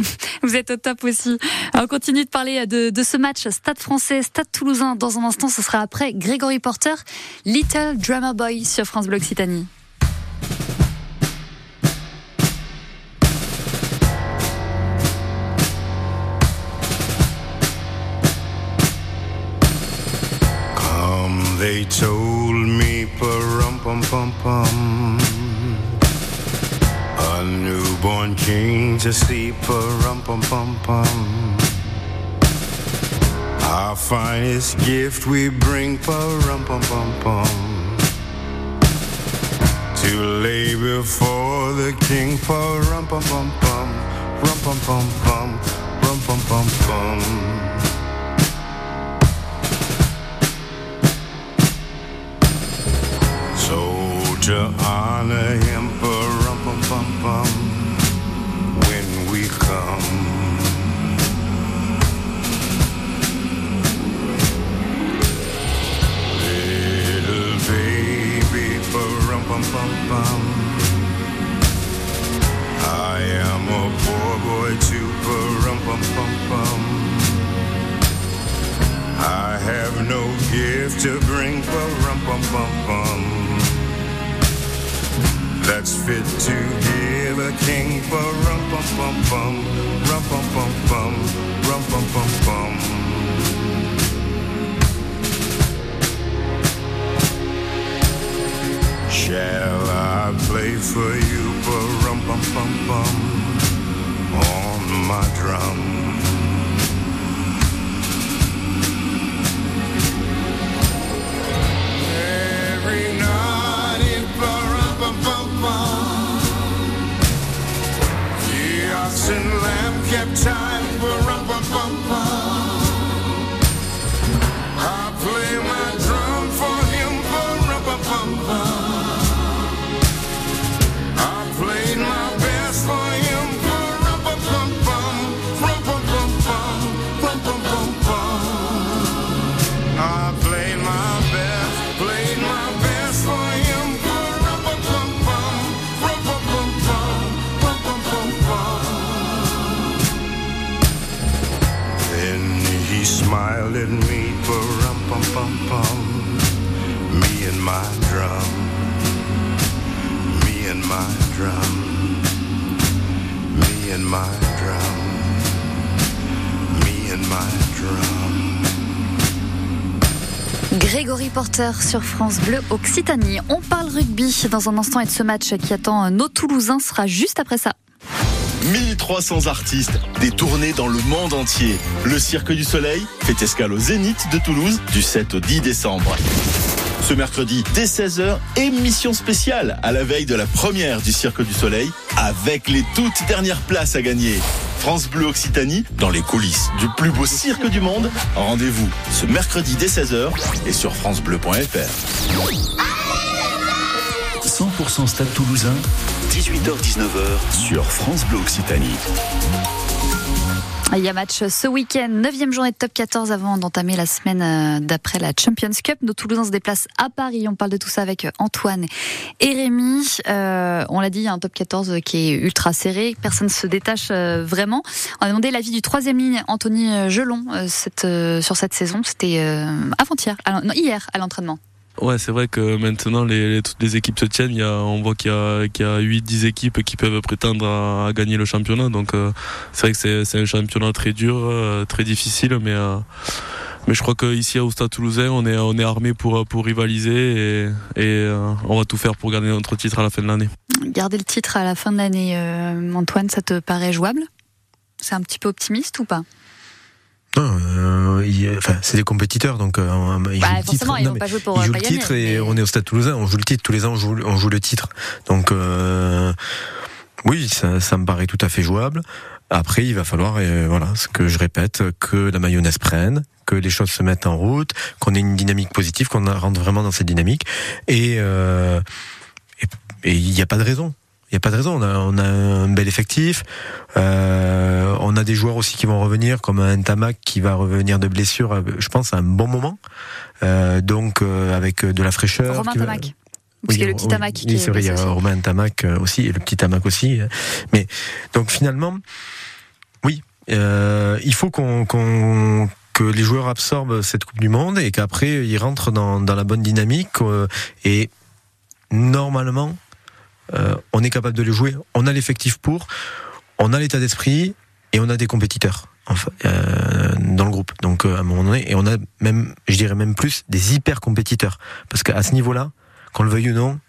Vous 0.44 0.58
êtes 0.58 0.72
au 0.72 0.76
top 0.76 1.06
aussi. 1.06 1.38
On 1.74 1.88
continue 1.88 2.26
de 2.26 2.30
parler 2.30 2.68
de, 2.68 2.90
de 2.90 3.04
ce 3.04 3.16
match 3.16 3.48
Stade 3.48 3.80
français, 3.80 4.24
Stade 4.24 4.52
toulousain. 4.52 4.98
Dans 4.98 5.20
un 5.20 5.24
instant, 5.24 5.48
ce 5.48 5.62
sera 5.62 5.80
après 5.80 6.12
Grégory 6.14 6.60
Porter, 6.60 6.96
Little 7.46 7.96
Drummer 7.98 8.34
Boy 8.34 8.66
sur 8.66 8.84
France 8.84 9.08
Bleu 9.08 9.16
Occitanie. 9.16 9.66
They 21.62 21.86
told 21.86 22.56
me, 22.56 23.06
pum 23.20 23.80
pum 23.84 24.02
pum 24.02 24.34
pum. 24.42 25.20
A 27.20 27.44
newborn 27.44 28.34
king 28.34 28.98
to 28.98 29.14
see, 29.14 29.52
pum 29.62 30.24
pum 30.24 30.42
pum 30.42 30.76
pum. 30.82 31.58
Our 33.62 33.96
finest 33.96 34.80
gift 34.80 35.28
we 35.28 35.50
bring, 35.50 36.00
pum 36.00 36.42
pum 36.66 36.82
pum 36.82 37.10
pum. 37.22 37.98
To 40.02 40.12
lay 40.42 40.74
before 40.74 41.74
the 41.74 41.96
king, 42.10 42.40
pum 42.40 43.06
pum 43.06 43.22
pum 43.22 43.52
pum, 43.62 43.88
rum 44.42 44.58
pum 44.64 44.80
pum 44.88 45.08
pum, 45.24 45.50
rum 46.02 46.20
pum 46.26 46.40
pum 46.50 46.68
pum. 46.88 47.91
To 54.42 54.74
honor 54.80 55.56
him 55.66 55.88
for 56.00 56.08
rum 56.08 56.58
pum 56.64 56.82
pum 56.90 57.06
pum 57.22 57.48
when 58.88 59.32
we 59.32 59.48
come. 59.48 60.02
Little 66.42 67.54
baby 67.70 68.80
for 68.90 69.08
rum 69.30 69.44
pum 69.46 69.62
pum 69.62 69.90
pum. 70.10 70.42
I 72.84 73.22
am 73.46 73.68
a 73.70 73.84
poor 74.02 74.34
boy 74.50 74.72
too 74.80 75.08
for 75.22 75.44
rum 75.68 75.78
pum 75.86 76.02
pum 76.16 76.34
pum. 76.50 76.82
I 79.20 79.60
have 79.62 80.08
no 80.10 80.26
gift 80.52 81.02
to 81.02 81.20
bring 81.28 81.62
for 81.62 81.88
rum 82.08 82.20
pum 82.22 82.42
pum 82.42 82.72
pum. 82.88 83.51
That's 85.64 85.94
fit 86.06 86.26
to 86.48 86.56
give 86.88 87.38
a 87.40 87.52
king. 87.66 88.02
For 88.02 88.18
rum 88.18 88.62
pum 88.70 88.86
pum 88.98 89.16
pum, 89.30 89.54
rum 90.10 90.24
pum 90.30 90.46
pum 90.54 90.72
pum, 90.88 91.14
rum 91.68 91.84
pum 91.90 92.06
pum 92.14 92.30
pum. 92.46 92.74
Shall 99.10 99.90
I 99.90 100.36
play 100.48 100.76
for 100.76 101.14
you? 101.16 101.44
For 101.64 101.84
rum 102.06 102.20
pum 102.28 102.42
pum 102.54 102.72
pum 102.88 103.16
on 104.34 105.08
my 105.08 105.26
drum? 105.36 106.31
Oxen 119.22 119.62
lamb 119.62 120.04
kept 120.06 120.36
time 120.42 121.00
for 121.00 121.21
and 157.62 157.66
my 157.66 157.82
drum, 158.10 158.42
me 160.46 160.70
and 160.70 160.84
my 160.88 160.96
drum, 161.36 161.72
me 163.60 163.92
and 163.92 164.04
my 164.04 164.26
drum, 164.60 164.98
me 166.80 167.12
and 167.12 167.28
my 167.28 167.48
drum. 167.78 168.00
Grégory 170.80 171.30
Porter 171.30 171.72
sur 171.82 172.04
France 172.04 172.40
Bleu 172.40 172.62
Occitanie. 172.70 173.40
On 173.50 173.60
parle 173.62 173.90
rugby 173.90 174.34
dans 174.50 174.70
un 174.70 174.78
instant 174.78 175.02
et 175.02 175.06
de 175.06 175.10
ce 175.10 175.24
match 175.24 175.54
qui 175.56 175.74
attend 175.74 176.10
nos 176.10 176.30
Toulousains 176.30 176.80
sera 176.80 177.06
juste 177.06 177.40
après 177.40 177.58
ça. 177.58 177.74
1300 178.72 179.48
artistes, 179.48 180.00
des 180.20 180.32
tournées 180.32 180.74
dans 180.74 180.88
le 180.88 181.00
monde 181.10 181.34
entier. 181.34 181.78
Le 182.06 182.20
Cirque 182.20 182.52
du 182.52 182.64
Soleil 182.64 183.06
fait 183.22 183.42
escale 183.42 183.74
au 183.74 183.80
Zénith 183.80 184.28
de 184.32 184.38
Toulouse 184.40 184.80
du 184.94 185.02
7 185.02 185.36
au 185.36 185.40
10 185.40 185.62
décembre. 185.62 186.16
Ce 187.12 187.16
mercredi, 187.18 187.62
dès 187.74 187.84
16h, 187.84 188.38
émission 188.56 189.12
spéciale 189.12 189.78
à 189.84 189.92
la 189.92 190.06
veille 190.06 190.26
de 190.26 190.34
la 190.34 190.46
première 190.46 191.02
du 191.02 191.12
Cirque 191.12 191.46
du 191.46 191.52
Soleil 191.52 191.92
avec 192.16 192.70
les 192.70 192.86
toutes 192.96 193.28
dernières 193.28 193.60
places 193.60 193.98
à 193.98 194.02
gagner. 194.02 194.40
France 194.80 195.10
Bleu 195.10 195.26
Occitanie 195.26 195.84
dans 195.98 196.10
les 196.10 196.22
coulisses 196.22 196.70
du 196.80 196.88
plus 196.96 197.12
beau 197.12 197.26
cirque 197.26 197.68
du 197.68 197.82
monde. 197.82 198.10
Rendez-vous 198.38 198.88
ce 199.12 199.26
mercredi 199.26 199.76
dès 199.76 199.88
16h 199.88 200.30
et 200.66 200.72
sur 200.72 200.96
francebleu.fr. 200.96 201.52
100% 204.46 205.06
Stade 205.06 205.34
Toulousain, 205.34 205.76
18h-19h 206.30 207.52
sur 207.52 207.84
France 207.92 208.24
Bleu 208.28 208.38
Occitanie. 208.40 208.96
Il 210.94 211.06
y 211.06 211.08
a 211.08 211.14
match 211.14 211.48
ce 211.48 211.68
week-end, 211.68 212.10
9 212.10 212.52
journée 212.52 212.72
de 212.72 212.76
top 212.76 212.94
14 212.94 213.32
avant 213.32 213.58
d'entamer 213.58 213.96
la 213.96 214.06
semaine 214.06 214.42
euh, 214.42 214.86
d'après 214.86 215.20
la 215.20 215.32
Champions 215.40 215.70
Cup. 215.82 215.98
Nos 216.02 216.14
Toulousains 216.14 216.44
se 216.44 216.50
déplacent 216.50 216.90
à 216.98 217.10
Paris. 217.10 217.48
On 217.48 217.56
parle 217.56 217.72
de 217.72 217.78
tout 217.78 217.88
ça 217.88 218.02
avec 218.02 218.26
euh, 218.26 218.32
Antoine 218.40 218.86
et 219.40 219.54
Rémi. 219.54 220.06
Euh, 220.28 220.84
on 220.90 221.00
l'a 221.00 221.10
dit, 221.10 221.20
il 221.20 221.24
y 221.24 221.28
a 221.30 221.34
un 221.34 221.40
top 221.40 221.54
14 221.54 222.00
qui 222.04 222.18
est 222.18 222.32
ultra 222.32 222.74
serré. 222.74 223.16
Personne 223.22 223.48
ne 223.48 223.52
se 223.52 223.68
détache 223.68 224.12
vraiment. 224.12 224.84
On 225.22 225.26
a 225.26 225.30
demandé 225.30 225.50
l'avis 225.50 225.72
du 225.72 225.82
troisième 225.82 226.18
ligne, 226.18 226.44
Anthony 226.48 227.10
Gelon, 227.10 227.46
sur 227.68 228.58
cette 228.58 228.74
saison. 228.74 229.02
C'était 229.04 229.40
avant-hier, 229.98 230.36
hier 230.76 231.08
à 231.14 231.20
l'entraînement. 231.20 231.58
Ouais, 232.00 232.18
c'est 232.18 232.32
vrai 232.32 232.48
que 232.48 232.78
maintenant 232.78 233.26
toutes 233.62 233.82
les 233.82 233.96
équipes 233.98 234.18
se 234.18 234.26
tiennent. 234.26 234.52
Il 234.52 234.58
y 234.58 234.64
a, 234.64 234.72
on 234.72 235.02
voit 235.02 235.14
qu'il 235.14 235.30
y 235.30 235.34
a, 235.34 235.68
qu'il 235.68 235.86
y 235.86 235.90
a 235.90 236.00
8-10 236.00 236.46
équipes 236.46 236.84
qui 236.84 236.96
peuvent 236.96 237.22
prétendre 237.22 237.66
à, 237.68 238.14
gagner 238.14 238.38
le 238.38 238.46
championnat. 238.46 238.90
Donc 238.90 239.14
euh, 239.14 239.32
c'est 239.74 239.88
vrai 239.88 239.92
que 239.92 240.24
c'est, 240.24 240.40
un 240.40 240.46
championnat 240.46 240.94
très 240.94 241.12
dur, 241.14 241.36
euh, 241.38 241.86
très 241.86 242.04
difficile, 242.04 242.58
mais 242.62 242.72
euh, 242.72 242.98
mais 243.88 243.94
je 243.94 244.02
crois 244.02 244.16
qu'ici 244.16 244.60
au 244.60 244.72
Stade 244.72 244.90
Toulousain, 244.90 245.30
on 245.30 245.46
est 245.46 245.58
on 245.58 245.74
est 245.74 245.84
armé 245.84 246.14
pour 246.14 246.46
rivaliser 246.54 247.70
et, 247.96 248.02
et 248.02 248.32
on 248.68 248.78
va 248.78 248.86
tout 248.86 248.98
faire 248.98 249.16
pour 249.16 249.32
garder 249.32 249.48
notre 249.48 249.76
titre 249.76 250.00
à 250.00 250.04
la 250.04 250.10
fin 250.10 250.22
de 250.22 250.28
l'année. 250.28 250.50
Garder 250.86 251.18
le 251.18 251.24
titre 251.24 251.58
à 251.58 251.64
la 251.64 251.76
fin 251.76 251.92
de 251.92 251.98
l'année, 251.98 252.38
Antoine, 252.96 253.30
ça 253.30 253.42
te 253.42 253.60
paraît 253.60 253.92
jouable? 253.92 254.22
C'est 254.98 255.16
un 255.16 255.22
petit 255.22 255.40
peu 255.40 255.50
optimiste 255.50 255.98
ou 255.98 256.06
pas? 256.06 256.22
Non, 257.38 257.58
euh, 257.78 258.26
il- 258.28 258.58
enfin, 258.58 258.76
c'est 258.82 258.98
des 258.98 259.04
compétiteurs, 259.04 259.58
donc 259.58 259.78
euh, 259.80 259.88
ils 260.34 260.40
Bah, 260.42 260.48
jouent 260.48 260.54
le 260.56 260.62
titre. 260.62 260.66
forcément, 260.66 260.98
ils 260.98 261.04
Non, 261.04 261.10
vont 261.10 261.14
mais 261.14 261.20
pas 261.20 261.28
jouer 261.28 261.40
pour, 261.40 261.58
ils 261.58 261.62
euh, 261.62 261.66
jouent 261.68 261.72
pas 261.72 261.78
le 261.78 261.84
gagner, 261.84 261.98
titre 262.00 262.12
et 262.12 262.34
mais- 262.34 262.40
on 262.42 262.58
est 262.58 262.62
au 262.62 262.66
Stade 262.66 262.84
Toulousain, 262.84 263.16
on 263.16 263.26
joue 263.26 263.38
le 263.38 263.44
titre 263.46 263.64
tous 263.64 263.72
les 263.72 263.86
ans, 263.86 263.94
on 263.94 263.96
joue, 263.96 264.18
on 264.26 264.38
joue 264.38 264.50
le 264.50 264.60
titre. 264.60 264.90
Donc 265.28 265.52
euh, 265.54 266.34
oui, 267.26 267.48
ça, 267.48 267.80
ça 267.80 267.98
me 267.98 268.06
paraît 268.06 268.28
tout 268.28 268.38
à 268.42 268.50
fait 268.50 268.64
jouable. 268.64 269.02
Après, 269.50 269.86
il 269.86 269.94
va 269.96 270.04
falloir, 270.04 270.36
euh, 270.38 270.66
voilà, 270.70 270.94
ce 270.96 271.08
que 271.08 271.28
je 271.28 271.38
répète, 271.38 271.84
que 272.00 272.18
la 272.32 272.40
mayonnaise 272.40 272.78
prenne, 272.78 273.24
que 273.46 273.56
les 273.56 273.70
choses 273.70 273.92
se 273.92 274.02
mettent 274.04 274.26
en 274.28 274.36
route, 274.38 274.72
qu'on 275.00 275.14
ait 275.16 275.20
une 275.20 275.36
dynamique 275.36 275.70
positive, 275.74 276.08
qu'on 276.10 276.26
rentre 276.26 276.60
vraiment 276.60 276.84
dans 276.84 276.92
cette 276.92 277.08
dynamique. 277.08 277.44
Et 277.88 278.16
euh, 278.18 278.82
et- 279.62 280.10
et 280.10 280.16
il 280.16 280.32
n'y 280.34 280.42
a 280.42 280.46
pas 280.46 280.58
de 280.58 280.64
raison. 280.64 280.94
Il 281.32 281.36
n'y 281.36 281.38
a 281.38 281.40
pas 281.40 281.52
de 281.52 281.56
raison. 281.56 281.78
On 281.78 281.82
a, 281.82 281.98
on 282.00 282.18
a 282.18 282.24
un 282.24 282.68
bel 282.68 282.88
effectif. 282.90 283.44
Euh, 283.98 284.96
on 285.00 285.16
a 285.16 285.24
des 285.24 285.34
joueurs 285.36 285.56
aussi 285.56 285.78
qui 285.78 285.86
vont 285.86 286.00
revenir, 286.02 286.42
comme 286.42 286.60
un 286.60 286.82
Tamac 286.82 287.18
qui 287.26 287.40
va 287.40 287.54
revenir 287.54 288.00
de 288.00 288.08
blessure, 288.10 288.62
je 288.78 288.88
pense, 288.90 289.14
à 289.14 289.18
un 289.18 289.24
bon 289.24 289.48
moment. 289.48 289.80
Euh, 290.44 290.82
donc, 290.82 291.22
euh, 291.22 291.56
avec 291.56 291.86
de 291.86 292.04
la 292.04 292.12
fraîcheur. 292.12 292.58
Romain 292.58 292.72
qui 292.74 292.78
va- 292.80 292.86
Tamac. 292.86 293.14
Parce 293.66 293.78
qu'il 293.78 293.82
y 293.82 293.84
a 293.86 293.88
le 293.90 293.94
petit 293.94 294.06
oui, 294.06 294.10
Tamac 294.10 294.34
qui 294.34 294.46
oui, 294.48 294.56
est 294.56 294.58
c'est 294.58 294.72
vrai, 294.72 294.82
il 294.82 294.88
y 294.88 294.90
a. 294.90 294.96
Romain 295.06 295.38
Tamac 295.40 295.86
euh, 295.86 296.00
aussi, 296.00 296.26
et 296.26 296.32
le 296.34 296.40
petit 296.40 296.58
Tamac 296.58 296.86
aussi. 296.86 297.20
Mais, 297.74 297.88
donc, 298.34 298.50
finalement, 298.52 298.98
oui, 300.04 300.24
euh, 300.50 301.20
il 301.24 301.34
faut 301.34 301.50
qu'on, 301.52 301.86
qu'on- 301.86 302.70
que 302.94 303.04
les 303.04 303.24
joueurs 303.24 303.48
absorbent 303.48 304.02
cette 304.02 304.26
Coupe 304.26 304.40
du 304.42 304.50
Monde 304.50 304.78
et 304.80 304.92
qu'après, 304.92 305.48
ils 305.48 305.58
rentrent 305.58 305.92
dans, 305.92 306.20
dans 306.20 306.36
la 306.36 306.44
bonne 306.44 306.62
dynamique. 306.62 307.22
euh, 307.22 307.48
et 307.86 308.10
normalement, 308.92 309.76
euh, 310.54 310.76
on 310.94 311.04
est 311.04 311.10
capable 311.10 311.36
de 311.36 311.44
les 311.44 311.52
jouer. 311.52 311.76
On 311.94 312.08
a 312.08 312.14
l'effectif 312.14 312.58
pour, 312.58 312.88
on 313.58 313.74
a 313.74 313.80
l'état 313.80 314.00
d'esprit 314.00 314.54
et 314.94 315.00
on 315.00 315.10
a 315.10 315.18
des 315.18 315.28
compétiteurs 315.28 315.88
euh, 316.46 317.14
dans 317.20 317.46
le 317.46 317.52
groupe. 317.52 317.72
Donc 317.82 318.06
euh, 318.06 318.16
à 318.16 318.20
un 318.20 318.24
moment 318.24 318.44
donné, 318.44 318.70
et 318.70 318.76
on 318.76 318.86
a 318.86 318.98
même, 319.20 319.54
je 319.68 319.78
dirais 319.78 319.96
même 319.96 320.16
plus, 320.16 320.44
des 320.50 320.76
hyper 320.76 321.00
compétiteurs. 321.00 321.58
Parce 321.90 322.04
qu'à 322.04 322.22
ce 322.24 322.34
niveau-là, 322.34 322.72
qu'on 323.14 323.24
le 323.24 323.30
veuille 323.30 323.52
ou 323.52 323.54
non, 323.54 323.80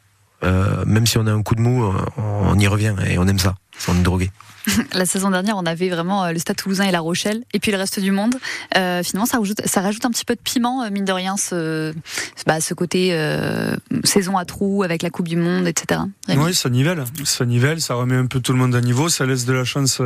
même 0.86 1.07
si 1.07 1.18
on 1.18 1.26
a 1.28 1.32
un 1.32 1.42
coup 1.44 1.55
de 1.55 1.61
mou, 1.61 1.88
on 2.16 2.59
y 2.59 2.66
revient 2.66 2.96
et 3.07 3.16
on 3.16 3.28
aime 3.28 3.38
ça. 3.38 3.55
Sont 3.79 3.95
drogués. 3.95 4.31
La 4.93 5.07
saison 5.07 5.31
dernière, 5.31 5.57
on 5.57 5.66
avait 5.66 5.89
vraiment 5.89 6.25
euh, 6.25 6.33
le 6.33 6.39
Stade 6.39 6.57
Toulousain 6.57 6.85
et 6.85 6.93
La 6.93 7.01
Rochelle, 7.01 7.43
et 7.53 7.59
puis 7.59 7.73
le 7.73 7.79
reste 7.79 7.99
du 8.01 8.11
monde. 8.11 8.37
Euh, 8.77 9.03
finalement, 9.03 9.27
ça 9.27 9.39
rajoute, 9.39 9.61
ça 9.64 9.81
rajoute 9.81 10.05
un 10.05 10.11
petit 10.11 10.25
peu 10.25 10.35
de 10.35 10.41
piment, 10.41 10.83
euh, 10.83 10.91
mine 10.91 11.05
de 11.05 11.12
rien, 11.12 11.37
ce, 11.37 11.93
bah, 12.47 12.61
ce 12.61 12.75
côté 12.75 13.11
euh, 13.12 13.75
saison 14.05 14.37
à 14.37 14.45
trous 14.45 14.83
avec 14.83 15.03
la 15.03 15.11
Coupe 15.11 15.29
du 15.29 15.37
Monde, 15.37 15.66
etc. 15.66 16.01
Rémi. 16.29 16.45
Oui, 16.45 16.55
ça 16.55 16.70
nivelle, 16.70 17.05
ça 17.25 17.45
nivelle, 17.45 17.81
ça 17.81 17.95
remet 17.95 18.16
un 18.16 18.27
peu 18.27 18.41
tout 18.41 18.53
le 18.53 18.59
monde 18.59 18.75
à 18.75 18.81
niveau, 18.81 19.09
ça 19.09 19.27
laisse 19.27 19.47
de 19.47 19.53
la 19.53 19.64
chance 19.64 20.01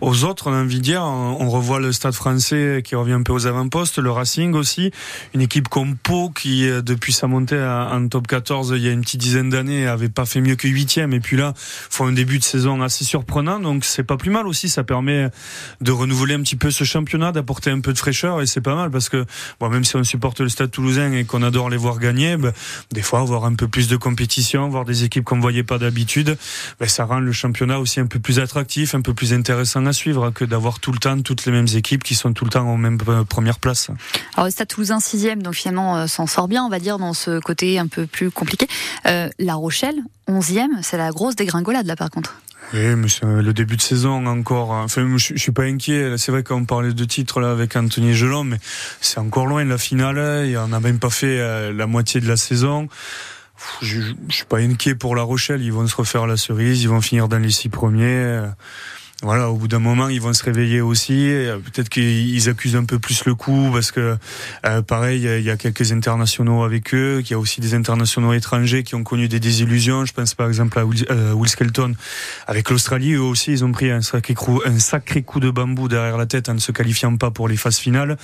aux 0.00 0.24
autres. 0.24 0.50
On 0.50 0.54
a 0.54 0.56
envie 0.56 0.78
de 0.78 0.82
dire, 0.82 1.02
on 1.02 1.32
on 1.42 1.50
revoit 1.50 1.80
le 1.80 1.92
Stade 1.92 2.14
Français 2.14 2.82
qui 2.84 2.94
revient 2.94 3.12
un 3.12 3.22
peu 3.22 3.32
aux 3.32 3.46
avant-postes, 3.46 3.98
le 3.98 4.10
Racing 4.10 4.54
aussi, 4.54 4.92
une 5.34 5.40
équipe 5.40 5.68
comme 5.68 5.96
Pau 5.96 6.30
qui, 6.30 6.66
depuis 6.82 7.12
sa 7.12 7.26
montée 7.26 7.60
en 7.60 8.06
top 8.08 8.26
14 8.26 8.74
il 8.76 8.82
y 8.82 8.88
a 8.88 8.92
une 8.92 9.00
petite 9.02 9.20
dizaine 9.20 9.50
d'années, 9.50 9.86
avait 9.86 10.08
pas 10.08 10.24
fait 10.24 10.40
mieux 10.40 10.54
que 10.54 10.68
huitième, 10.68 11.12
et 11.12 11.20
puis 11.20 11.36
là, 11.36 11.52
font 11.56 12.06
un 12.06 12.12
début 12.12 12.38
de 12.38 12.44
saison 12.44 12.80
assez 12.80 12.91
surprenant, 12.92 13.58
donc 13.58 13.84
c'est 13.84 14.02
pas 14.02 14.16
plus 14.16 14.30
mal 14.30 14.46
aussi. 14.46 14.68
Ça 14.68 14.84
permet 14.84 15.28
de 15.80 15.92
renouveler 15.92 16.34
un 16.34 16.42
petit 16.42 16.56
peu 16.56 16.70
ce 16.70 16.84
championnat, 16.84 17.32
d'apporter 17.32 17.70
un 17.70 17.80
peu 17.80 17.92
de 17.92 17.98
fraîcheur, 17.98 18.40
et 18.40 18.46
c'est 18.46 18.60
pas 18.60 18.74
mal 18.74 18.90
parce 18.90 19.08
que, 19.08 19.24
bon, 19.60 19.68
même 19.68 19.84
si 19.84 19.96
on 19.96 20.04
supporte 20.04 20.40
le 20.40 20.48
Stade 20.48 20.70
Toulousain 20.70 21.12
et 21.12 21.24
qu'on 21.24 21.42
adore 21.42 21.70
les 21.70 21.76
voir 21.76 21.98
gagner, 21.98 22.36
ben, 22.36 22.52
des 22.92 23.02
fois 23.02 23.20
avoir 23.20 23.44
un 23.44 23.54
peu 23.54 23.68
plus 23.68 23.88
de 23.88 23.96
compétition, 23.96 24.68
voir 24.68 24.84
des 24.84 25.04
équipes 25.04 25.24
qu'on 25.24 25.40
voyait 25.40 25.64
pas 25.64 25.78
d'habitude, 25.78 26.36
ben, 26.78 26.88
ça 26.88 27.04
rend 27.04 27.20
le 27.20 27.32
championnat 27.32 27.78
aussi 27.78 28.00
un 28.00 28.06
peu 28.06 28.18
plus 28.18 28.38
attractif, 28.38 28.94
un 28.94 29.00
peu 29.00 29.14
plus 29.14 29.32
intéressant 29.32 29.84
à 29.86 29.92
suivre 29.92 30.30
que 30.30 30.44
d'avoir 30.44 30.80
tout 30.80 30.92
le 30.92 30.98
temps 30.98 31.20
toutes 31.20 31.46
les 31.46 31.52
mêmes 31.52 31.68
équipes 31.74 32.02
qui 32.02 32.14
sont 32.14 32.32
tout 32.32 32.44
le 32.44 32.50
temps 32.50 32.66
en 32.66 32.76
même 32.76 32.98
euh, 33.08 33.24
première 33.24 33.58
place. 33.58 33.90
Alors, 34.34 34.46
le 34.46 34.50
Stade 34.50 34.68
Toulousain, 34.68 35.00
sixième, 35.00 35.42
donc 35.42 35.54
finalement, 35.54 35.96
euh, 35.96 36.06
s'en 36.06 36.26
sort 36.26 36.48
bien, 36.48 36.64
on 36.64 36.68
va 36.68 36.78
dire, 36.78 36.98
dans 36.98 37.14
ce 37.14 37.40
côté 37.40 37.78
un 37.78 37.86
peu 37.86 38.06
plus 38.06 38.30
compliqué. 38.30 38.66
Euh, 39.06 39.28
la 39.38 39.54
Rochelle, 39.54 39.96
onzième, 40.26 40.80
c'est 40.82 40.96
la 40.96 41.10
grosse 41.10 41.36
dégringolade, 41.36 41.86
là, 41.86 41.96
par 41.96 42.10
contre. 42.10 42.40
Oui, 42.74 42.96
mais 42.96 43.08
c'est 43.08 43.24
le 43.24 43.52
début 43.52 43.76
de 43.76 43.82
saison 43.82 44.24
encore. 44.26 44.72
hein. 44.72 44.84
Enfin, 44.84 45.06
je, 45.16 45.36
suis 45.36 45.52
pas 45.52 45.64
inquiet. 45.64 46.16
C'est 46.16 46.32
vrai 46.32 46.42
qu'on 46.42 46.64
parlait 46.64 46.92
de 46.92 47.04
titre 47.04 47.40
là 47.40 47.50
avec 47.50 47.76
Anthony 47.76 48.14
Gelon, 48.14 48.44
mais 48.44 48.58
c'est 49.00 49.18
encore 49.18 49.46
loin 49.46 49.64
la 49.64 49.78
finale. 49.78 50.46
Et 50.46 50.56
on 50.56 50.68
n'a 50.68 50.80
même 50.80 50.98
pas 50.98 51.10
fait 51.10 51.38
euh, 51.38 51.72
la 51.72 51.86
moitié 51.86 52.20
de 52.20 52.28
la 52.28 52.36
saison. 52.36 52.88
Je, 53.82 54.00
je, 54.00 54.12
je 54.28 54.34
suis 54.34 54.44
pas 54.46 54.58
inquiet 54.58 54.94
pour 54.94 55.14
La 55.14 55.22
Rochelle. 55.22 55.62
Ils 55.62 55.72
vont 55.72 55.86
se 55.86 55.96
refaire 55.96 56.26
la 56.26 56.36
cerise. 56.36 56.82
Ils 56.82 56.88
vont 56.88 57.00
finir 57.02 57.28
dans 57.28 57.38
les 57.38 57.50
six 57.50 57.68
premiers. 57.68 58.40
Voilà, 59.24 59.50
au 59.50 59.56
bout 59.56 59.68
d'un 59.68 59.78
moment, 59.78 60.08
ils 60.08 60.20
vont 60.20 60.32
se 60.32 60.42
réveiller 60.42 60.80
aussi. 60.80 61.30
Euh, 61.30 61.58
Peut-être 61.58 61.88
qu'ils 61.88 62.48
accusent 62.48 62.74
un 62.74 62.84
peu 62.84 62.98
plus 62.98 63.24
le 63.24 63.36
coup 63.36 63.70
parce 63.72 63.92
que, 63.92 64.16
euh, 64.66 64.82
pareil, 64.82 65.22
il 65.22 65.44
y 65.44 65.50
a- 65.50 65.56
quelques 65.56 65.92
internationaux 65.92 66.64
avec 66.64 66.92
eux. 66.92 67.20
qu'il 67.22 67.30
y 67.32 67.34
a 67.34 67.38
aussi 67.38 67.60
des 67.60 67.74
internationaux 67.74 68.32
étrangers 68.32 68.82
qui 68.82 68.96
ont 68.96 69.04
connu 69.04 69.28
des 69.28 69.38
désillusions. 69.38 70.04
Je 70.04 70.12
pense 70.12 70.34
par 70.34 70.48
exemple 70.48 70.76
à 70.78 70.84
Will, 70.84 71.06
euh, 71.10 71.44
Skelton 71.46 71.94
avec 72.48 72.68
l'Australie. 72.70 73.12
Eux 73.12 73.20
aussi, 73.22 73.52
ils 73.52 73.64
ont 73.64 73.70
pris 73.70 73.90
un 73.92 74.00
sacré, 74.00 74.34
coup, 74.34 75.38
de 75.40 75.50
bambou 75.50 75.86
derrière 75.88 76.16
la 76.16 76.26
tête 76.26 76.48
en 76.48 76.54
ne 76.54 76.58
se 76.58 76.72
qualifiant 76.72 77.16
pas 77.16 77.30
pour 77.30 77.46
les 77.48 77.56
phases 77.56 77.78
finales. 77.78 78.16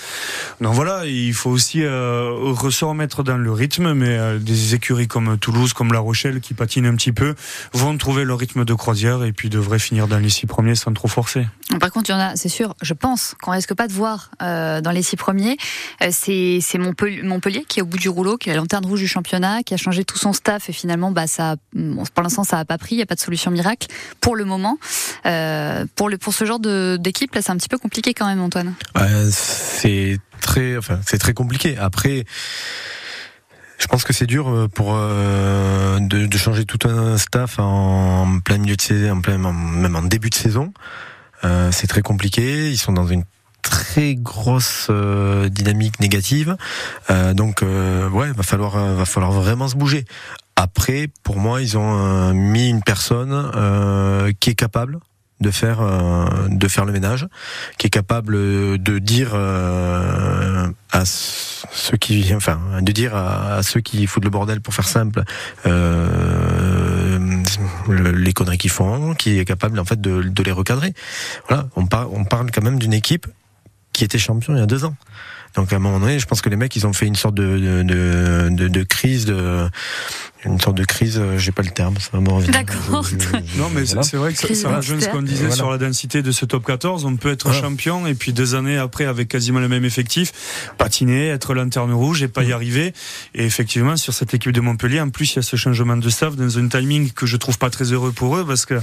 Donc 0.61 0.75
voilà, 0.75 1.07
il 1.07 1.33
faut 1.35 1.51
aussi 1.51 1.83
euh, 1.85 2.55
se 2.71 2.85
remettre 2.85 3.23
dans 3.23 3.39
le 3.39 3.53
rythme. 3.53 3.93
Mais 3.95 4.19
euh, 4.19 4.39
des 4.41 4.75
écuries 4.75 5.07
comme 5.07 5.39
Toulouse, 5.39 5.73
comme 5.75 5.93
La 5.93 6.01
Rochelle, 6.01 6.41
qui 6.41 6.55
patinent 6.55 6.87
un 6.87 6.97
petit 6.97 7.13
peu, 7.13 7.35
vont 7.73 7.97
trouver 7.99 8.25
leur 8.25 8.39
rythme 8.39 8.65
de 8.65 8.75
croisière 8.75 9.23
et 9.23 9.33
puis 9.33 9.49
devraient 9.49 9.79
finir 9.79 10.09
dans 10.09 10.19
les 10.19 10.31
six 10.31 10.47
premiers 10.47 10.75
trop 10.95 11.09
forcer. 11.09 11.47
Par 11.81 11.91
contre, 11.91 12.11
il 12.11 12.13
y 12.13 12.17
en 12.17 12.21
a, 12.21 12.37
c'est 12.37 12.49
sûr, 12.49 12.75
je 12.83 12.95
pense 12.95 13.35
qu'on 13.43 13.51
risque 13.51 13.75
pas 13.75 13.89
de 13.89 13.93
voir 13.93 14.31
euh, 14.43 14.81
dans 14.81 14.91
les 14.91 15.03
six 15.03 15.17
premiers. 15.17 15.57
Euh, 16.03 16.09
c'est 16.11 16.79
Montpellier, 16.79 17.23
Montpellier 17.23 17.65
qui 17.69 17.81
est 17.81 17.83
au 17.83 17.87
bout 17.87 17.99
du 17.99 18.09
rouleau, 18.09 18.37
qui 18.37 18.49
est 18.49 18.53
la 18.53 18.59
lanterne 18.59 18.87
rouge 18.87 19.01
du 19.01 19.09
championnat, 19.09 19.63
qui 19.63 19.75
a 19.75 19.77
changé 19.77 20.05
tout 20.05 20.19
son 20.19 20.33
staff 20.33 20.69
et 20.69 20.73
finalement, 20.73 21.11
bah 21.11 21.27
ça, 21.27 21.57
bon, 21.75 22.05
pour 22.15 22.23
l'instant, 22.23 22.45
ça 22.45 22.59
a 22.59 22.65
pas 22.65 22.79
pris. 22.79 22.95
Il 22.95 22.99
y 22.99 23.03
a 23.03 23.07
pas 23.07 23.15
de 23.15 23.21
solution 23.21 23.51
miracle 23.51 23.89
pour 24.21 24.37
le 24.37 24.45
moment. 24.45 24.79
Euh, 25.27 25.85
pour 25.95 26.09
le 26.09 26.19
pour 26.19 26.35
ce 26.35 26.45
genre 26.45 26.61
de 26.61 26.97
d'équipe, 26.99 27.35
là, 27.35 27.43
c'est 27.43 27.53
un 27.53 27.57
petit 27.57 27.69
peu 27.69 27.79
compliqué 27.79 28.15
quand 28.15 28.27
même, 28.27 28.41
Antoine. 28.41 28.75
Ouais, 28.95 29.29
c'est 29.31 30.19
très, 30.41 30.77
enfin, 30.77 31.01
c'est 31.07 31.19
très 31.19 31.35
compliqué. 31.35 31.77
Après, 31.77 32.25
je 33.79 33.87
pense 33.87 34.05
que 34.05 34.13
c'est 34.13 34.27
dur 34.27 34.49
euh, 34.49 34.69
pour 34.69 34.95
euh, 34.95 35.99
de, 36.01 36.27
de 36.27 36.39
changer 36.39 36.65
tout 36.65 36.87
un 36.89 37.17
staff 37.17 37.59
en 37.59 38.41
plein 38.45 38.59
milieu 38.59 38.77
de 38.77 38.83
saison, 38.83 39.13
en 39.17 39.21
plein, 39.21 39.39
même 39.39 39.97
en 39.97 40.03
début 40.03 40.31
de 40.31 40.35
saison. 40.35 40.73
Euh, 41.45 41.71
c'est 41.73 41.87
très 41.87 42.03
compliqué. 42.03 42.71
Ils 42.71 42.79
sont 42.79 42.93
dans 42.93 43.07
une 43.07 43.25
très 43.63 44.15
grosse 44.15 44.89
euh, 44.91 45.49
dynamique 45.49 46.01
négative. 46.01 46.57
Euh, 47.11 47.35
donc, 47.35 47.63
euh, 47.63 48.09
ouais, 48.09 48.33
va 48.33 48.43
falloir, 48.43 48.77
va 48.95 49.05
falloir 49.05 49.33
vraiment 49.33 49.69
se 49.69 49.77
bouger. 49.77 50.05
Après, 50.57 51.09
pour 51.23 51.39
moi, 51.39 51.63
ils 51.63 51.79
ont 51.79 52.35
mis 52.35 52.69
une 52.69 52.83
personne 52.83 54.33
qui 54.41 54.51
est 54.51 54.55
capable 54.57 54.99
de 55.41 55.53
faire 55.53 55.79
de 56.49 56.67
faire 56.67 56.85
le 56.85 56.91
ménage, 56.91 57.29
qui 57.79 57.87
est 57.87 57.91
capable 57.91 58.35
de 58.79 58.99
dire 58.99 59.37
à 59.37 61.05
ceux 61.73 61.97
qui, 61.97 62.33
enfin, 62.35 62.59
de 62.81 62.93
dire 62.93 63.15
à, 63.15 63.63
ceux 63.63 63.81
qui 63.81 64.07
foutent 64.07 64.25
le 64.25 64.31
bordel 64.31 64.61
pour 64.61 64.75
faire 64.75 64.89
simple, 64.89 65.23
euh, 65.67 67.19
le- 67.89 68.11
les 68.13 68.33
conneries 68.33 68.59
qu'ils 68.59 68.71
font, 68.71 69.15
qui 69.15 69.39
est 69.39 69.45
capable 69.45 69.79
en 69.79 69.85
fait 69.85 70.01
de, 70.01 70.43
les 70.43 70.53
recadrer. 70.53 70.95
Voilà, 71.49 71.69
on 71.77 71.87
parle, 71.87 72.09
on 72.13 72.25
parle 72.25 72.51
quand 72.51 72.63
même 72.63 72.79
d'une 72.79 72.93
équipe 72.95 73.27
qui 73.93 74.05
était 74.05 74.19
champion 74.19 74.55
il 74.55 74.59
y 74.61 74.63
a 74.63 74.67
deux 74.67 74.85
ans. 74.85 74.97
Donc 75.57 75.73
à 75.73 75.77
un 75.77 75.79
moment 75.79 75.99
donné, 75.99 76.19
je 76.19 76.27
pense 76.27 76.41
que 76.43 76.49
les 76.51 76.57
mecs, 76.57 76.77
ils 76.77 76.87
ont 76.87 76.93
fait 76.93 77.07
une 77.07 77.17
sorte 77.17 77.35
de, 77.35 77.83
de- 77.83 78.69
de 78.69 78.83
crise, 78.85 79.25
de 79.25 79.69
une 80.45 80.61
sorte 80.61 80.77
de 80.77 80.85
crise. 80.85 81.19
euh, 81.19 81.37
J'ai 81.39 81.53
pas 81.53 81.63
le 81.63 81.71
terme, 81.71 81.95
ça 81.99 82.11
va 82.13 82.21
me 82.21 82.29
revenir. 82.31 82.53
D'accord. 82.53 83.05
Non, 83.57 83.69
mais 83.75 83.85
c'est 83.87 83.95
voilà. 83.95 84.03
c'est 84.03 84.17
vrai 84.17 84.33
que 84.33 84.55
ça, 84.55 84.77
rejoint 84.77 85.01
ce 85.01 85.09
qu'on 85.09 85.23
disait 85.23 85.41
Voilà. 85.47 85.55
sur 85.57 85.71
la 85.71 85.79
densité 85.79 86.23
de 86.23 86.31
ce 86.31 86.45
top 86.45 86.65
14. 86.65 87.05
On 87.05 87.17
peut 87.17 87.31
être 87.31 87.49
Voilà. 87.49 87.61
champion 87.61 88.07
et 88.07 88.15
puis 88.15 88.33
deux 88.33 88.55
années 88.55 88.79
après, 88.79 89.05
avec 89.05 89.29
quasiment 89.29 89.59
le 89.61 89.69
même 89.69 89.85
effectif, 89.85 90.33
patiner, 90.79 91.29
être 91.29 91.55
lanterne 91.55 91.93
rouge 91.93 92.23
et 92.23 92.29
pas 92.29 92.45
y 92.45 92.53
arriver. 92.53 92.93
Et 93.35 93.45
effectivement, 93.45 93.97
sur 93.97 94.15
cette 94.15 94.33
équipe 94.35 94.53
de 94.53 94.61
Montpellier, 94.61 95.01
en 95.01 95.11
plus, 95.11 95.33
il 95.33 95.37
y 95.37 95.39
a 95.41 95.43
ce 95.43 95.57
changement 95.57 95.97
de 95.97 96.09
staff 96.09 96.37
dans 96.37 96.59
un 96.59 96.69
timing 96.69 97.11
que 97.11 97.27
je 97.27 97.37
trouve 97.37 97.59
pas 97.59 97.71
très 97.71 97.93
heureux 97.93 98.13
pour 98.13 98.37
eux 98.37 98.45
parce 98.47 98.65
que 98.65 98.75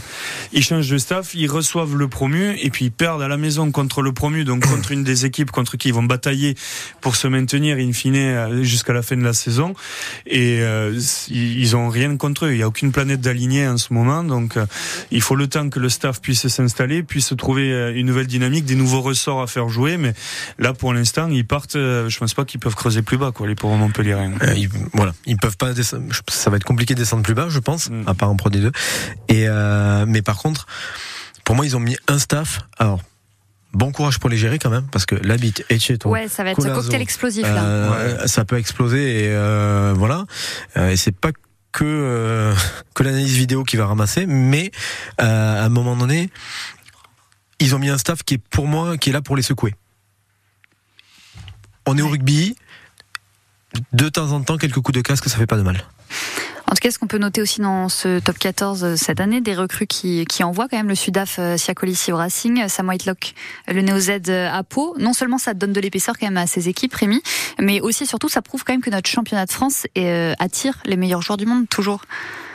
ils 0.52 0.64
changent 0.64 0.90
de 0.90 0.98
staff, 0.98 1.34
ils 1.36 1.50
reçoivent 1.50 1.96
le 1.96 2.08
promu 2.08 2.58
et 2.62 2.70
puis 2.70 2.86
ils 2.86 2.92
perdent 2.92 3.22
à 3.22 3.28
la 3.28 3.38
maison 3.38 3.72
contre 3.72 4.02
le 4.02 4.12
promu, 4.12 4.44
donc 4.44 4.66
contre 4.70 4.92
une 4.92 5.04
des 5.04 5.26
équipes 5.26 5.52
contre 5.52 5.78
qui 5.78 5.88
ils 5.90 5.94
vont 5.94 6.04
batailler 6.04 6.56
pour 7.02 7.16
se 7.16 7.28
maintenir 7.28 7.78
in 7.78 7.94
fine 7.94 8.16
euh, 8.16 8.64
jusqu'à 8.64 8.94
la 8.94 9.02
fin 9.02 9.16
de 9.16 9.24
la 9.24 9.34
saison. 9.34 9.74
Et 10.26 10.60
euh, 10.62 11.00
ils 11.30 11.45
ils 11.54 11.76
ont 11.76 11.90
rien 11.90 12.16
contre 12.18 12.46
eux. 12.46 12.52
Il 12.52 12.58
n'y 12.58 12.64
a 12.64 12.68
aucune 12.68 12.92
planète 12.92 13.22
d'alignée 13.22 13.68
en 13.68 13.78
ce 13.78 13.94
moment, 13.94 14.24
donc 14.24 14.58
euh, 14.58 14.66
il 15.12 15.22
faut 15.22 15.36
le 15.36 15.48
temps 15.48 15.70
que 15.70 15.80
le 15.80 15.90
staff 15.90 16.22
puisse 16.22 16.48
s'installer, 16.48 17.04
puisse 17.04 17.34
trouver 17.38 17.72
euh, 17.72 17.94
une 17.96 18.08
nouvelle 18.08 18.28
dynamique, 18.28 18.66
des 18.66 18.76
nouveaux 18.76 19.02
ressorts 19.02 19.42
à 19.42 19.48
faire 19.48 19.70
jouer. 19.70 19.98
Mais 19.98 20.14
là, 20.60 20.74
pour 20.74 20.94
l'instant, 20.94 21.28
ils 21.30 21.46
partent. 21.46 21.76
euh, 21.76 22.10
Je 22.10 22.18
pense 22.20 22.34
pas 22.34 22.46
qu'ils 22.46 22.60
peuvent 22.60 22.76
creuser 22.76 23.02
plus 23.02 23.18
bas, 23.18 23.32
quoi, 23.32 23.48
les 23.48 23.56
pauvres 23.56 23.76
Montpelliérains. 23.78 24.34
Euh, 24.42 24.54
ils, 24.56 24.70
voilà, 24.94 25.14
ils 25.26 25.38
peuvent 25.38 25.58
pas 25.58 25.74
descendre. 25.74 26.04
Ça 26.30 26.50
va 26.50 26.58
être 26.58 26.64
compliqué 26.64 26.94
de 26.94 27.00
descendre 27.00 27.24
plus 27.24 27.34
bas, 27.36 27.48
je 27.50 27.60
pense, 27.60 27.90
Mm. 27.90 28.04
à 28.08 28.14
part 28.14 28.30
en 28.30 28.36
Pro 28.36 28.50
D2. 28.50 28.72
Et 29.30 29.46
euh, 29.48 30.06
mais 30.08 30.22
par 30.22 30.38
contre, 30.38 30.66
pour 31.44 31.56
moi, 31.56 31.66
ils 31.66 31.76
ont 31.76 31.80
mis 31.80 31.96
un 32.08 32.18
staff. 32.20 32.62
Alors, 32.78 33.00
bon 33.76 33.92
courage 33.92 34.20
pour 34.20 34.30
les 34.30 34.38
gérer 34.38 34.58
quand 34.60 34.70
même, 34.70 34.88
parce 34.92 35.06
que 35.06 35.16
l'habit 35.16 35.54
est 35.70 35.80
chez 35.80 35.98
toi. 35.98 36.12
Ouais, 36.12 36.28
ça 36.28 36.44
va 36.44 36.52
être 36.52 36.58
ce 36.62 36.68
Colazo. 36.68 36.82
cocktail 36.82 37.02
explosif 37.02 37.44
là. 37.44 37.64
Euh, 37.64 38.28
Ça 38.28 38.46
peut 38.46 38.58
exploser 38.58 39.26
et 39.26 39.30
euh, 39.30 39.94
voilà. 39.96 40.26
Euh, 40.78 40.90
et 40.90 40.98
c'est 40.98 41.12
pas 41.16 41.32
que 41.72 41.84
euh, 41.84 42.54
que 42.96 43.04
l'analyse 43.04 43.36
vidéo 43.36 43.64
qui 43.64 43.78
va 43.78 43.86
ramasser, 43.86 44.26
mais 44.26 44.72
euh, 45.22 45.62
à 45.62 45.66
un 45.66 45.70
moment 45.70 45.96
donné, 45.96 46.30
ils 47.60 47.76
ont 47.76 47.80
mis 47.80 47.90
un 47.90 47.98
staff 47.98 48.24
qui 48.24 48.36
est 48.36 48.38
pour 48.50 48.68
moi 48.68 48.98
qui 48.98 49.10
est 49.10 49.14
là 49.14 49.22
pour 49.22 49.36
les 49.36 49.44
secouer. 49.44 49.76
On 51.86 51.98
est 51.98 52.02
au 52.02 52.08
rugby. 52.10 52.56
De 53.92 54.08
temps 54.08 54.32
en 54.32 54.42
temps, 54.42 54.58
quelques 54.58 54.76
coups 54.80 54.96
de 54.96 55.02
casque, 55.02 55.28
ça 55.28 55.36
fait 55.38 55.48
pas 55.48 55.58
de 55.58 55.62
mal. 55.62 55.84
En 56.68 56.74
tout 56.74 56.82
cas, 56.82 56.90
ce 56.90 56.98
qu'on 56.98 57.06
peut 57.06 57.20
noter 57.20 57.42
aussi 57.42 57.62
dans 57.62 57.90
ce 57.90 58.20
top 58.20 58.40
14 58.40 58.84
euh, 58.84 58.96
cette 58.96 59.20
année, 59.20 59.40
des 59.40 59.54
recrues 59.54 59.86
qui, 59.86 60.26
qui 60.26 60.44
envoient 60.44 60.68
quand 60.68 60.78
même 60.78 60.88
le 60.88 60.96
Sudaf 60.96 61.38
euh, 61.38 61.58
Siakolissi 61.58 62.12
au 62.12 62.18
Racing, 62.18 62.68
Sam 62.68 62.88
Whitelock, 62.88 63.36
euh, 63.70 63.74
le 63.74 63.82
Néo 63.82 64.00
Z 64.00 64.30
à 64.30 64.64
Pau. 64.64 64.96
Non 64.98 65.14
seulement 65.14 65.38
ça 65.38 65.54
donne 65.54 65.74
de 65.74 65.80
l'épaisseur 65.80 66.18
quand 66.18 66.26
même 66.26 66.38
à 66.38 66.48
ces 66.48 66.68
équipes, 66.68 66.94
Rémi, 66.96 67.22
mais 67.60 67.82
aussi 67.82 68.08
surtout 68.08 68.30
ça 68.30 68.42
prouve 68.42 68.64
quand 68.64 68.74
même 68.74 68.82
que 68.82 68.90
notre 68.90 69.10
championnat 69.10 69.46
de 69.46 69.52
France 69.52 69.86
attire 70.40 70.76
les 70.86 70.98
meilleurs 70.98 71.22
joueurs 71.22 71.38
du 71.38 71.46
monde 71.46 71.70
toujours. 71.70 72.02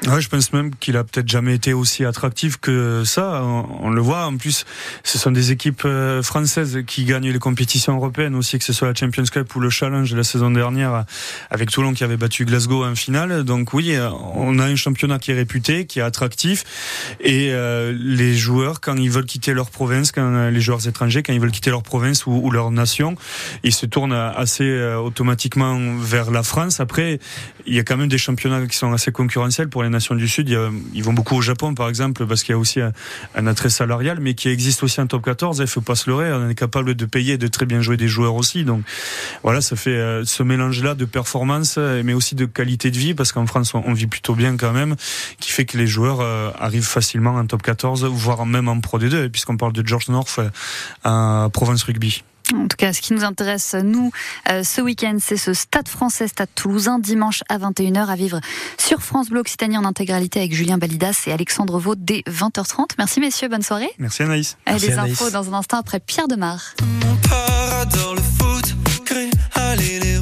Ouais, 0.07 0.21
je 0.21 0.29
pense 0.29 0.53
même 0.55 0.75
qu'il 0.75 0.97
a 0.97 1.05
peut-être 1.05 1.29
jamais 1.29 1.55
été 1.55 1.75
aussi 1.75 2.05
attractif 2.05 2.57
que 2.57 3.05
ça. 3.05 3.43
On, 3.45 3.67
on 3.83 3.91
le 3.91 4.01
voit. 4.01 4.25
En 4.25 4.37
plus, 4.39 4.65
ce 5.05 5.19
sont 5.19 5.31
des 5.31 5.53
équipes 5.53 5.87
françaises 6.23 6.81
qui 6.87 7.05
gagnent 7.05 7.31
les 7.31 7.39
compétitions 7.39 7.97
européennes 7.97 8.35
aussi, 8.35 8.59
que 8.59 8.65
ce 8.65 8.73
soit 8.73 8.89
la 8.89 8.95
Champions 8.95 9.25
Cup 9.25 9.55
ou 9.55 9.61
le 9.61 9.69
Challenge 9.69 10.11
de 10.11 10.17
la 10.17 10.25
saison 10.25 10.51
dernière 10.51 11.05
avec 11.51 11.71
Toulon 11.71 11.93
qui 11.93 12.03
avait 12.03 12.17
battu 12.17 12.47
Glasgow 12.47 12.85
en 12.85 12.95
finale. 12.95 13.45
Donc 13.45 13.75
oui, 13.75 13.95
on 14.35 14.59
a 14.59 14.65
un 14.65 14.77
championnat 14.77 15.19
qui 15.19 15.31
est 15.31 15.35
réputé, 15.35 15.87
qui 15.87 15.99
est 15.99 16.03
attractif, 16.03 16.65
et 17.21 17.53
les 17.93 18.35
joueurs, 18.35 18.81
quand 18.81 18.97
ils 18.97 19.11
veulent 19.11 19.27
quitter 19.27 19.53
leur 19.53 19.71
province, 19.71 20.13
quand 20.13 20.49
les 20.49 20.61
joueurs 20.61 20.87
étrangers, 20.87 21.23
quand 21.23 21.33
ils 21.33 21.41
veulent 21.41 21.51
quitter 21.51 21.71
leur 21.71 21.83
province 21.83 22.27
ou, 22.27 22.51
leur 22.51 22.71
nation, 22.71 23.15
ils 23.63 23.75
se 23.75 23.87
tournent 23.87 24.13
assez 24.13 24.95
automatiquement 24.95 25.79
vers 25.99 26.31
la 26.31 26.43
France. 26.43 26.81
Après, 26.81 27.19
il 27.67 27.75
y 27.75 27.79
a 27.79 27.85
quand 27.85 27.97
même 27.97 28.09
des 28.09 28.19
championnats 28.19 28.67
qui 28.67 28.77
sont 28.77 28.93
assez 28.93 29.13
concurrentiels 29.13 29.69
pour 29.69 29.83
les 29.83 29.89
nations 29.89 30.15
du 30.15 30.29
Sud. 30.29 30.49
ils 30.95 31.03
vont 31.03 31.13
beaucoup 31.13 31.37
au 31.37 31.41
Japon, 31.41 31.75
par 31.75 31.89
exemple, 31.89 32.27
parce 32.27 32.43
qu'il 32.43 32.53
y 32.53 32.57
a 32.57 32.59
aussi 32.59 32.81
un, 32.81 33.47
attrait 33.47 33.71
salarial, 33.71 34.19
mais 34.21 34.35
qui 34.35 34.49
existe 34.49 34.83
aussi 34.83 35.01
en 35.01 35.07
top 35.07 35.25
14. 35.25 35.59
Il 35.61 35.67
faut 35.67 35.81
pas 35.81 35.95
se 35.95 36.09
leurrer. 36.09 36.33
On 36.33 36.49
est 36.49 36.55
capable 36.55 36.95
de 36.95 37.05
payer 37.05 37.35
et 37.35 37.39
de 37.39 37.47
très 37.47 37.67
bien 37.67 37.81
jouer 37.81 37.97
des 37.97 38.09
joueurs 38.09 38.35
aussi. 38.35 38.65
Donc 38.65 38.83
voilà, 39.43 39.61
ça 39.61 39.77
fait 39.77 39.91
euh, 39.91 40.25
ce 40.25 40.43
mélange-là 40.43 40.95
de 40.95 41.05
performance, 41.05 41.79
mais 41.79 42.13
aussi 42.13 42.35
de 42.35 42.47
qualité 42.47 42.91
de 42.91 42.99
vie, 42.99 43.15
parce 43.15 43.33
qu'en 43.33 43.47
France, 43.47 43.75
on, 43.75 43.90
vit 43.93 44.07
plutôt 44.07 44.35
bien 44.35 44.57
quand 44.57 44.73
même, 44.73 44.97
qui 45.39 45.51
fait 45.51 45.65
que 45.65 45.79
les 45.79 45.87
joueurs 45.87 46.21
euh, 46.21 46.51
arrivent 46.59 46.83
facilement 46.83 47.35
en 47.35 47.47
top 47.47 47.63
14, 47.63 48.05
voire 48.05 48.47
même 48.47 48.69
en 48.69 48.81
Pro 48.81 48.99
D2, 48.99 49.29
puisqu'on 49.29 49.57
parle 49.57 49.73
de 49.73 49.87
George 49.87 50.09
North 50.09 50.39
euh, 50.39 50.51
à 51.05 51.49
Provence 51.51 51.83
Rugby. 51.85 52.23
En 52.55 52.67
tout 52.67 52.77
cas, 52.77 52.93
ce 52.93 53.01
qui 53.01 53.13
nous 53.13 53.25
intéresse, 53.25 53.75
nous, 53.75 54.11
euh, 54.51 54.65
ce 54.65 54.81
week-end, 54.81 55.17
c'est 55.21 55.37
ce 55.37 55.55
Stade 55.55 55.89
français, 55.89 56.27
Stade 56.27 56.49
toulousain, 56.55 56.99
dimanche 56.99 57.43
à 57.49 57.59
21h, 57.59 58.09
à 58.09 58.17
vivre 58.17 58.41
sur 58.79 59.03
France 59.03 59.31
Bleu 59.31 59.41
Occitanie 59.41 59.79
en 59.79 59.85
intégralité 59.85 60.41
avec 60.41 60.53
Julien 60.53 60.79
Balidas 60.79 61.25
et 61.27 61.33
Alexandre 61.33 61.79
Vaud 61.79 61.95
dès 61.97 62.23
20h30. 62.29 62.91
Merci 62.99 63.21
messieurs, 63.21 63.49
bonne 63.49 63.63
soirée. 63.63 63.91
Merci 63.99 64.23
Anaïs. 64.23 64.57
Merci 64.67 64.89
les 64.89 64.99
infos 64.99 65.31
dans 65.31 65.49
un 65.55 65.59
instant 65.59 65.79
après 65.79 66.01
Pierre 66.01 66.29
Demar. 66.29 66.75
Mon 66.83 67.17
père 67.17 67.79
adore 67.83 68.17
le 68.17 68.23
foot, 68.23 68.75
allez 69.55 70.01
les 70.01 70.20